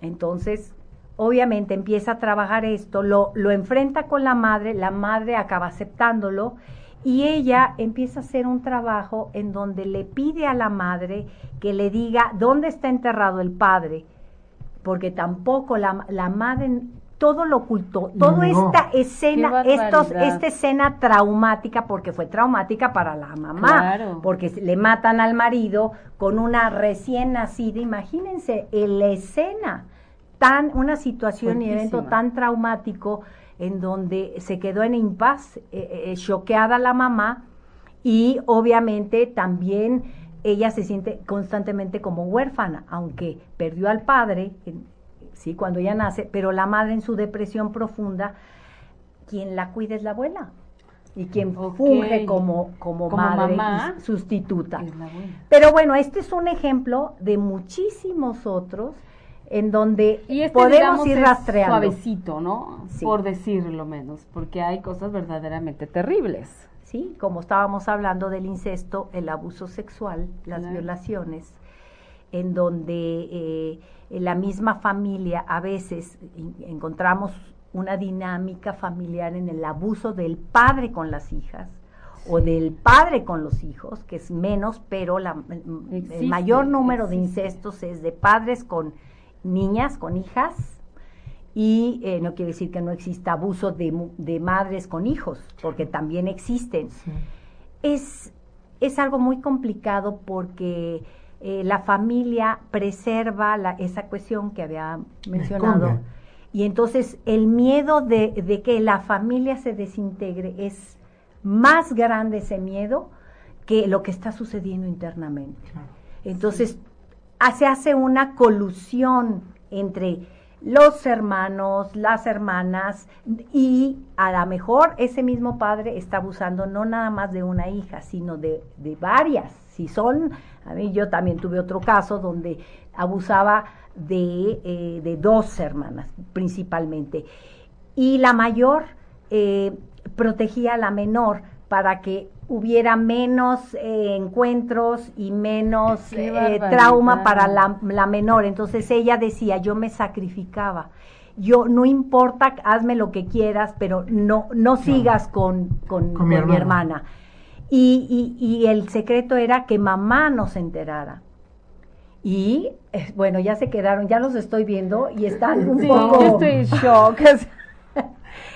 Entonces, 0.00 0.74
obviamente 1.16 1.74
empieza 1.74 2.12
a 2.12 2.18
trabajar 2.18 2.64
esto, 2.64 3.02
lo, 3.02 3.32
lo 3.34 3.50
enfrenta 3.50 4.04
con 4.04 4.24
la 4.24 4.34
madre, 4.34 4.74
la 4.74 4.90
madre 4.90 5.36
acaba 5.36 5.66
aceptándolo 5.66 6.56
y 7.04 7.24
ella 7.24 7.74
empieza 7.78 8.20
a 8.20 8.22
hacer 8.22 8.46
un 8.46 8.62
trabajo 8.62 9.30
en 9.32 9.52
donde 9.52 9.86
le 9.86 10.04
pide 10.04 10.46
a 10.46 10.54
la 10.54 10.68
madre 10.68 11.26
que 11.60 11.72
le 11.72 11.90
diga 11.90 12.32
dónde 12.38 12.68
está 12.68 12.88
enterrado 12.88 13.40
el 13.40 13.50
padre, 13.50 14.04
porque 14.82 15.10
tampoco 15.10 15.76
la, 15.76 16.06
la 16.08 16.28
madre 16.28 16.80
todo 17.22 17.44
lo 17.44 17.58
ocultó, 17.58 18.10
toda 18.18 18.48
esta 18.48 18.90
escena, 18.92 19.62
estos, 19.62 20.10
esta 20.10 20.48
escena 20.48 20.98
traumática, 20.98 21.86
porque 21.86 22.12
fue 22.12 22.26
traumática 22.26 22.92
para 22.92 23.14
la 23.14 23.36
mamá, 23.36 23.96
porque 24.24 24.50
le 24.50 24.76
matan 24.76 25.20
al 25.20 25.32
marido 25.32 25.92
con 26.18 26.40
una 26.40 26.68
recién 26.68 27.34
nacida, 27.34 27.78
imagínense 27.78 28.66
la 28.72 29.06
escena, 29.06 29.84
tan, 30.40 30.72
una 30.74 30.96
situación 30.96 31.62
y 31.62 31.70
evento 31.70 32.02
tan 32.02 32.34
traumático 32.34 33.20
en 33.60 33.80
donde 33.80 34.34
se 34.38 34.58
quedó 34.58 34.82
en 34.82 34.96
impas, 34.96 35.58
eh, 35.58 35.62
eh, 35.70 36.02
eh, 36.06 36.16
choqueada 36.16 36.80
la 36.80 36.92
mamá 36.92 37.44
y 38.02 38.40
obviamente 38.46 39.28
también 39.28 40.02
ella 40.42 40.72
se 40.72 40.82
siente 40.82 41.20
constantemente 41.24 42.00
como 42.00 42.24
huérfana, 42.24 42.82
aunque 42.88 43.38
perdió 43.56 43.88
al 43.88 44.02
padre, 44.02 44.50
¿sí? 45.42 45.54
Cuando 45.54 45.80
ella 45.80 45.94
nace, 45.94 46.28
pero 46.30 46.52
la 46.52 46.66
madre 46.66 46.92
en 46.92 47.00
su 47.02 47.16
depresión 47.16 47.72
profunda, 47.72 48.34
quien 49.26 49.56
la 49.56 49.70
cuida 49.70 49.96
es 49.96 50.02
la 50.02 50.10
abuela. 50.10 50.50
Y 51.14 51.26
quien 51.26 51.52
funge 51.52 52.24
como, 52.24 52.70
como, 52.78 53.10
madre 53.10 53.58
sustituta. 54.00 54.82
Pero 55.50 55.70
bueno, 55.70 55.94
este 55.94 56.20
es 56.20 56.32
un 56.32 56.48
ejemplo 56.48 57.16
de 57.20 57.36
muchísimos 57.36 58.46
otros 58.46 58.94
en 59.50 59.70
donde 59.70 60.24
y 60.28 60.40
este, 60.40 60.54
podemos 60.54 61.06
ir 61.06 61.18
rastreando. 61.18 61.76
Suavecito, 61.76 62.40
¿no? 62.40 62.86
Por 63.02 63.22
decirlo 63.22 63.84
menos, 63.84 64.26
porque 64.32 64.62
hay 64.62 64.80
cosas 64.80 65.12
verdaderamente 65.12 65.86
terribles. 65.86 66.48
Sí, 66.84 67.14
como 67.20 67.40
estábamos 67.40 67.88
hablando 67.88 68.30
del 68.30 68.46
incesto, 68.46 69.10
el 69.12 69.28
abuso 69.28 69.66
sexual, 69.66 70.28
las 70.46 70.66
violaciones, 70.70 71.52
en 72.32 72.54
donde 72.54 73.28
eh, 73.30 73.80
la 74.10 74.34
misma 74.34 74.76
familia 74.76 75.44
a 75.46 75.60
veces 75.60 76.18
encontramos 76.66 77.32
una 77.72 77.96
dinámica 77.96 78.72
familiar 78.74 79.34
en 79.36 79.48
el 79.48 79.64
abuso 79.64 80.12
del 80.12 80.36
padre 80.36 80.92
con 80.92 81.10
las 81.10 81.32
hijas 81.32 81.68
o 82.28 82.40
del 82.40 82.72
padre 82.72 83.24
con 83.24 83.42
los 83.42 83.64
hijos, 83.64 84.04
que 84.04 84.16
es 84.16 84.30
menos, 84.30 84.80
pero 84.88 85.18
la, 85.18 85.42
el 85.90 86.28
mayor 86.28 86.66
número 86.66 87.08
de 87.08 87.16
incestos 87.16 87.82
es 87.82 88.02
de 88.02 88.12
padres 88.12 88.64
con 88.64 88.94
niñas, 89.42 89.98
con 89.98 90.16
hijas, 90.16 90.54
y 91.54 92.00
eh, 92.04 92.20
no 92.20 92.34
quiere 92.34 92.52
decir 92.52 92.70
que 92.70 92.80
no 92.80 92.92
exista 92.92 93.32
abuso 93.32 93.72
de, 93.72 93.92
de 94.18 94.40
madres 94.40 94.86
con 94.86 95.06
hijos, 95.06 95.44
porque 95.60 95.84
también 95.84 96.28
existen. 96.28 96.88
Es, 97.82 98.32
es 98.80 98.98
algo 98.98 99.18
muy 99.18 99.40
complicado 99.40 100.20
porque 100.24 101.02
eh, 101.44 101.64
la 101.64 101.80
familia 101.80 102.60
preserva 102.70 103.56
la, 103.56 103.72
esa 103.72 104.04
cuestión 104.04 104.52
que 104.52 104.62
había 104.62 105.00
mencionado. 105.28 105.98
Y 106.52 106.62
entonces 106.62 107.18
el 107.26 107.48
miedo 107.48 108.00
de, 108.00 108.62
que 108.64 108.78
la 108.78 109.00
familia 109.00 109.56
se 109.56 109.72
desintegre 109.72 110.54
es 110.58 110.96
más 111.42 111.94
grande 111.94 112.38
ese 112.38 112.58
miedo 112.58 113.10
que 113.66 113.88
lo 113.88 114.04
que 114.04 114.12
está 114.12 114.30
sucediendo 114.30 114.86
internamente. 114.86 115.72
Entonces 116.24 116.78
se 117.56 117.66
hace 117.66 117.96
una 117.96 118.36
colusión 118.36 119.42
entre 119.72 120.28
los 120.60 121.04
hermanos, 121.06 121.96
las 121.96 122.26
hermanas, 122.26 123.08
y 123.52 123.98
a 124.16 124.30
lo 124.30 124.46
mejor 124.46 124.94
ese 124.96 125.24
mismo 125.24 125.58
padre 125.58 125.98
está 125.98 126.18
abusando 126.18 126.66
no 126.66 126.84
nada 126.84 127.10
más 127.10 127.32
de 127.32 127.42
una 127.42 127.68
hija, 127.68 128.00
sino 128.00 128.36
de, 128.36 128.62
de 128.76 128.94
varias. 128.94 129.61
Si 129.72 129.88
son 129.88 130.32
a 130.64 130.74
mí 130.74 130.92
yo 130.92 131.08
también 131.08 131.38
tuve 131.38 131.58
otro 131.58 131.80
caso 131.80 132.18
donde 132.18 132.58
abusaba 132.94 133.64
de, 133.94 134.60
eh, 134.64 135.00
de 135.02 135.16
dos 135.16 135.58
hermanas 135.60 136.08
principalmente. 136.32 137.24
Y 137.94 138.18
la 138.18 138.32
mayor 138.32 138.84
eh, 139.30 139.76
protegía 140.16 140.74
a 140.74 140.78
la 140.78 140.90
menor 140.90 141.42
para 141.68 142.00
que 142.00 142.30
hubiera 142.48 142.96
menos 142.96 143.74
eh, 143.74 144.16
encuentros 144.16 145.10
y 145.16 145.30
menos 145.30 146.00
trauma 146.70 147.22
para 147.22 147.48
la, 147.48 147.78
la, 147.82 148.06
menor. 148.06 148.44
Entonces 148.44 148.90
ella 148.90 149.16
decía, 149.16 149.56
yo 149.56 149.74
me 149.74 149.88
sacrificaba. 149.88 150.90
Yo, 151.38 151.66
no 151.66 151.86
importa, 151.86 152.56
hazme 152.62 152.94
lo 152.94 153.10
que 153.10 153.24
quieras, 153.24 153.74
pero 153.78 154.04
no, 154.06 154.48
no 154.54 154.76
sigas 154.76 155.28
con, 155.28 155.68
con, 155.86 156.12
mi 156.28 156.54
hermana. 156.54 157.04
Y, 157.74 158.36
y, 158.38 158.66
el 158.66 158.90
secreto 158.90 159.34
era 159.34 159.64
que 159.64 159.78
mamá 159.78 160.28
no 160.28 160.46
se 160.46 160.58
enterara. 160.58 161.22
Y 162.22 162.68
bueno, 163.16 163.40
ya 163.40 163.56
se 163.56 163.70
quedaron, 163.70 164.08
ya 164.08 164.18
los 164.18 164.34
estoy 164.34 164.66
viendo 164.66 165.08
y 165.08 165.24
están 165.24 165.66
un 165.66 165.88
poco. 165.88 166.22
estoy 166.22 166.50
en 166.50 166.64
shock. 166.66 167.18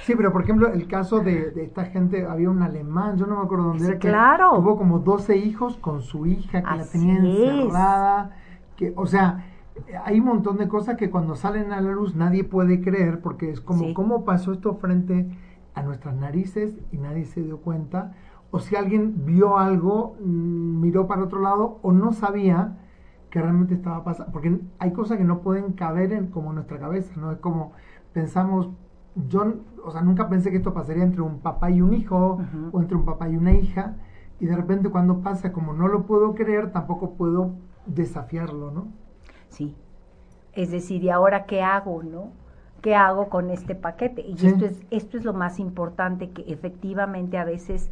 Sí, 0.04 0.14
pero 0.16 0.32
por 0.32 0.42
ejemplo, 0.42 0.72
el 0.72 0.86
caso 0.86 1.18
de, 1.20 1.52
esta 1.56 1.86
gente, 1.86 2.26
había 2.26 2.48
un 2.48 2.62
alemán, 2.62 3.16
yo 3.16 3.26
no 3.26 3.38
me 3.38 3.44
acuerdo 3.44 3.64
dónde 3.64 3.86
era, 3.86 3.98
que 3.98 4.08
claro. 4.08 4.52
tuvo 4.54 4.76
como 4.76 5.00
12 5.00 5.36
hijos 5.36 5.76
con 5.78 6.00
su 6.00 6.26
hija, 6.26 6.62
que 6.62 6.76
la 6.76 6.84
tenía 6.84 7.16
encerrada. 7.16 8.30
Que, 8.76 8.92
o 8.94 9.06
sea, 9.06 9.44
hay 10.04 10.20
un 10.20 10.26
montón 10.26 10.58
de 10.58 10.68
cosas 10.68 10.96
que 10.96 11.10
cuando 11.10 11.34
salen 11.34 11.72
a 11.72 11.80
la 11.80 11.90
luz 11.90 12.14
nadie 12.14 12.44
puede 12.44 12.80
creer, 12.82 13.20
porque 13.20 13.50
es 13.50 13.60
como, 13.60 13.94
¿cómo 13.94 14.24
pasó 14.24 14.52
esto 14.52 14.74
frente 14.76 15.26
a 15.74 15.82
nuestras 15.82 16.14
narices 16.14 16.78
y 16.92 16.98
nadie 16.98 17.24
se 17.24 17.42
dio 17.42 17.58
cuenta? 17.58 18.12
O 18.56 18.58
si 18.58 18.74
alguien 18.74 19.26
vio 19.26 19.58
algo, 19.58 20.16
mm, 20.18 20.80
miró 20.80 21.06
para 21.06 21.22
otro 21.22 21.40
lado 21.42 21.78
o 21.82 21.92
no 21.92 22.14
sabía 22.14 22.78
que 23.28 23.42
realmente 23.42 23.74
estaba 23.74 24.02
pasando. 24.02 24.32
Porque 24.32 24.58
hay 24.78 24.92
cosas 24.92 25.18
que 25.18 25.24
no 25.24 25.40
pueden 25.40 25.74
caber 25.74 26.14
en 26.14 26.28
como 26.28 26.54
nuestra 26.54 26.78
cabeza, 26.78 27.12
¿no? 27.20 27.32
Es 27.32 27.38
como 27.38 27.72
pensamos, 28.14 28.70
yo, 29.28 29.56
o 29.84 29.90
sea, 29.90 30.00
nunca 30.00 30.30
pensé 30.30 30.50
que 30.50 30.56
esto 30.56 30.72
pasaría 30.72 31.04
entre 31.04 31.20
un 31.20 31.40
papá 31.40 31.70
y 31.70 31.82
un 31.82 31.92
hijo 31.92 32.38
o 32.72 32.80
entre 32.80 32.96
un 32.96 33.04
papá 33.04 33.28
y 33.28 33.36
una 33.36 33.52
hija. 33.52 33.96
Y 34.40 34.46
de 34.46 34.56
repente 34.56 34.88
cuando 34.88 35.20
pasa, 35.20 35.52
como 35.52 35.74
no 35.74 35.86
lo 35.86 36.06
puedo 36.06 36.34
creer, 36.34 36.72
tampoco 36.72 37.10
puedo 37.10 37.50
desafiarlo, 37.84 38.70
¿no? 38.70 38.86
Sí. 39.50 39.76
Es 40.54 40.70
decir, 40.70 41.04
¿y 41.04 41.10
ahora 41.10 41.44
qué 41.44 41.62
hago, 41.62 42.02
no? 42.02 42.30
¿Qué 42.80 42.94
hago 42.94 43.28
con 43.28 43.50
este 43.50 43.74
paquete? 43.74 44.22
Y 44.22 44.46
esto, 44.46 44.64
es, 44.64 44.80
esto 44.90 45.18
es 45.18 45.24
lo 45.26 45.34
más 45.34 45.58
importante, 45.58 46.30
que 46.30 46.50
efectivamente 46.50 47.36
a 47.36 47.44
veces 47.44 47.90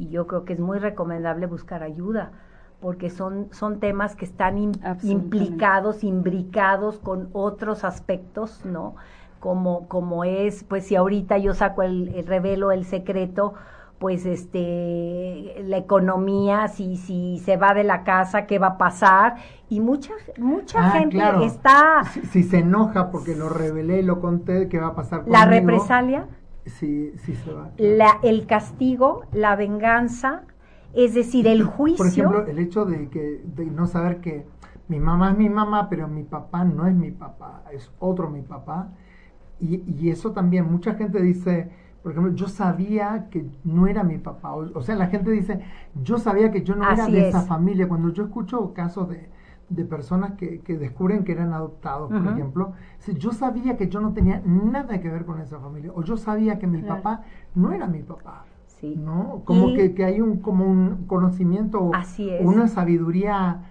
y 0.00 0.08
yo 0.08 0.26
creo 0.26 0.44
que 0.46 0.54
es 0.54 0.60
muy 0.60 0.78
recomendable 0.78 1.46
buscar 1.46 1.82
ayuda 1.82 2.32
porque 2.80 3.10
son, 3.10 3.48
son 3.52 3.78
temas 3.78 4.16
que 4.16 4.24
están 4.24 4.56
implicados, 5.02 6.02
imbricados 6.02 6.98
con 6.98 7.28
otros 7.34 7.84
aspectos, 7.84 8.64
¿no? 8.64 8.96
Como, 9.38 9.86
como 9.88 10.24
es, 10.24 10.64
pues 10.64 10.86
si 10.86 10.96
ahorita 10.96 11.36
yo 11.36 11.52
saco 11.52 11.82
el, 11.82 12.24
revelo 12.26 12.72
el 12.72 12.86
secreto, 12.86 13.52
pues 13.98 14.24
este 14.24 15.56
la 15.62 15.76
economía 15.76 16.68
si 16.68 16.96
si 16.96 17.38
se 17.44 17.58
va 17.58 17.74
de 17.74 17.84
la 17.84 18.02
casa 18.02 18.46
qué 18.46 18.58
va 18.58 18.68
a 18.68 18.78
pasar 18.78 19.34
y 19.68 19.80
mucha 19.80 20.14
mucha 20.38 20.78
ah, 20.86 20.90
gente 20.92 21.22
está 21.44 22.04
si, 22.32 22.42
se 22.42 22.60
enoja 22.60 23.10
porque 23.10 23.36
lo 23.36 23.50
revelé 23.50 24.02
lo 24.02 24.22
conté 24.22 24.70
qué 24.70 24.80
va 24.80 24.86
a 24.86 24.94
pasar 24.94 25.24
conmigo, 25.24 25.38
la 25.38 25.44
represalia 25.44 26.26
sí 26.70 27.12
sí 27.24 27.34
se 27.34 27.52
va 27.52 27.70
la, 27.76 28.18
el 28.22 28.46
castigo 28.46 29.24
la 29.32 29.56
venganza 29.56 30.42
es 30.94 31.14
decir 31.14 31.46
el 31.46 31.64
juicio 31.64 31.98
por 31.98 32.06
ejemplo 32.06 32.46
el 32.46 32.58
hecho 32.58 32.84
de 32.84 33.08
que 33.08 33.42
de 33.44 33.66
no 33.66 33.86
saber 33.86 34.20
que 34.20 34.46
mi 34.88 34.98
mamá 34.98 35.32
es 35.32 35.38
mi 35.38 35.48
mamá 35.48 35.88
pero 35.88 36.08
mi 36.08 36.22
papá 36.22 36.64
no 36.64 36.86
es 36.86 36.94
mi 36.94 37.10
papá 37.10 37.64
es 37.72 37.90
otro 37.98 38.30
mi 38.30 38.42
papá 38.42 38.92
y, 39.60 39.82
y 39.86 40.10
eso 40.10 40.32
también 40.32 40.70
mucha 40.70 40.94
gente 40.94 41.20
dice 41.20 41.70
por 42.02 42.12
ejemplo, 42.12 42.32
yo 42.32 42.48
sabía 42.48 43.28
que 43.30 43.44
no 43.62 43.86
era 43.86 44.02
mi 44.02 44.16
papá. 44.16 44.54
O, 44.54 44.80
sea, 44.80 44.94
la 44.94 45.08
gente 45.08 45.30
dice, 45.30 45.60
yo 46.02 46.18
sabía 46.18 46.50
que 46.50 46.62
yo 46.62 46.74
no 46.74 46.90
era 46.90 47.06
de 47.06 47.28
esa 47.28 47.42
familia. 47.42 47.88
Cuando 47.88 48.08
yo 48.08 48.24
escucho 48.24 48.72
casos 48.72 49.10
de, 49.10 49.28
de 49.70 49.84
personas 49.84 50.32
que, 50.32 50.60
que, 50.60 50.76
descubren 50.76 51.24
que 51.24 51.32
eran 51.32 51.54
adoptados, 51.54 52.10
por 52.10 52.32
ejemplo, 52.32 52.72
yo 53.16 53.32
sabía 53.32 53.76
que 53.76 53.88
yo 53.88 54.00
no 54.00 54.12
tenía 54.12 54.42
nada 54.44 55.00
que 55.00 55.08
ver 55.08 55.24
con 55.24 55.40
esa 55.40 55.58
familia. 55.58 55.92
O 55.94 56.02
yo 56.02 56.16
sabía 56.16 56.58
que 56.58 56.66
mi 56.66 56.82
papá 56.82 57.22
no 57.54 57.72
era 57.72 57.86
mi 57.86 58.02
papá. 58.02 58.44
Sí. 58.66 58.96
¿No? 58.96 59.42
Como 59.44 59.74
que, 59.74 59.94
que, 59.94 60.04
hay 60.04 60.20
un, 60.20 60.38
como 60.38 60.64
un 60.66 61.06
conocimiento, 61.06 61.90
Así 61.94 62.28
es. 62.30 62.44
una 62.44 62.66
sabiduría 62.66 63.62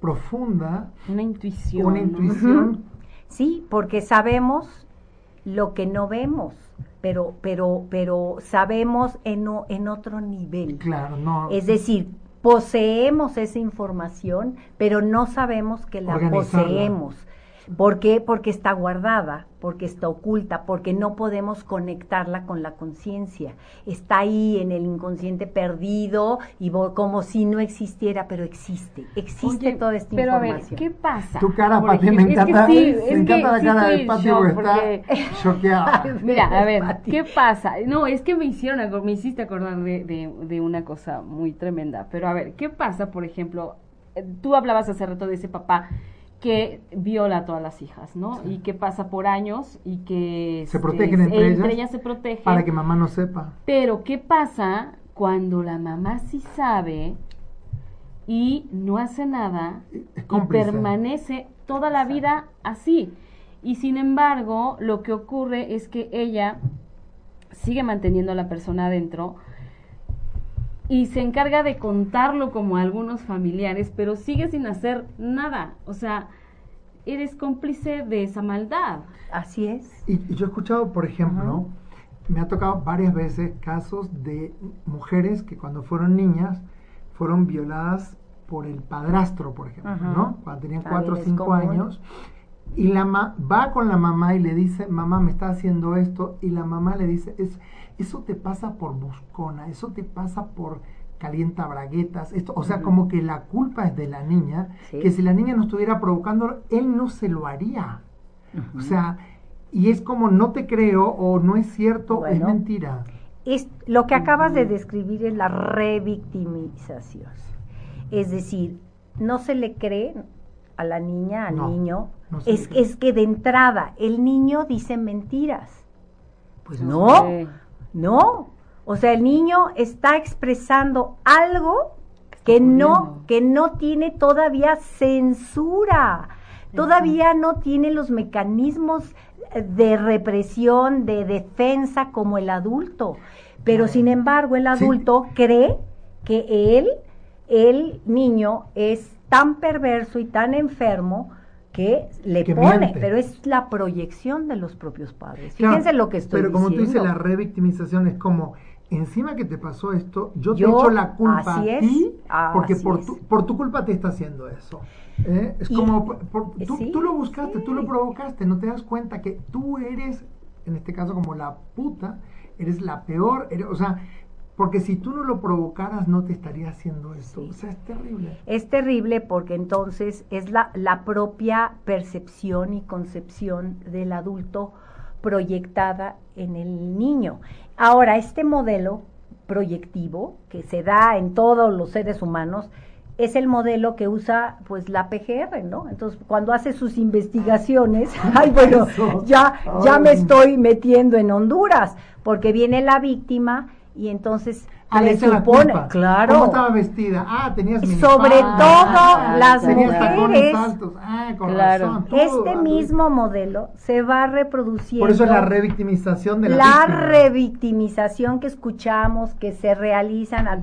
profunda. 0.00 0.92
Una 1.08 1.22
intuición. 1.22 1.86
Una 1.86 2.00
intuición. 2.00 2.84
Sí, 3.28 3.66
porque 3.70 4.02
sabemos 4.02 4.86
lo 5.44 5.72
que 5.72 5.86
no 5.86 6.06
vemos 6.08 6.54
pero, 7.00 7.34
pero, 7.40 7.84
pero 7.88 8.36
sabemos 8.40 9.16
en, 9.22 9.46
en 9.68 9.88
otro 9.88 10.20
nivel. 10.20 10.76
Claro, 10.76 11.16
no. 11.16 11.48
Es 11.50 11.66
decir, 11.66 12.08
poseemos 12.46 13.36
esa 13.38 13.58
información, 13.58 14.54
pero 14.78 15.02
no 15.02 15.26
sabemos 15.26 15.84
que 15.84 16.00
la 16.00 16.30
poseemos. 16.30 17.16
¿Por 17.76 17.98
qué? 17.98 18.20
Porque 18.20 18.50
está 18.50 18.72
guardada, 18.72 19.46
porque 19.60 19.86
está 19.86 20.08
oculta, 20.08 20.62
porque 20.66 20.92
no 20.92 21.16
podemos 21.16 21.64
conectarla 21.64 22.46
con 22.46 22.62
la 22.62 22.72
conciencia. 22.72 23.54
Está 23.86 24.18
ahí 24.18 24.58
en 24.60 24.70
el 24.70 24.84
inconsciente 24.84 25.46
perdido 25.48 26.38
y 26.60 26.70
como 26.70 27.22
si 27.22 27.44
no 27.44 27.58
existiera, 27.58 28.28
pero 28.28 28.44
existe. 28.44 29.04
Existe 29.16 29.72
toda 29.72 29.96
esta 29.96 30.14
pero 30.14 30.34
información. 30.34 30.66
A 30.66 30.70
ver, 30.70 30.78
¿qué 30.78 30.90
pasa? 30.90 31.38
Tu 31.40 31.52
cara, 31.54 31.80
Pati, 31.80 32.10
me 32.10 32.22
encanta. 32.22 32.68
me 32.68 33.10
encanta 33.10 33.52
la 33.52 33.60
cara 33.60 33.88
de 33.88 34.04
Pati 34.04 34.28
porque 34.54 35.02
está 35.08 35.42
choqueada. 35.42 36.04
Mira, 36.22 36.46
a 36.46 36.64
ver, 36.64 36.84
¿qué 37.04 37.24
pasa? 37.24 37.74
No, 37.84 38.06
es 38.06 38.22
que 38.22 38.36
me 38.36 38.44
hicieron, 38.44 39.04
me 39.04 39.12
hiciste 39.12 39.42
acordar 39.42 39.76
de, 39.78 40.04
de, 40.04 40.32
de 40.42 40.60
una 40.60 40.84
cosa 40.84 41.20
muy 41.22 41.52
tremenda. 41.52 42.06
Pero 42.12 42.28
a 42.28 42.32
ver, 42.32 42.52
¿qué 42.52 42.68
pasa, 42.70 43.10
por 43.10 43.24
ejemplo? 43.24 43.76
Eh, 44.14 44.24
tú 44.40 44.54
hablabas 44.54 44.88
hace 44.88 45.04
rato 45.04 45.26
de 45.26 45.34
ese 45.34 45.48
papá 45.48 45.88
que 46.46 46.80
viola 46.92 47.38
a 47.38 47.44
todas 47.44 47.60
las 47.60 47.82
hijas, 47.82 48.14
¿no? 48.14 48.40
Y 48.44 48.58
que 48.58 48.72
pasa 48.72 49.10
por 49.10 49.26
años 49.26 49.80
y 49.84 50.04
que... 50.04 50.64
Se 50.68 50.76
este, 50.76 50.78
protegen 50.78 51.20
entre, 51.22 51.54
entre 51.54 51.72
ellas, 51.72 51.90
se 51.90 51.98
protegen. 51.98 52.44
Para 52.44 52.64
que 52.64 52.70
mamá 52.70 52.94
no 52.94 53.08
sepa. 53.08 53.54
Pero, 53.64 54.04
¿qué 54.04 54.18
pasa 54.18 54.92
cuando 55.12 55.64
la 55.64 55.76
mamá 55.78 56.20
sí 56.20 56.38
sabe 56.54 57.16
y 58.28 58.68
no 58.70 58.98
hace 58.98 59.26
nada 59.26 59.80
y 59.92 60.40
permanece 60.42 61.48
toda 61.66 61.90
la 61.90 62.04
vida 62.04 62.44
así? 62.62 63.12
Y 63.64 63.74
sin 63.74 63.96
embargo, 63.96 64.76
lo 64.78 65.02
que 65.02 65.12
ocurre 65.12 65.74
es 65.74 65.88
que 65.88 66.08
ella 66.12 66.58
sigue 67.50 67.82
manteniendo 67.82 68.30
a 68.30 68.36
la 68.36 68.48
persona 68.48 68.86
adentro, 68.86 69.34
y 70.88 71.06
se 71.06 71.20
encarga 71.20 71.64
de 71.64 71.78
contarlo 71.78 72.52
como 72.52 72.76
a 72.76 72.82
algunos 72.82 73.20
familiares, 73.22 73.92
pero 73.96 74.14
sigue 74.14 74.46
sin 74.46 74.68
hacer 74.68 75.04
nada. 75.18 75.74
O 75.84 75.94
sea, 75.94 76.28
eres 77.06 77.34
cómplice 77.34 78.02
de 78.02 78.24
esa 78.24 78.42
maldad. 78.42 79.00
Así 79.32 79.66
es. 79.66 80.04
Y, 80.06 80.18
yo 80.34 80.46
he 80.46 80.48
escuchado, 80.48 80.92
por 80.92 81.06
ejemplo, 81.06 81.68
me 82.28 82.40
ha 82.40 82.48
tocado 82.48 82.82
varias 82.82 83.14
veces 83.14 83.52
casos 83.60 84.22
de 84.22 84.52
mujeres 84.84 85.42
que 85.42 85.56
cuando 85.56 85.82
fueron 85.82 86.16
niñas 86.16 86.60
fueron 87.14 87.46
violadas 87.46 88.18
por 88.46 88.66
el 88.66 88.82
padrastro, 88.82 89.54
por 89.54 89.68
ejemplo, 89.68 89.96
¿no? 89.96 90.36
Cuando 90.44 90.60
tenían 90.60 90.82
cuatro 90.82 91.14
o 91.14 91.16
cinco 91.16 91.52
años. 91.54 92.00
Y 92.74 92.88
la 92.88 93.04
va 93.04 93.72
con 93.72 93.88
la 93.88 93.96
mamá 93.96 94.34
y 94.34 94.40
le 94.40 94.54
dice, 94.54 94.86
mamá, 94.86 95.20
me 95.20 95.30
está 95.30 95.48
haciendo 95.48 95.96
esto. 95.96 96.36
Y 96.42 96.50
la 96.50 96.64
mamá 96.64 96.96
le 96.96 97.06
dice, 97.06 97.34
es, 97.38 97.58
eso 97.96 98.20
te 98.20 98.34
pasa 98.34 98.74
por 98.74 98.94
buscona, 98.94 99.68
eso 99.68 99.92
te 99.92 100.04
pasa 100.04 100.48
por 100.48 100.80
calienta 101.18 101.66
braguetas, 101.66 102.32
esto, 102.32 102.52
o 102.56 102.62
sea, 102.62 102.82
como 102.82 103.08
que 103.08 103.22
la 103.22 103.42
culpa 103.42 103.86
es 103.86 103.96
de 103.96 104.06
la 104.06 104.22
niña, 104.22 104.68
que 104.90 105.10
si 105.10 105.22
la 105.22 105.32
niña 105.32 105.54
no 105.54 105.64
estuviera 105.64 106.00
provocando, 106.00 106.62
él 106.70 106.96
no 106.96 107.08
se 107.08 107.28
lo 107.28 107.46
haría. 107.46 108.00
O 108.76 108.80
sea, 108.80 109.18
y 109.72 109.90
es 109.90 110.00
como 110.00 110.30
no 110.30 110.52
te 110.52 110.66
creo 110.66 111.06
o 111.06 111.38
no 111.38 111.56
es 111.56 111.66
cierto, 111.72 112.26
es 112.26 112.40
mentira. 112.40 113.04
Es, 113.44 113.68
lo 113.86 114.06
que 114.06 114.14
acabas 114.14 114.54
de 114.54 114.64
describir 114.64 115.24
es 115.24 115.34
la 115.34 115.48
revictimización. 115.48 117.30
Es 118.10 118.30
decir, 118.30 118.78
no 119.18 119.38
se 119.38 119.54
le 119.54 119.74
cree 119.74 120.14
a 120.76 120.84
la 120.84 121.00
niña, 121.00 121.48
al 121.48 121.56
niño, 121.56 122.08
es, 122.44 122.68
es 122.74 122.96
que 122.96 123.12
de 123.12 123.22
entrada 123.22 123.94
el 123.98 124.24
niño 124.24 124.64
dice 124.64 124.96
mentiras. 124.96 125.70
Pues 126.64 126.80
no, 126.80 127.24
no. 127.92 128.55
O 128.86 128.94
sea, 128.94 129.12
el 129.12 129.24
niño 129.24 129.70
está 129.74 130.16
expresando 130.16 131.16
algo 131.24 131.96
que 132.44 132.60
no, 132.60 133.24
que 133.26 133.40
no 133.40 133.72
tiene 133.72 134.12
todavía 134.12 134.76
censura, 134.76 136.28
todavía 136.72 137.34
no 137.34 137.56
tiene 137.56 137.90
los 137.90 138.10
mecanismos 138.10 139.12
de 139.54 139.96
represión, 139.96 141.04
de 141.04 141.24
defensa 141.24 142.10
como 142.12 142.38
el 142.38 142.48
adulto. 142.48 143.16
Pero 143.64 143.88
sin 143.88 144.06
embargo, 144.06 144.54
el 144.54 144.68
adulto 144.68 145.26
cree 145.34 145.76
que 146.24 146.78
él, 146.78 146.88
el 147.48 148.00
niño, 148.06 148.66
es 148.76 149.16
tan 149.28 149.56
perverso 149.56 150.20
y 150.20 150.26
tan 150.26 150.54
enfermo 150.54 151.32
que 151.72 152.08
le 152.24 152.44
pone, 152.54 152.94
pero 153.00 153.16
es 153.16 153.44
la 153.44 153.68
proyección 153.68 154.46
de 154.46 154.56
los 154.56 154.76
propios 154.76 155.12
padres. 155.12 155.54
Fíjense 155.56 155.92
lo 155.92 156.08
que 156.08 156.18
estoy 156.18 156.40
diciendo. 156.42 156.58
Pero 156.58 156.64
como 156.64 156.76
tú 156.76 156.86
dices, 156.86 157.02
la 157.02 157.14
revictimización 157.14 158.06
es 158.06 158.16
como, 158.16 158.54
encima 158.90 159.34
que 159.34 159.44
te 159.44 159.58
pasó 159.58 159.92
esto, 159.92 160.32
yo, 160.36 160.54
te 160.54 160.62
echo 160.62 160.90
la 160.90 161.14
culpa 161.14 161.60
a 161.60 161.80
ti, 161.80 162.14
porque 162.52 162.76
por 162.76 163.04
tu, 163.04 163.18
por 163.18 163.44
tu 163.44 163.56
culpa 163.56 163.84
te 163.84 163.92
está 163.92 164.08
haciendo 164.08 164.48
eso. 164.48 164.80
¿eh? 165.24 165.56
Es 165.58 165.68
como, 165.68 166.16
tú, 166.66 166.78
tú, 166.92 167.00
lo 167.00 167.12
buscaste, 167.12 167.60
tú 167.60 167.74
lo 167.74 167.86
provocaste, 167.86 168.46
no 168.46 168.58
te 168.58 168.66
das 168.66 168.82
cuenta 168.82 169.22
que 169.22 169.40
tú 169.50 169.78
eres, 169.78 170.24
en 170.66 170.76
este 170.76 170.92
caso 170.92 171.14
como 171.14 171.34
la 171.34 171.56
puta, 171.74 172.20
eres 172.58 172.80
la 172.80 173.04
peor, 173.04 173.48
o 173.68 173.74
sea, 173.74 174.00
porque 174.56 174.80
si 174.80 174.96
tú 174.96 175.10
no 175.10 175.22
lo 175.22 175.40
provocaras, 175.40 176.08
no 176.08 176.24
te 176.24 176.32
estaría 176.32 176.70
haciendo 176.70 177.14
eso. 177.14 177.42
O 177.42 177.52
sea, 177.52 177.70
es 177.70 177.84
terrible. 177.84 178.38
Es 178.46 178.70
terrible 178.70 179.20
porque 179.20 179.54
entonces 179.54 180.24
es 180.30 180.50
la, 180.50 180.70
la 180.74 181.04
propia 181.04 181.74
percepción 181.84 182.72
y 182.72 182.80
concepción 182.80 183.80
del 183.84 184.12
adulto 184.12 184.72
proyectada 185.20 186.16
en 186.36 186.56
el 186.56 186.96
niño. 186.98 187.40
Ahora, 187.76 188.16
este 188.16 188.44
modelo 188.44 189.02
proyectivo 189.46 190.36
que 190.48 190.62
se 190.62 190.82
da 190.82 191.16
en 191.16 191.34
todos 191.34 191.72
los 191.72 191.90
seres 191.90 192.22
humanos 192.22 192.68
es 193.18 193.34
el 193.34 193.46
modelo 193.46 193.96
que 193.96 194.08
usa 194.08 194.58
pues 194.66 194.88
la 194.88 195.08
PGR, 195.08 195.64
¿no? 195.64 195.88
Entonces, 195.88 196.18
cuando 196.26 196.52
hace 196.52 196.72
sus 196.72 196.98
investigaciones, 196.98 198.10
ay 198.34 198.50
bueno, 198.50 198.86
ya 199.24 199.60
ya 199.82 199.98
me 199.98 200.12
estoy 200.12 200.58
metiendo 200.58 201.16
en 201.16 201.30
Honduras, 201.30 201.96
porque 202.22 202.52
viene 202.52 202.82
la 202.82 202.98
víctima 202.98 203.68
y 203.94 204.08
entonces 204.08 204.68
ah, 204.90 205.02
le 205.02 205.16
supone, 205.16 205.74
claro. 205.88 206.34
¿Cómo 206.34 206.44
estaba 206.46 206.70
vestida? 206.70 207.24
Ah, 207.28 207.52
tenías 207.54 207.82
sobre 207.98 208.38
todo 208.38 208.46
ah, 208.60 209.36
las 209.38 209.64
mujeres. 209.64 210.54
Ah, 211.00 211.34
claro. 211.36 212.04
este 212.12 212.56
mismo 212.56 213.10
modelo 213.10 213.70
se 213.76 214.02
va 214.02 214.26
reproduciendo. 214.26 215.04
Por 215.04 215.10
eso 215.10 215.24
es 215.24 215.30
la 215.30 215.40
revictimización 215.40 216.40
de 216.40 216.50
la 216.50 216.56
La 216.56 216.86
revictimización 216.86 218.40
que 218.40 218.46
escuchamos 218.46 219.34
que 219.34 219.52
se 219.52 219.74
realizan 219.74 220.48
a, 220.48 220.60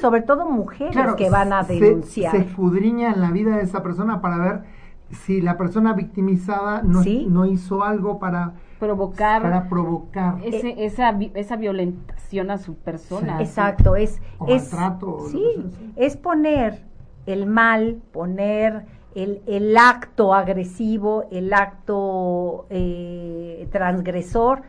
sobre 0.00 0.22
todo 0.22 0.46
mujeres 0.46 1.14
que 1.16 1.30
van 1.30 1.52
a 1.52 1.62
denunciar. 1.62 2.32
Se, 2.32 2.38
se 2.38 2.48
escudriña 2.48 3.12
en 3.12 3.20
la 3.20 3.30
vida 3.30 3.56
de 3.56 3.62
esa 3.62 3.82
persona 3.82 4.20
para 4.20 4.38
ver 4.38 4.62
si 5.10 5.40
la 5.40 5.56
persona 5.56 5.94
victimizada 5.94 6.82
no, 6.82 7.02
no 7.28 7.46
hizo 7.46 7.82
algo 7.82 8.18
para 8.18 8.52
provocar 8.78 9.42
para 9.42 9.68
provocar. 9.68 10.38
ese, 10.44 10.84
esa 10.84 11.16
esa 11.34 11.56
violentación 11.56 12.50
a 12.50 12.58
su 12.58 12.74
persona. 12.74 13.40
Exacto 13.40 13.96
es 13.96 14.20
es 14.46 14.70
sí. 15.30 15.66
es 15.96 16.16
poner 16.16 16.82
el 17.26 17.46
mal 17.46 18.00
poner 18.12 18.86
el, 19.14 19.42
el 19.46 19.76
acto 19.76 20.34
agresivo 20.34 21.26
el 21.30 21.52
acto 21.52 22.66
eh, 22.70 23.68
transgresor 23.72 24.62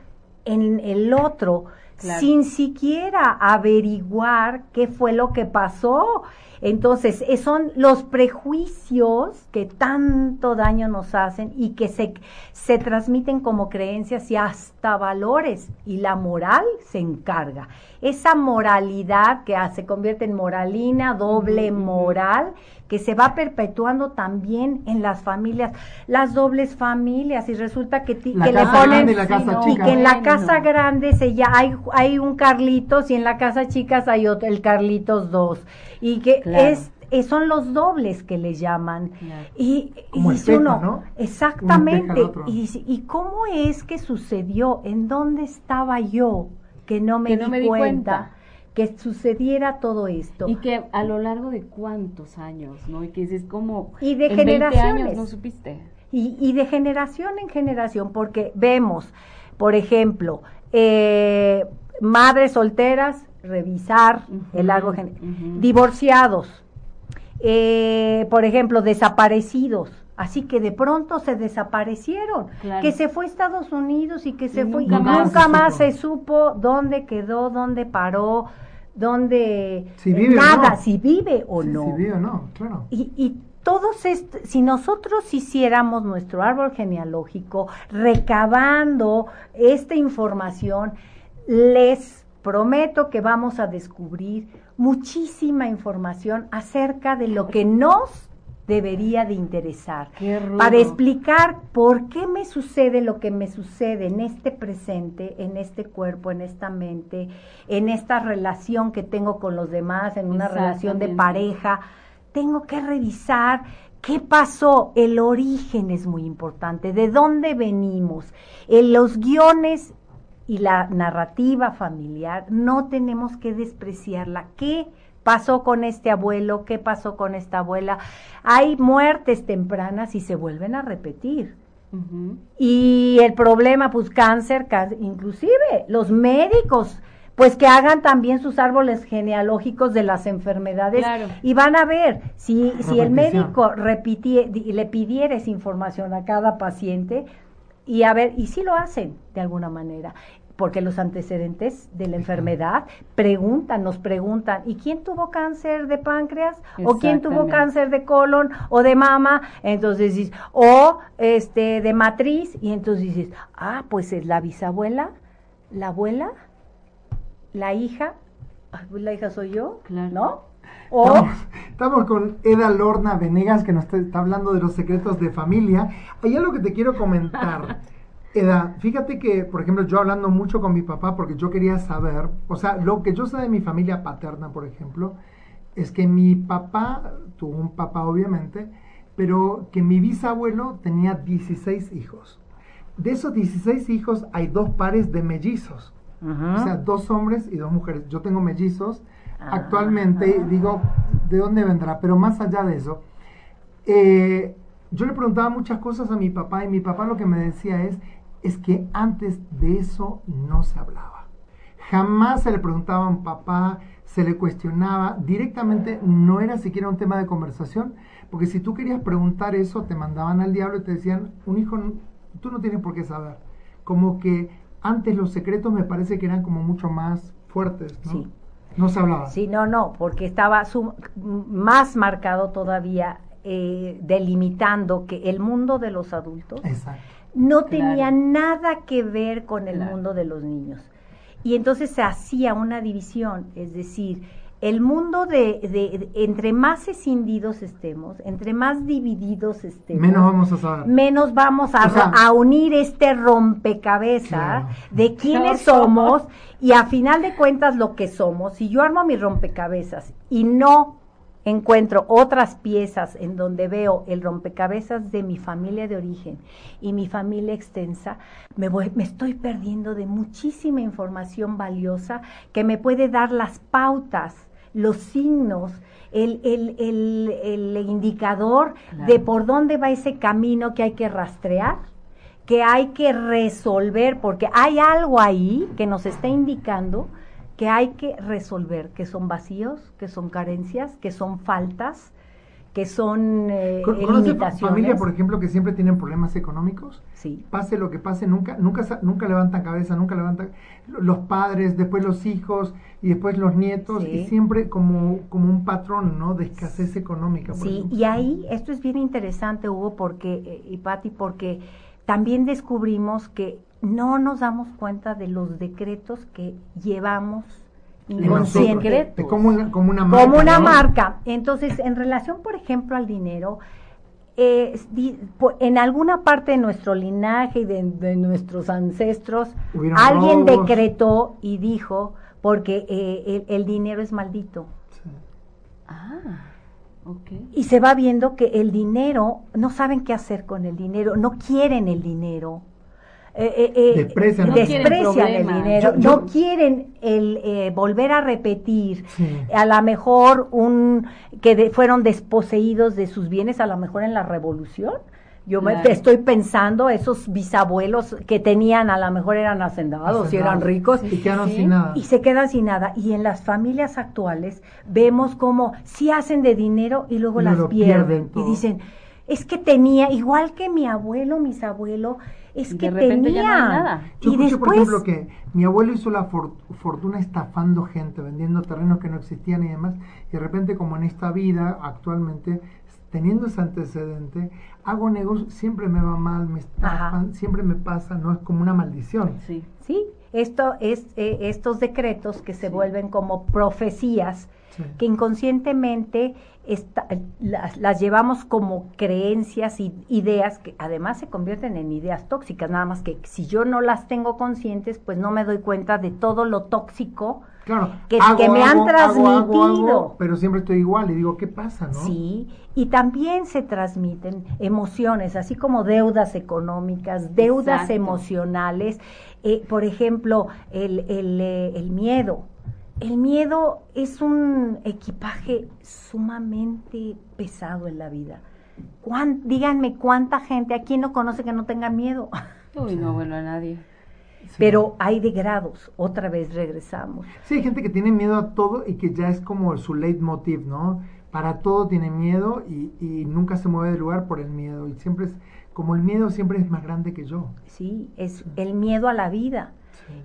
en 0.46 0.80
el 0.80 1.14
otro 1.14 1.66
sin 2.00 2.44
siquiera 2.44 3.38
averiguar 3.40 4.64
qué 4.74 4.88
fue 4.88 5.14
lo 5.14 5.34
que 5.34 5.46
pasó. 5.46 6.24
Entonces, 6.62 7.24
eh, 7.26 7.38
son 7.38 7.72
los 7.76 8.04
prejuicios 8.04 9.48
que 9.52 9.66
tanto 9.66 10.56
daño 10.56 10.90
nos 10.90 11.16
hacen 11.16 11.54
y 11.56 11.70
que 11.70 11.88
se, 11.88 12.16
se 12.52 12.78
transmiten 12.78 13.40
como 13.40 13.70
creencias 13.70 14.30
y 14.30 14.36
hasta 14.36 14.98
valores. 14.98 15.70
Y 15.86 15.98
la 15.98 16.16
moral 16.16 16.66
se 16.86 17.00
encarga. 17.00 17.70
Esa 18.02 18.36
moralidad 18.36 19.46
que 19.46 19.56
se 19.74 19.86
convierte 19.86 20.26
en 20.26 20.34
moralina, 20.34 21.14
doble 21.14 21.72
moral, 21.72 22.54
que 22.90 23.00
se 23.00 23.14
va 23.14 23.36
perpetuando 23.36 24.12
también 24.12 24.82
en 24.88 25.02
las 25.02 25.22
familias, 25.22 25.72
las 26.08 26.34
dobles 26.34 26.76
familias, 26.76 27.48
y 27.48 27.54
resulta 27.54 28.04
que, 28.04 28.18
que 28.18 28.34
le 28.34 28.66
ponen 28.66 29.08
y, 29.08 29.78
que 29.78 29.92
en 29.94 30.04
la 30.04 30.22
casa 30.22 30.60
grande 30.60 31.14
se 31.14 31.36
ya 31.36 31.52
hay, 31.54 31.76
hay 31.94 32.20
un 32.20 32.36
Carlitos 32.36 33.12
y 33.12 33.16
en 33.16 33.24
la 33.24 33.38
casa 33.38 33.68
chicas 33.68 34.08
hay 34.08 34.28
otro, 34.28 34.48
el 34.48 34.62
Carlitos 34.62 35.32
dos 35.32 35.64
y 36.02 36.20
que 36.20 36.42
es 36.46 36.92
eh, 37.12 37.24
son 37.24 37.48
los 37.48 37.74
dobles 37.74 38.22
que 38.24 38.38
le 38.38 38.54
llaman. 38.54 39.12
Y, 39.58 39.94
y 40.14 40.52
uno, 40.52 40.80
¿no? 40.80 41.04
exactamente. 41.18 42.22
Y, 42.46 42.70
y, 42.88 43.02
cómo 43.02 43.46
es 43.52 43.84
que 43.84 43.98
sucedió? 43.98 44.82
¿En 44.84 45.08
dónde 45.08 45.44
estaba 45.44 46.00
yo 46.00 46.50
que 46.86 47.02
no 47.02 47.18
me, 47.18 47.36
di, 47.36 47.68
cuenta? 47.68 48.32
Que 48.74 48.98
sucediera 48.98 49.80
todo 49.80 50.08
esto. 50.08 50.48
Y 50.48 50.58
que 50.58 50.84
a 50.92 51.04
lo 51.04 51.20
largo 51.20 51.50
de 51.50 51.64
cuántos 51.64 52.38
años, 52.38 52.88
¿no? 52.88 53.04
Y 53.04 53.10
que 53.10 53.24
es 53.24 53.44
como... 53.44 53.94
Y 54.02 54.16
de 54.16 54.30
generaciones. 54.30 55.04
años 55.04 55.18
no 55.18 55.26
supiste. 55.26 55.80
Y, 56.12 56.38
y, 56.40 56.54
de 56.54 56.66
generación 56.66 57.38
en 57.40 57.50
generación, 57.50 58.12
porque 58.12 58.52
vemos, 58.56 59.14
por 59.58 59.76
ejemplo, 59.76 60.42
eh, 60.72 61.66
madres 62.02 62.54
solteras, 62.54 63.26
revisar 63.44 64.24
el 64.54 64.68
largo... 64.68 64.94
Divorciados, 65.60 66.64
eh, 67.40 68.28
por 68.30 68.46
ejemplo, 68.46 68.82
desaparecidos. 68.82 69.92
Así 70.20 70.42
que 70.42 70.60
de 70.60 70.74
pronto 70.74 71.20
se 71.20 71.38
desaparecieron, 71.38 72.48
que 72.82 72.92
se 72.92 73.08
fue 73.08 73.24
a 73.24 73.28
Estados 73.30 73.72
Unidos 73.72 74.26
y 74.26 74.34
que 74.34 74.50
se 74.50 74.66
fue 74.66 74.86
nunca, 74.86 74.98
y 74.98 75.24
nunca 75.24 75.48
más 75.48 75.78
se 75.78 75.94
supo 75.94 76.56
dónde 76.58 77.06
quedó, 77.06 77.50
dónde 77.50 77.86
paró, 77.86 78.48
dónde 78.94 79.94
si 79.96 80.14
vive 80.14 80.36
nada, 80.36 80.76
si 80.76 80.98
vive 80.98 81.46
o 81.48 81.64
no. 81.64 81.86
Si 81.96 82.04
vive 82.04 82.14
o 82.16 82.20
no, 82.20 82.50
claro. 82.54 82.84
Y, 82.90 83.14
y 83.16 83.42
todos 83.64 83.96
si 84.44 84.62
nosotros 84.62 85.34
hiciéramos 85.34 86.04
nuestro 86.04 86.44
árbol 86.44 86.74
genealógico 86.74 87.70
recabando 87.90 89.28
esta 89.54 89.96
información, 89.96 90.96
les 91.48 92.26
prometo 92.42 93.10
que 93.10 93.22
vamos 93.22 93.58
a 93.58 93.68
descubrir 93.68 94.50
muchísima 94.76 95.70
información 95.70 96.50
acerca 96.52 97.16
de 97.16 97.30
lo 97.30 97.48
que 97.48 97.64
nos 97.64 98.29
debería 98.70 99.26
de 99.26 99.34
interesar 99.34 100.12
para 100.58 100.78
explicar 100.78 101.58
por 101.74 102.08
qué 102.08 102.28
me 102.28 102.46
sucede 102.46 103.02
lo 103.02 103.20
que 103.20 103.32
me 103.32 103.48
sucede 103.48 104.06
en 104.06 104.22
este 104.22 104.52
presente, 104.52 105.36
en 105.44 105.58
este 105.58 105.86
cuerpo, 105.86 106.32
en 106.32 106.40
esta 106.40 106.70
mente, 106.70 107.28
en 107.68 107.90
esta 107.90 108.20
relación 108.20 108.92
que 108.92 109.04
tengo 109.04 109.40
con 109.40 109.56
los 109.56 109.72
demás, 109.72 110.16
en 110.16 110.30
una 110.30 110.48
relación 110.48 111.00
de 111.00 111.10
pareja. 111.10 111.82
Tengo 112.32 112.68
que 112.68 112.80
revisar 112.80 113.64
qué 114.02 114.20
pasó. 114.20 114.94
El 114.96 115.18
origen 115.18 115.90
es 115.90 116.06
muy 116.06 116.24
importante, 116.24 116.94
de 116.94 117.10
dónde 117.10 117.56
venimos. 117.56 118.32
En 118.68 118.94
los 118.94 119.18
guiones 119.18 119.94
y 120.46 120.60
la 120.60 120.88
narrativa 120.88 121.72
familiar 121.72 122.46
no 122.50 122.88
tenemos 122.88 123.36
que 123.38 123.54
despreciarla. 123.54 124.46
¿Qué 124.56 124.88
pasó 125.30 125.62
con 125.62 125.84
este 125.84 126.10
abuelo? 126.10 126.66
¿Qué 126.66 126.80
pasó 126.80 127.16
con 127.16 127.36
esta 127.36 127.60
abuela? 127.60 128.00
Hay 128.42 128.78
muertes 128.78 129.46
tempranas 129.46 130.16
y 130.16 130.22
se 130.22 130.34
vuelven 130.34 130.74
a 130.74 130.82
repetir. 130.82 131.56
Y 132.58 133.20
el 133.22 133.34
problema, 133.36 133.92
pues 133.92 134.10
cáncer, 134.10 134.66
inclusive 135.00 135.86
los 135.88 136.10
médicos, 136.10 137.00
pues 137.36 137.56
que 137.56 137.68
hagan 137.68 138.02
también 138.02 138.40
sus 138.40 138.58
árboles 138.58 139.04
genealógicos 139.04 139.94
de 139.94 140.02
las 140.02 140.26
enfermedades 140.26 141.06
y 141.44 141.54
van 141.54 141.76
a 141.76 141.86
ver 141.86 142.22
si, 142.36 142.74
si 142.80 143.00
el 143.00 143.12
médico 143.12 143.74
le 143.76 144.86
pidiera 144.88 145.36
esa 145.36 145.52
información 145.52 146.16
a 146.16 146.26
cada 146.26 146.58
paciente 146.58 147.26
y 147.86 148.02
a 148.02 148.14
ver, 148.14 148.34
y 148.36 148.48
si 148.48 148.64
lo 148.64 148.74
hacen 148.74 149.16
de 149.36 149.42
alguna 149.42 149.70
manera 149.70 150.16
porque 150.60 150.82
los 150.82 151.00
antecedentes 151.00 151.90
de 151.98 152.08
la 152.08 152.18
enfermedad 152.18 152.84
preguntan, 153.16 153.82
nos 153.82 153.98
preguntan, 153.98 154.64
¿y 154.66 154.76
quién 154.76 155.06
tuvo 155.06 155.32
cáncer 155.32 155.88
de 155.88 155.98
páncreas? 155.98 156.62
¿O 156.84 157.00
quién 157.00 157.22
tuvo 157.22 157.48
cáncer 157.48 157.90
de 157.90 158.04
colon 158.04 158.50
o 158.68 158.84
de 158.84 158.94
mama? 158.94 159.42
Entonces 159.64 160.16
dices, 160.16 160.36
o 160.52 161.00
este 161.18 161.80
de 161.80 161.94
matriz, 161.94 162.58
y 162.60 162.74
entonces 162.74 163.06
dices, 163.06 163.30
ah, 163.56 163.86
pues 163.88 164.12
es 164.12 164.26
la 164.26 164.42
bisabuela, 164.42 165.12
la 165.72 165.88
abuela, 165.88 166.32
la 167.54 167.74
hija, 167.74 168.16
pues 168.90 169.02
la 169.02 169.14
hija 169.14 169.30
soy 169.30 169.52
yo, 169.52 169.80
¿no? 169.88 170.42
O, 170.90 171.26
estamos, 171.70 172.04
con 172.04 172.40
Eda 172.44 172.70
Lorna 172.70 173.16
Venegas 173.16 173.64
que 173.64 173.72
nos 173.72 173.86
está, 173.86 173.96
está, 173.96 174.20
hablando 174.20 174.52
de 174.52 174.60
los 174.60 174.74
secretos 174.74 175.22
de 175.22 175.30
familia. 175.30 175.90
Hay 176.22 176.36
algo 176.36 176.52
que 176.52 176.60
te 176.60 176.74
quiero 176.74 176.98
comentar. 176.98 177.80
Eda, 178.34 178.76
fíjate 178.80 179.18
que, 179.18 179.44
por 179.44 179.62
ejemplo, 179.62 179.86
yo 179.86 180.00
hablando 180.00 180.30
mucho 180.30 180.62
con 180.62 180.74
mi 180.74 180.84
papá 180.84 181.16
porque 181.16 181.36
yo 181.36 181.50
quería 181.50 181.80
saber, 181.80 182.30
o 182.48 182.56
sea, 182.56 182.78
lo 182.78 183.02
que 183.02 183.14
yo 183.14 183.26
sé 183.26 183.38
de 183.38 183.50
mi 183.50 183.60
familia 183.60 184.04
paterna, 184.04 184.50
por 184.50 184.66
ejemplo, 184.66 185.16
es 185.76 185.92
que 185.92 186.08
mi 186.08 186.36
papá, 186.36 187.14
tuvo 187.38 187.58
un 187.58 187.76
papá 187.76 188.04
obviamente, 188.04 188.70
pero 189.16 189.68
que 189.72 189.82
mi 189.82 190.00
bisabuelo 190.00 190.80
tenía 190.84 191.16
16 191.16 191.92
hijos. 191.94 192.40
De 192.98 193.12
esos 193.12 193.34
16 193.34 193.90
hijos 193.90 194.26
hay 194.32 194.48
dos 194.48 194.70
pares 194.72 195.12
de 195.12 195.24
mellizos, 195.24 195.94
o 196.22 196.64
sea, 196.64 196.76
dos 196.76 197.10
hombres 197.10 197.50
y 197.52 197.58
dos 197.58 197.72
mujeres. 197.72 198.08
Yo 198.10 198.22
tengo 198.22 198.42
mellizos 198.42 199.02
ah. 199.40 199.50
actualmente, 199.54 200.44
digo, 200.50 200.82
¿de 201.30 201.38
dónde 201.38 201.64
vendrá? 201.64 202.00
Pero 202.00 202.18
más 202.18 202.40
allá 202.42 202.64
de 202.64 202.76
eso, 202.76 203.02
eh, 203.86 204.56
yo 204.92 205.06
le 205.06 205.14
preguntaba 205.14 205.50
muchas 205.50 205.80
cosas 205.80 206.12
a 206.12 206.16
mi 206.16 206.30
papá 206.30 206.66
y 206.66 206.68
mi 206.68 206.80
papá 206.80 207.06
lo 207.06 207.16
que 207.16 207.26
me 207.26 207.40
decía 207.40 207.84
es, 207.84 207.98
es 208.44 208.58
que 208.58 208.88
antes 208.94 209.40
de 209.60 209.80
eso 209.80 210.22
no 210.28 210.64
se 210.64 210.80
hablaba. 210.80 211.28
Jamás 211.90 212.44
se 212.44 212.52
le 212.52 212.60
preguntaba 212.60 213.06
a 213.06 213.10
un 213.10 213.24
papá, 213.24 213.80
se 214.06 214.24
le 214.24 214.38
cuestionaba, 214.38 215.18
directamente 215.20 216.00
no 216.04 216.40
era 216.40 216.58
siquiera 216.58 216.90
un 216.90 216.98
tema 216.98 217.18
de 217.18 217.26
conversación, 217.26 217.96
porque 218.30 218.46
si 218.46 218.60
tú 218.60 218.74
querías 218.74 219.02
preguntar 219.02 219.56
eso, 219.56 219.84
te 219.84 219.96
mandaban 219.96 220.40
al 220.40 220.54
diablo 220.54 220.78
y 220.78 220.84
te 220.84 220.94
decían, 220.94 221.32
un 221.46 221.58
hijo, 221.58 221.80
tú 222.42 222.52
no 222.52 222.60
tienes 222.60 222.82
por 222.82 222.94
qué 222.94 223.04
saber. 223.04 223.38
Como 223.84 224.20
que 224.20 224.50
antes 224.82 225.16
los 225.16 225.32
secretos 225.32 225.74
me 225.74 225.84
parece 225.84 226.20
que 226.20 226.28
eran 226.28 226.44
como 226.44 226.62
mucho 226.64 226.90
más 226.90 227.34
fuertes, 227.48 228.00
¿no? 228.06 228.12
Sí. 228.12 228.28
No 228.78 228.88
se 228.88 229.00
hablaba. 229.00 229.26
Sí, 229.28 229.48
no, 229.48 229.66
no, 229.66 229.94
porque 229.98 230.26
estaba 230.26 230.64
más 231.16 231.96
marcado 231.96 232.52
todavía, 232.52 233.20
eh, 233.44 234.00
delimitando 234.04 235.08
que 235.08 235.30
el 235.30 235.40
mundo 235.40 235.80
de 235.80 235.92
los 235.92 236.14
adultos 236.14 236.60
Exacto 236.64 237.19
no 237.34 237.66
tenía 237.66 238.12
nada 238.12 238.82
que 238.86 239.04
ver 239.04 239.46
con 239.46 239.68
el 239.68 239.80
mundo 239.80 240.14
de 240.14 240.26
los 240.26 240.44
niños. 240.44 240.82
Y 241.44 241.56
entonces 241.56 241.90
se 241.90 242.02
hacía 242.02 242.54
una 242.54 242.82
división, 242.82 243.48
es 243.56 243.74
decir, 243.74 244.24
el 244.62 244.82
mundo 244.82 245.26
de, 245.26 246.10
entre 246.16 246.52
más 246.52 246.90
escindidos 246.90 247.62
estemos, 247.62 248.18
entre 248.26 248.54
más 248.54 248.86
divididos 248.86 249.64
estemos, 249.64 250.02
menos 250.02 250.26
vamos 250.26 250.52
a 250.52 250.58
saber. 250.58 250.86
Menos 250.86 251.34
vamos 251.34 251.72
a, 251.74 252.32
unir 252.34 252.74
este 252.74 253.14
rompecabezas 253.14 254.66
de 254.92 255.16
quiénes 255.16 255.62
somos 255.62 256.24
y 256.60 256.74
a 256.74 256.86
final 256.88 257.22
de 257.22 257.36
cuentas 257.36 257.78
lo 257.78 257.96
que 257.96 258.10
somos. 258.10 258.56
Si 258.56 258.68
yo 258.68 258.82
armo 258.82 259.06
mi 259.06 259.16
rompecabezas 259.16 260.14
y 260.30 260.44
no 260.44 260.99
encuentro 261.50 262.06
otras 262.08 262.56
piezas 262.56 263.16
en 263.16 263.36
donde 263.36 263.68
veo 263.68 264.04
el 264.08 264.22
rompecabezas 264.22 265.12
de 265.12 265.24
mi 265.24 265.38
familia 265.38 265.88
de 265.88 265.98
origen 265.98 266.38
y 266.82 266.94
mi 266.94 267.08
familia 267.08 267.54
extensa, 267.54 268.18
me, 268.56 268.70
voy, 268.70 268.92
me 268.96 269.04
estoy 269.04 269.34
perdiendo 269.34 269.96
de 269.96 270.06
muchísima 270.06 270.82
información 270.82 271.58
valiosa 271.58 272.22
que 272.52 272.64
me 272.64 272.78
puede 272.78 273.10
dar 273.10 273.32
las 273.32 273.60
pautas, 273.60 274.36
los 274.74 274.98
signos, 274.98 275.72
el, 276.12 276.42
el, 276.44 276.76
el, 277.44 277.78
indicador 277.88 278.74
de 279.06 279.20
por 279.20 279.46
dónde 279.46 279.78
va 279.78 279.92
ese 279.92 280.18
camino 280.18 280.74
que 280.74 280.84
hay 280.84 280.94
que 280.94 281.08
rastrear 281.08 281.78
que 282.50 282.64
hay 282.64 282.88
que 282.88 283.14
resolver, 283.14 284.20
porque 284.20 284.50
hay 284.52 284.80
algo 284.80 285.22
ahí 285.22 285.70
que 285.78 285.86
nos 285.86 286.08
está 286.08 286.28
indicando 286.28 287.08
que 287.60 287.68
hay 287.68 287.90
que 287.90 288.16
resolver, 288.16 288.92
que 288.92 289.06
son 289.06 289.28
vacíos, 289.28 289.92
que 290.00 290.08
son 290.08 290.30
carencias, 290.30 290.96
que 291.02 291.12
son 291.12 291.40
faltas, 291.40 292.14
que 292.74 292.86
son 292.86 293.50
eh, 293.50 293.84
limitaciones. 293.86 294.62
familia, 294.62 294.96
por 294.96 295.10
ejemplo, 295.10 295.42
que 295.42 295.50
siempre 295.50 295.74
tienen 295.74 295.98
problemas 295.98 296.38
económicos? 296.38 297.04
Sí. 297.16 297.46
Pase 297.50 297.78
lo 297.78 297.90
que 297.90 298.00
pase, 298.00 298.28
nunca, 298.28 298.56
nunca, 298.58 299.00
nunca 299.02 299.28
levantan 299.28 299.62
cabeza, 299.62 299.98
nunca 299.98 300.16
levantan 300.16 300.52
los 300.88 301.18
padres, 301.18 301.76
después 301.76 302.02
los 302.02 302.26
hijos 302.26 302.74
y 303.02 303.10
después 303.10 303.38
los 303.38 303.58
nietos, 303.58 304.06
y 304.06 304.24
siempre 304.28 304.70
como, 304.70 305.20
como 305.28 305.52
un 305.52 305.66
patrón, 305.66 306.18
¿no? 306.18 306.36
De 306.36 306.46
escasez 306.46 306.96
económica. 306.96 307.54
sí, 307.56 307.86
y 307.92 308.06
ahí, 308.06 308.46
esto 308.50 308.72
es 308.72 308.82
bien 308.82 308.98
interesante, 308.98 309.68
Hugo, 309.68 309.98
porque, 309.98 310.36
eh, 310.46 310.62
y 310.64 310.78
Patti, 310.78 311.10
porque 311.10 311.60
también 312.06 312.46
descubrimos 312.46 313.28
que 313.28 313.60
no 313.82 314.20
nos 314.20 314.42
damos 314.42 314.68
cuenta 314.78 315.16
de 315.16 315.28
los 315.28 315.60
decretos 315.60 316.26
que 316.34 316.56
llevamos 316.82 317.46
inconsciente. 318.10 319.14
Como 319.28 319.50
una, 319.50 319.72
como 319.72 319.92
una 319.92 320.06
marca. 320.06 320.26
Como 320.26 320.40
una 320.40 320.60
marca. 320.60 321.18
Entonces, 321.26 321.80
en 321.80 321.96
relación, 321.96 322.42
por 322.42 322.56
ejemplo, 322.56 322.96
al 322.96 323.06
dinero, 323.06 323.60
eh, 324.36 324.80
en 325.60 325.78
alguna 325.78 326.24
parte 326.24 326.52
de 326.52 326.58
nuestro 326.58 326.96
linaje 326.96 327.60
y 327.60 327.66
de, 327.66 328.16
nuestros 328.16 328.70
ancestros, 328.70 329.50
alguien 329.96 330.46
decretó 330.46 331.38
y 331.42 331.58
dijo, 331.58 332.16
porque 332.42 332.86
eh, 332.90 333.46
el, 333.48 333.66
dinero 333.66 334.02
es 334.02 334.12
maldito. 334.12 334.66
Ah. 335.88 336.46
Okay. 337.06 337.50
Y 337.54 337.64
se 337.64 337.80
va 337.80 337.96
viendo 337.96 338.36
que 338.36 338.46
el 338.62 338.72
dinero, 338.72 339.42
no 339.56 339.72
saben 339.72 340.04
qué 340.04 340.14
hacer 340.14 340.46
con 340.46 340.66
el 340.66 340.76
dinero, 340.76 341.16
no 341.16 341.32
quieren 341.32 341.88
el 341.88 342.04
dinero. 342.04 342.62
Eh, 343.36 343.54
eh, 343.56 343.74
eh, 343.76 343.94
desprecian, 343.96 344.58
el 344.58 345.48
dinero, 345.48 345.94
no 345.98 346.26
quieren 346.26 346.96
el 347.02 347.72
volver 347.74 348.12
a 348.12 348.22
repetir, 348.22 349.06
a 349.54 349.66
lo 349.66 349.82
mejor 349.82 350.48
un 350.52 351.08
que 351.42 351.70
fueron 351.72 352.04
desposeídos 352.04 352.96
de 352.96 353.08
sus 353.08 353.30
bienes, 353.30 353.60
a 353.60 353.68
lo 353.68 353.78
mejor 353.78 354.04
en 354.04 354.14
la 354.14 354.24
revolución. 354.24 354.94
Yo 355.46 355.64
me 355.64 355.82
estoy 355.86 356.18
pensando, 356.18 356.90
esos 356.90 357.32
bisabuelos 357.32 358.16
que 358.28 358.40
tenían, 358.40 358.92
a 358.92 359.00
lo 359.00 359.10
mejor 359.10 359.36
eran 359.36 359.64
hacendados, 359.64 360.32
y 360.32 360.38
eran 360.38 360.62
ricos. 360.62 361.04
Y 361.04 361.18
sin 361.18 361.70
nada. 361.70 361.94
Y 361.96 362.04
se 362.04 362.22
quedan 362.22 362.50
sin 362.50 362.66
nada. 362.66 362.94
Y 362.96 363.14
en 363.14 363.24
las 363.24 363.42
familias 363.42 363.98
actuales 363.98 364.62
vemos 364.86 365.36
como 365.36 365.74
si 365.86 366.12
hacen 366.12 366.44
de 366.44 366.54
dinero 366.54 367.08
y 367.10 367.18
luego 367.18 367.42
las 367.42 367.58
pierden. 367.68 368.30
y 368.36 368.44
dicen, 368.44 368.80
es 369.26 369.46
que 369.46 369.58
tenía, 369.58 370.12
igual 370.12 370.54
que 370.54 370.70
mi 370.70 370.86
abuelo, 370.86 371.40
mis 371.40 371.64
abuelos, 371.64 372.18
es 372.62 372.76
que 372.76 372.92
tenía. 372.92 373.44
nada. 373.44 374.12
Yo 374.22 374.34
y 374.34 374.56
por 374.56 374.74
ejemplo, 374.74 375.04
que 375.04 375.28
mi 375.54 375.64
abuelo 375.64 375.94
hizo 375.94 376.10
la 376.10 376.26
fortuna 376.26 377.20
estafando 377.20 377.84
gente, 377.86 378.22
vendiendo 378.22 378.62
terrenos 378.62 379.00
que 379.00 379.10
no 379.10 379.18
existían 379.18 379.64
y 379.64 379.70
demás, 379.70 379.96
y 380.30 380.34
de 380.34 380.40
repente, 380.40 380.76
como 380.76 380.98
en 380.98 381.04
esta 381.04 381.32
vida 381.32 381.80
actualmente, 381.82 382.62
teniendo 383.12 383.48
ese 383.48 383.62
antecedente, 383.62 384.52
hago 384.84 385.10
negocios, 385.10 385.54
siempre 385.54 385.88
me 385.88 386.02
va 386.02 386.16
mal, 386.18 386.48
me 386.48 386.60
estafan, 386.60 387.34
siempre 387.34 387.64
me 387.64 387.76
pasa, 387.76 388.16
no 388.16 388.32
es 388.32 388.40
como 388.40 388.62
una 388.62 388.74
maldición. 388.74 389.36
Sí, 389.48 389.64
sí. 389.82 390.06
Esto 390.32 390.76
es 390.80 391.08
eh, 391.16 391.40
estos 391.42 391.80
decretos 391.80 392.44
que 392.44 392.54
se 392.54 392.70
vuelven 392.70 393.10
como 393.10 393.46
profecías 393.48 394.48
que 394.98 395.06
inconscientemente 395.06 396.36
las, 397.40 398.00
llevamos 398.00 398.46
como 398.46 398.90
creencias 398.96 399.80
y 399.80 399.94
ideas 400.08 400.60
que 400.60 400.76
además 400.78 401.20
se 401.20 401.28
convierten 401.28 401.78
en 401.78 401.92
ideas 401.92 402.28
tóxicas, 402.30 402.70
nada 402.70 402.86
más 402.86 403.02
que 403.02 403.18
si 403.24 403.48
yo 403.48 403.66
no 403.66 403.82
las 403.82 404.08
tengo 404.08 404.38
conscientes, 404.38 405.00
pues 405.00 405.18
no 405.18 405.32
me 405.32 405.46
doy 405.46 405.60
cuenta 405.60 405.98
de 405.98 406.12
todo 406.12 406.46
lo 406.46 406.64
tóxico 406.64 407.42
que, 408.08 408.50
me 408.50 408.64
han 408.64 408.86
transmitido. 408.86 410.16
pero 410.18 410.36
siempre 410.36 410.62
estoy 410.62 410.80
igual 410.80 411.12
y 411.12 411.16
digo, 411.16 411.38
¿qué 411.38 411.48
pasa? 411.48 411.88
No? 411.88 411.94
Sí, 411.94 412.48
y 412.76 412.88
también 412.88 413.46
se 413.46 413.62
transmiten 413.62 414.44
emociones, 414.60 415.36
así 415.36 415.56
como 415.56 415.84
deudas 415.84 416.34
económicas, 416.36 417.36
deudas 417.36 417.90
emocionales, 417.90 419.00
eh, 419.44 419.64
por 419.70 419.84
ejemplo, 419.84 420.48
el, 420.72 421.00
el, 421.10 421.40
eh, 421.42 421.74
el 421.76 421.92
miedo 421.92 422.44
el 423.00 423.18
miedo 423.18 423.84
es 423.96 424.22
un 424.22 424.80
equipaje 424.84 425.68
sumamente 425.82 427.16
pesado 427.38 427.88
en 427.88 427.98
la 427.98 428.10
vida. 428.10 428.42
díganme 429.44 429.96
cuánta 429.96 430.40
gente 430.42 430.74
aquí 430.74 430.98
no 430.98 431.14
conoce 431.14 431.44
que 431.44 431.54
no 431.54 431.66
tenga 431.66 431.90
miedo. 431.90 432.30
Uy, 432.76 432.96
no, 432.96 433.14
bueno, 433.14 433.36
a 433.36 433.42
nadie. 433.42 433.80
Pero 434.58 434.96
hay 435.00 435.20
de 435.20 435.32
grados, 435.32 435.92
otra 435.96 436.30
vez 436.30 436.54
regresamos. 436.54 437.26
Sí, 437.44 437.56
hay 437.56 437.64
gente 437.64 437.82
que 437.82 437.90
tiene 437.90 438.12
miedo 438.12 438.36
a 438.36 438.54
todo 438.54 438.84
y 438.86 438.96
que 438.96 439.14
ya 439.14 439.30
es 439.30 439.42
como 439.42 439.78
su 439.78 439.94
leitmotiv, 439.94 440.66
¿no? 440.66 441.02
Para 441.32 441.60
todo 441.60 441.88
tiene 441.88 442.10
miedo 442.10 442.64
y, 442.68 442.92
y 443.00 443.26
nunca 443.26 443.58
se 443.58 443.68
mueve 443.68 443.92
de 443.94 444.00
lugar 444.00 444.28
por 444.28 444.40
el 444.40 444.50
miedo. 444.50 444.88
Y 444.88 444.96
siempre 444.96 445.26
es, 445.26 445.36
como 445.74 445.96
el 445.96 446.02
miedo 446.02 446.30
siempre 446.30 446.60
es 446.60 446.70
más 446.70 446.84
grande 446.84 447.14
que 447.14 447.26
yo. 447.26 447.50
Sí, 447.66 448.10
es 448.18 448.44
el 448.56 448.74
miedo 448.74 449.08
a 449.08 449.14
la 449.14 449.30
vida. 449.30 449.74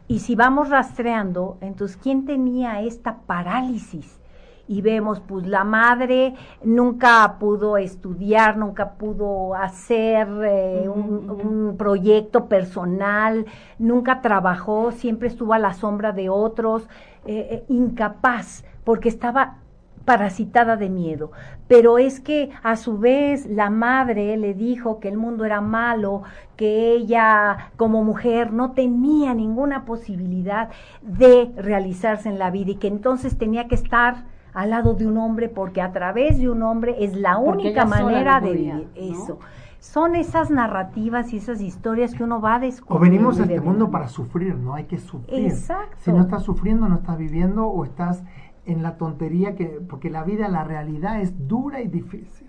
Y 0.09 0.21
si 0.21 0.35
vamos 0.35 0.71
rastreando, 0.71 1.59
entonces, 1.61 1.97
¿quién 1.97 2.27
tenía 2.27 2.81
esta 2.83 3.19
parálisis? 3.27 4.21
Y 4.67 4.81
vemos, 4.81 5.21
pues 5.21 5.47
la 5.47 5.63
madre 5.63 6.35
nunca 6.63 7.37
pudo 7.39 7.77
estudiar, 7.77 8.57
nunca 8.57 8.93
pudo 8.93 9.55
hacer 9.55 10.27
eh, 10.43 10.89
un, 10.89 11.77
proyecto 11.77 12.47
personal, 12.47 13.45
nunca 13.79 14.23
trabajó, 14.23 14.93
siempre 14.93 15.29
estuvo 15.29 15.53
a 15.53 15.59
la 15.59 15.75
sombra 15.75 16.13
de 16.13 16.31
otros, 16.31 16.89
eh, 17.27 17.49
eh, 17.51 17.65
incapaz, 17.69 18.65
porque 18.85 19.09
estaba 19.09 19.59
parasitada 20.05 20.77
de 20.77 20.89
miedo. 20.91 21.33
Pero 21.69 21.99
es 21.99 22.21
que 22.21 22.51
a 22.63 22.77
su 22.77 22.99
vez 22.99 23.47
la 23.47 23.71
madre 23.71 24.37
le 24.37 24.55
dijo 24.55 25.01
que 25.01 25.09
el 25.09 25.17
mundo 25.17 25.45
era 25.45 25.61
malo, 25.61 26.23
que 26.57 26.93
ella 26.93 27.71
como 27.77 28.05
mujer 28.05 28.53
no 28.53 28.73
tenía 28.73 29.35
ninguna 29.35 29.85
posibilidad 29.85 30.69
de 31.03 31.51
realizarse 31.57 32.29
en 32.29 32.39
la 32.39 32.51
vida 32.51 32.73
y 32.73 32.77
que 32.77 32.89
entonces 32.89 33.39
tenía 33.39 33.67
que 33.67 33.75
estar 33.75 34.25
al 34.53 34.71
lado 34.71 34.95
de 34.95 35.07
un 35.07 35.19
hombre 35.19 35.49
porque 35.49 35.83
a 35.83 35.93
través 35.93 36.39
de 36.39 36.49
un 36.49 36.63
hombre 36.63 36.97
es 37.01 37.15
la 37.15 37.39
única 37.39 37.85
manera 37.85 38.41
de 38.41 38.53
vivir 38.53 38.89
eso. 38.95 39.39
Son 39.81 40.15
esas 40.15 40.51
narrativas 40.51 41.35
y 41.35 41.37
esas 41.37 41.61
historias 41.61 42.15
que 42.15 42.25
uno 42.25 42.41
va 42.41 42.55
a 42.55 42.59
descubrir. 42.59 42.97
O 42.97 42.99
venimos 42.99 43.39
a 43.39 43.43
este 43.43 43.61
mundo 43.61 43.91
para 43.91 44.09
sufrir, 44.09 44.55
¿no? 44.55 44.73
Hay 44.75 44.85
que 44.85 44.99
sufrir. 44.99 45.45
Exacto. 45.45 45.97
Si 45.99 46.11
no 46.11 46.23
estás 46.23 46.43
sufriendo, 46.43 46.89
no 46.89 46.97
estás 46.97 47.19
viviendo 47.19 47.67
o 47.67 47.85
estás 47.85 48.25
en 48.67 48.83
la 48.83 48.97
tontería 48.97 49.55
que, 49.55 49.67
porque 49.89 50.11
la 50.11 50.25
vida, 50.25 50.49
la 50.49 50.65
realidad 50.65 51.21
es 51.21 51.49
dura 51.49 51.83
y 51.83 51.89
difícil. 51.89 52.49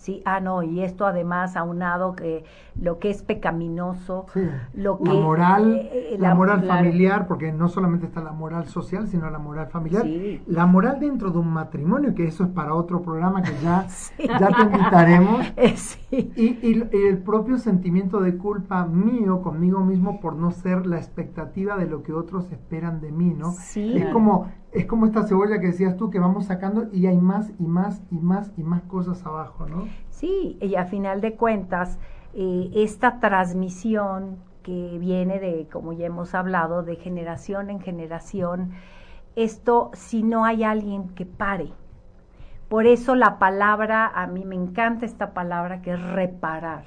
Sí, 0.00 0.22
ah, 0.24 0.40
no, 0.40 0.62
y 0.62 0.82
esto 0.82 1.04
además 1.04 1.56
aunado 1.56 2.16
que 2.16 2.42
lo 2.80 2.98
que 2.98 3.10
es 3.10 3.22
pecaminoso, 3.22 4.24
lo 4.72 4.98
que... 4.98 5.12
La 5.12 5.20
moral, 5.20 5.88
eh, 5.92 6.16
la, 6.18 6.34
moral 6.34 6.64
familiar, 6.66 7.26
porque 7.26 7.52
no 7.52 7.68
solamente 7.68 8.06
está 8.06 8.22
la 8.22 8.32
moral 8.32 8.64
social, 8.66 9.08
sino 9.08 9.28
la 9.28 9.38
moral 9.38 9.66
familiar. 9.66 10.06
La 10.46 10.64
moral 10.64 11.00
dentro 11.00 11.30
de 11.30 11.38
un 11.38 11.52
matrimonio, 11.52 12.14
que 12.14 12.26
eso 12.26 12.44
es 12.44 12.50
para 12.50 12.74
otro 12.74 13.02
programa 13.02 13.42
que 13.42 13.52
ya, 13.62 13.86
ya 14.18 14.48
te 14.48 14.62
invitaremos. 14.62 15.52
y, 16.10 16.16
y, 16.34 16.88
el 16.92 17.18
propio 17.18 17.58
sentimiento 17.58 18.20
de 18.20 18.38
culpa 18.38 18.86
mío 18.86 19.42
conmigo 19.42 19.80
mismo 19.80 20.18
por 20.18 20.34
no 20.34 20.50
ser 20.50 20.86
la 20.86 20.96
expectativa 20.96 21.76
de 21.76 21.86
lo 21.86 22.02
que 22.02 22.14
otros 22.14 22.50
esperan 22.52 23.02
de 23.02 23.12
mí, 23.12 23.34
¿no? 23.34 23.52
Es 23.74 24.06
como 24.14 24.48
es 24.72 24.86
como 24.86 25.06
esta 25.06 25.26
cebolla 25.26 25.60
que 25.60 25.68
decías 25.68 25.96
tú, 25.96 26.10
que 26.10 26.20
vamos 26.20 26.46
sacando 26.46 26.88
y 26.92 27.06
hay 27.06 27.18
más 27.18 27.50
y 27.58 27.64
más 27.64 28.02
y 28.10 28.18
más 28.18 28.52
y 28.56 28.62
más 28.62 28.82
cosas 28.82 29.24
abajo, 29.26 29.66
¿no? 29.66 29.88
Sí, 30.10 30.58
y 30.60 30.76
a 30.76 30.84
final 30.84 31.20
de 31.20 31.34
cuentas, 31.34 31.98
eh, 32.34 32.70
esta 32.74 33.18
transmisión 33.18 34.36
que 34.62 34.98
viene 34.98 35.40
de, 35.40 35.68
como 35.72 35.92
ya 35.92 36.06
hemos 36.06 36.34
hablado, 36.34 36.82
de 36.82 36.96
generación 36.96 37.70
en 37.70 37.80
generación, 37.80 38.72
esto 39.34 39.90
si 39.94 40.22
no 40.22 40.44
hay 40.44 40.62
alguien 40.62 41.08
que 41.10 41.26
pare. 41.26 41.72
Por 42.68 42.86
eso 42.86 43.16
la 43.16 43.38
palabra, 43.38 44.06
a 44.06 44.28
mí 44.28 44.44
me 44.44 44.54
encanta 44.54 45.04
esta 45.04 45.32
palabra 45.32 45.82
que 45.82 45.92
es 45.92 46.00
reparar. 46.00 46.84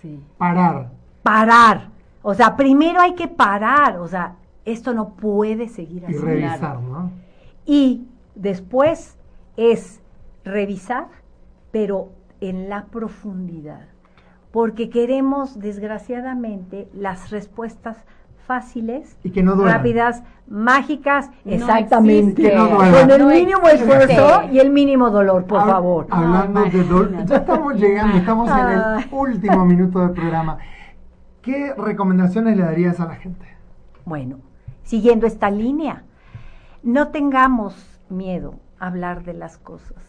Sí. 0.00 0.24
Parar. 0.38 0.90
Parar. 1.22 1.88
O 2.22 2.32
sea, 2.32 2.56
primero 2.56 3.00
hay 3.00 3.14
que 3.14 3.28
parar, 3.28 3.98
o 3.98 4.08
sea, 4.08 4.36
esto 4.64 4.94
no 4.94 5.14
puede 5.14 5.68
seguir 5.68 6.04
así. 6.06 6.14
Y 6.14 6.18
revisar, 6.18 6.80
¿no? 6.80 7.10
Y 7.66 8.06
después 8.34 9.18
es 9.56 10.00
revisar, 10.44 11.08
pero 11.70 12.10
en 12.40 12.68
la 12.68 12.86
profundidad. 12.86 13.86
Porque 14.50 14.90
queremos, 14.90 15.60
desgraciadamente, 15.60 16.88
las 16.92 17.30
respuestas 17.30 18.04
fáciles, 18.46 19.16
y 19.22 19.30
que 19.30 19.44
no 19.44 19.54
rápidas, 19.54 20.24
mágicas, 20.48 21.30
exactamente, 21.44 22.52
con 22.52 23.10
el 23.10 23.26
mínimo 23.26 23.68
esfuerzo 23.68 24.42
y 24.50 24.58
el 24.58 24.70
mínimo 24.70 25.10
dolor, 25.10 25.44
por 25.44 25.64
favor. 25.64 26.06
Hablando 26.10 26.64
de 26.64 26.82
dolor, 26.82 27.24
ya 27.26 27.36
estamos 27.36 27.74
llegando, 27.76 28.16
estamos 28.16 28.50
en 28.50 28.68
el 28.68 29.08
último 29.12 29.64
minuto 29.64 30.00
del 30.00 30.10
programa. 30.10 30.58
¿Qué 31.42 31.72
recomendaciones 31.74 32.56
le 32.56 32.64
darías 32.64 32.98
a 32.98 33.06
la 33.06 33.14
gente? 33.14 33.46
Bueno, 34.04 34.38
siguiendo 34.90 35.28
esta 35.28 35.52
línea, 35.52 36.02
no 36.82 37.08
tengamos 37.12 37.76
miedo 38.08 38.56
a 38.80 38.88
hablar 38.88 39.22
de 39.22 39.34
las 39.34 39.56
cosas. 39.56 40.02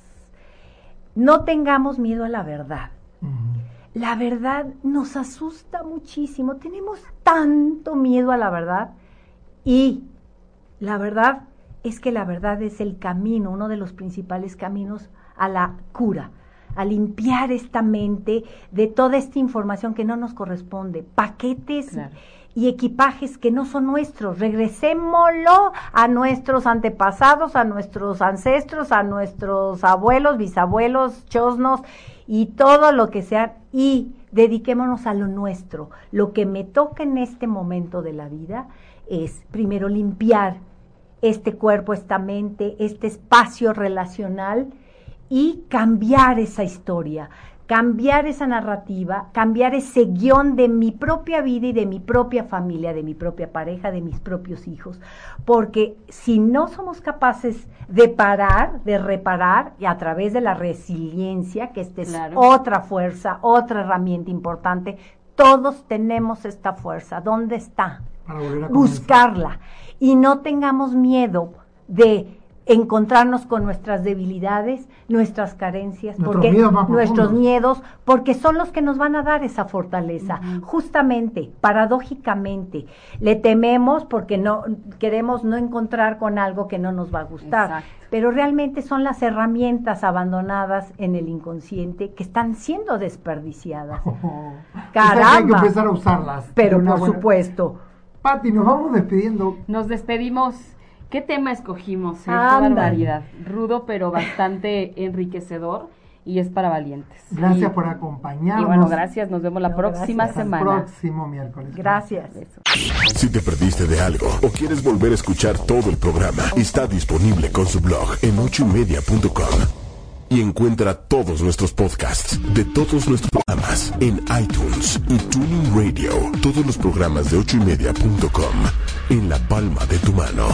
no 1.13 1.43
tengamos 1.43 1.99
miedo 1.99 2.23
a 2.23 2.29
la 2.29 2.41
verdad. 2.41 2.89
La 3.93 4.15
verdad 4.15 4.65
nos 4.82 5.17
asusta 5.17 5.84
muchísimo, 5.84 6.55
tenemos 6.55 6.99
tanto 7.21 7.95
miedo 7.95 8.32
a 8.32 8.38
la 8.38 8.49
verdad 8.49 8.91
y 9.63 10.03
la 10.79 10.97
verdad 10.97 11.43
es 11.84 11.99
que 11.99 12.11
la 12.11 12.25
verdad 12.25 12.59
es 12.63 12.82
el 12.82 12.97
camino, 12.97 13.51
uno 13.51 13.67
de 13.67 13.77
los 13.77 13.93
principales 13.93 14.55
caminos 14.55 15.09
a 15.36 15.47
la 15.47 15.75
cura, 15.91 16.32
a 16.75 16.86
limpiar 16.86 17.51
esta 17.51 17.84
mente 17.84 18.45
de 18.71 18.88
toda 18.88 19.17
esta 19.17 19.38
información 19.38 19.93
que 19.93 20.05
no 20.05 20.15
nos 20.15 20.34
corresponde, 20.34 21.03
paquetes 21.03 21.99
y 22.55 22.67
equipajes 22.67 23.37
que 23.37 23.51
no 23.51 23.65
son 23.65 23.85
nuestros. 23.85 24.39
Regresémoslo 24.39 25.71
a 25.93 26.07
nuestros 26.07 26.67
antepasados, 26.67 27.55
a 27.55 27.63
nuestros 27.63 28.21
ancestros, 28.21 28.91
a 28.91 29.03
nuestros 29.03 29.83
abuelos, 29.83 30.37
bisabuelos, 30.37 31.25
chosnos 31.27 31.81
y 32.27 32.47
todo 32.47 32.91
lo 32.91 33.09
que 33.09 33.21
sea 33.21 33.57
y 33.71 34.13
dediquémonos 34.31 35.05
a 35.07 35.13
lo 35.13 35.27
nuestro. 35.27 35.89
Lo 36.11 36.33
que 36.33 36.45
me 36.45 36.63
toca 36.63 37.03
en 37.03 37.17
este 37.17 37.47
momento 37.47 38.01
de 38.01 38.13
la 38.13 38.27
vida 38.27 38.67
es 39.09 39.43
primero 39.51 39.89
limpiar 39.89 40.57
este 41.21 41.53
cuerpo, 41.53 41.93
esta 41.93 42.17
mente, 42.17 42.75
este 42.79 43.07
espacio 43.07 43.73
relacional 43.73 44.67
y 45.29 45.63
cambiar 45.69 46.39
esa 46.39 46.63
historia, 46.63 47.29
cambiar 47.72 48.26
esa 48.26 48.47
narrativa, 48.47 49.30
cambiar 49.32 49.74
ese 49.76 50.03
guion 50.03 50.57
de 50.57 50.67
mi 50.67 50.91
propia 50.91 51.41
vida 51.41 51.67
y 51.67 51.72
de 51.72 51.86
mi 51.86 52.01
propia 52.01 52.43
familia, 52.43 52.91
de 52.93 53.01
mi 53.01 53.13
propia 53.13 53.53
pareja, 53.53 53.91
de 53.91 54.01
mis 54.01 54.19
propios 54.19 54.67
hijos. 54.67 54.99
Porque 55.45 55.95
si 56.09 56.38
no 56.39 56.67
somos 56.67 56.99
capaces 56.99 57.69
de 57.88 58.09
parar, 58.09 58.84
de 58.84 58.97
reparar, 58.97 59.72
y 59.80 59.86
a 59.86 59.97
través 59.97 60.34
de 60.34 60.41
la 60.41 60.53
resiliencia, 60.53 61.72
que 61.72 61.80
esta 61.80 62.01
es 62.01 62.13
otra 62.36 62.82
fuerza, 62.82 63.39
otra 63.39 63.86
herramienta 63.86 64.32
importante, 64.32 64.97
todos 65.36 65.88
tenemos 65.88 66.43
esta 66.43 66.74
fuerza. 66.74 67.22
¿Dónde 67.22 67.55
está? 67.55 68.01
Buscarla. 68.69 69.61
Y 69.97 70.17
no 70.17 70.39
tengamos 70.39 70.93
miedo 70.93 71.53
de 71.88 72.40
encontrarnos 72.74 73.45
con 73.45 73.63
nuestras 73.63 74.03
debilidades, 74.03 74.88
nuestras 75.07 75.53
carencias, 75.53 76.15
porque 76.24 76.51
nuestros 76.51 77.34
miedos, 77.34 77.82
porque 78.05 78.34
son 78.34 78.57
los 78.57 78.69
que 78.69 78.82
nos 78.82 78.97
van 78.97 79.15
a 79.15 79.24
dar 79.24 79.43
esa 79.43 79.65
fortaleza. 79.65 80.39
Justamente, 80.61 81.51
paradójicamente, 81.59 82.86
le 83.19 83.36
tememos 83.36 84.05
porque 84.05 84.38
no 84.38 84.63
queremos 84.99 85.43
no 85.43 85.57
encontrar 85.57 86.17
con 86.17 86.39
algo 86.39 86.67
que 86.67 86.80
no 86.80 86.91
nos 86.91 87.13
va 87.13 87.22
a 87.22 87.24
gustar, 87.24 87.84
pero 88.09 88.32
realmente 88.32 88.82
son 88.82 89.03
las 89.03 89.22
herramientas 89.22 90.03
abandonadas 90.03 90.93
en 90.97 91.15
el 91.15 91.28
inconsciente 91.28 92.13
que 92.13 92.24
están 92.24 92.55
siendo 92.55 92.97
desperdiciadas. 92.97 94.01
Caramba. 94.93 95.36
hay 95.36 95.45
que 95.45 95.53
empezar 95.53 95.88
a 95.88 95.91
usarlas. 95.91 96.51
Pero 96.53 96.84
por 96.84 97.05
supuesto. 97.05 97.80
Pati, 98.22 98.51
nos 98.51 98.65
vamos 98.65 98.93
despidiendo. 98.93 99.57
Nos 99.67 99.88
despedimos 99.88 100.55
¿Qué 101.12 101.22
tema 101.22 101.51
escogimos? 101.51 102.20
Eh? 102.20 102.24
Qué 102.26 102.32
barbaridad. 102.32 103.24
Rudo, 103.45 103.86
pero 103.86 104.12
bastante 104.12 104.93
enriquecedor 105.03 105.89
y 106.24 106.39
es 106.39 106.49
para 106.49 106.70
valientes. 106.70 107.22
Gracias 107.32 107.72
por 107.74 107.86
acompañarnos. 107.88 108.64
Y 108.64 108.66
bueno, 108.66 108.88
gracias. 108.88 109.30
Nos 109.30 109.41
vemos 109.41 109.62
la 109.62 109.76
próxima 109.76 110.32
semana. 110.32 110.78
El 110.78 110.84
próximo 110.84 111.28
miércoles. 111.28 111.76
Gracias. 111.76 112.30
Si 113.16 113.30
te 113.30 113.41
perdiste 113.41 113.88
de 113.88 113.99
algo 113.99 114.28
o 114.41 114.49
quieres 114.49 114.82
volver 114.84 115.12
a 115.12 115.16
escuchar 115.16 115.57
todo 115.57 115.89
el 115.89 115.97
programa, 115.97 116.43
está 116.55 116.88
disponible 116.88 117.51
con 117.51 117.66
su 117.66 117.82
blog 117.82 118.16
en 118.22 118.39
ochoymedia.com. 118.39 119.82
Y 120.30 120.39
encuentra 120.39 120.93
todos 120.93 121.41
nuestros 121.41 121.74
podcasts 121.74 122.39
de 122.53 122.64
todos 122.64 123.09
nuestros 123.09 123.30
programas 123.32 123.93
en 123.99 124.24
iTunes 124.41 125.01
y 125.09 125.18
Tuning 125.18 125.76
Radio. 125.76 126.14
Todos 126.41 126.66
los 126.66 126.78
programas 126.78 127.32
de 127.32 127.38
ochoymedia.com 127.38 128.55
en 129.09 129.28
la 129.28 129.38
palma 129.49 129.86
de 129.88 129.97
tu 129.97 130.14
mano. 130.14 130.47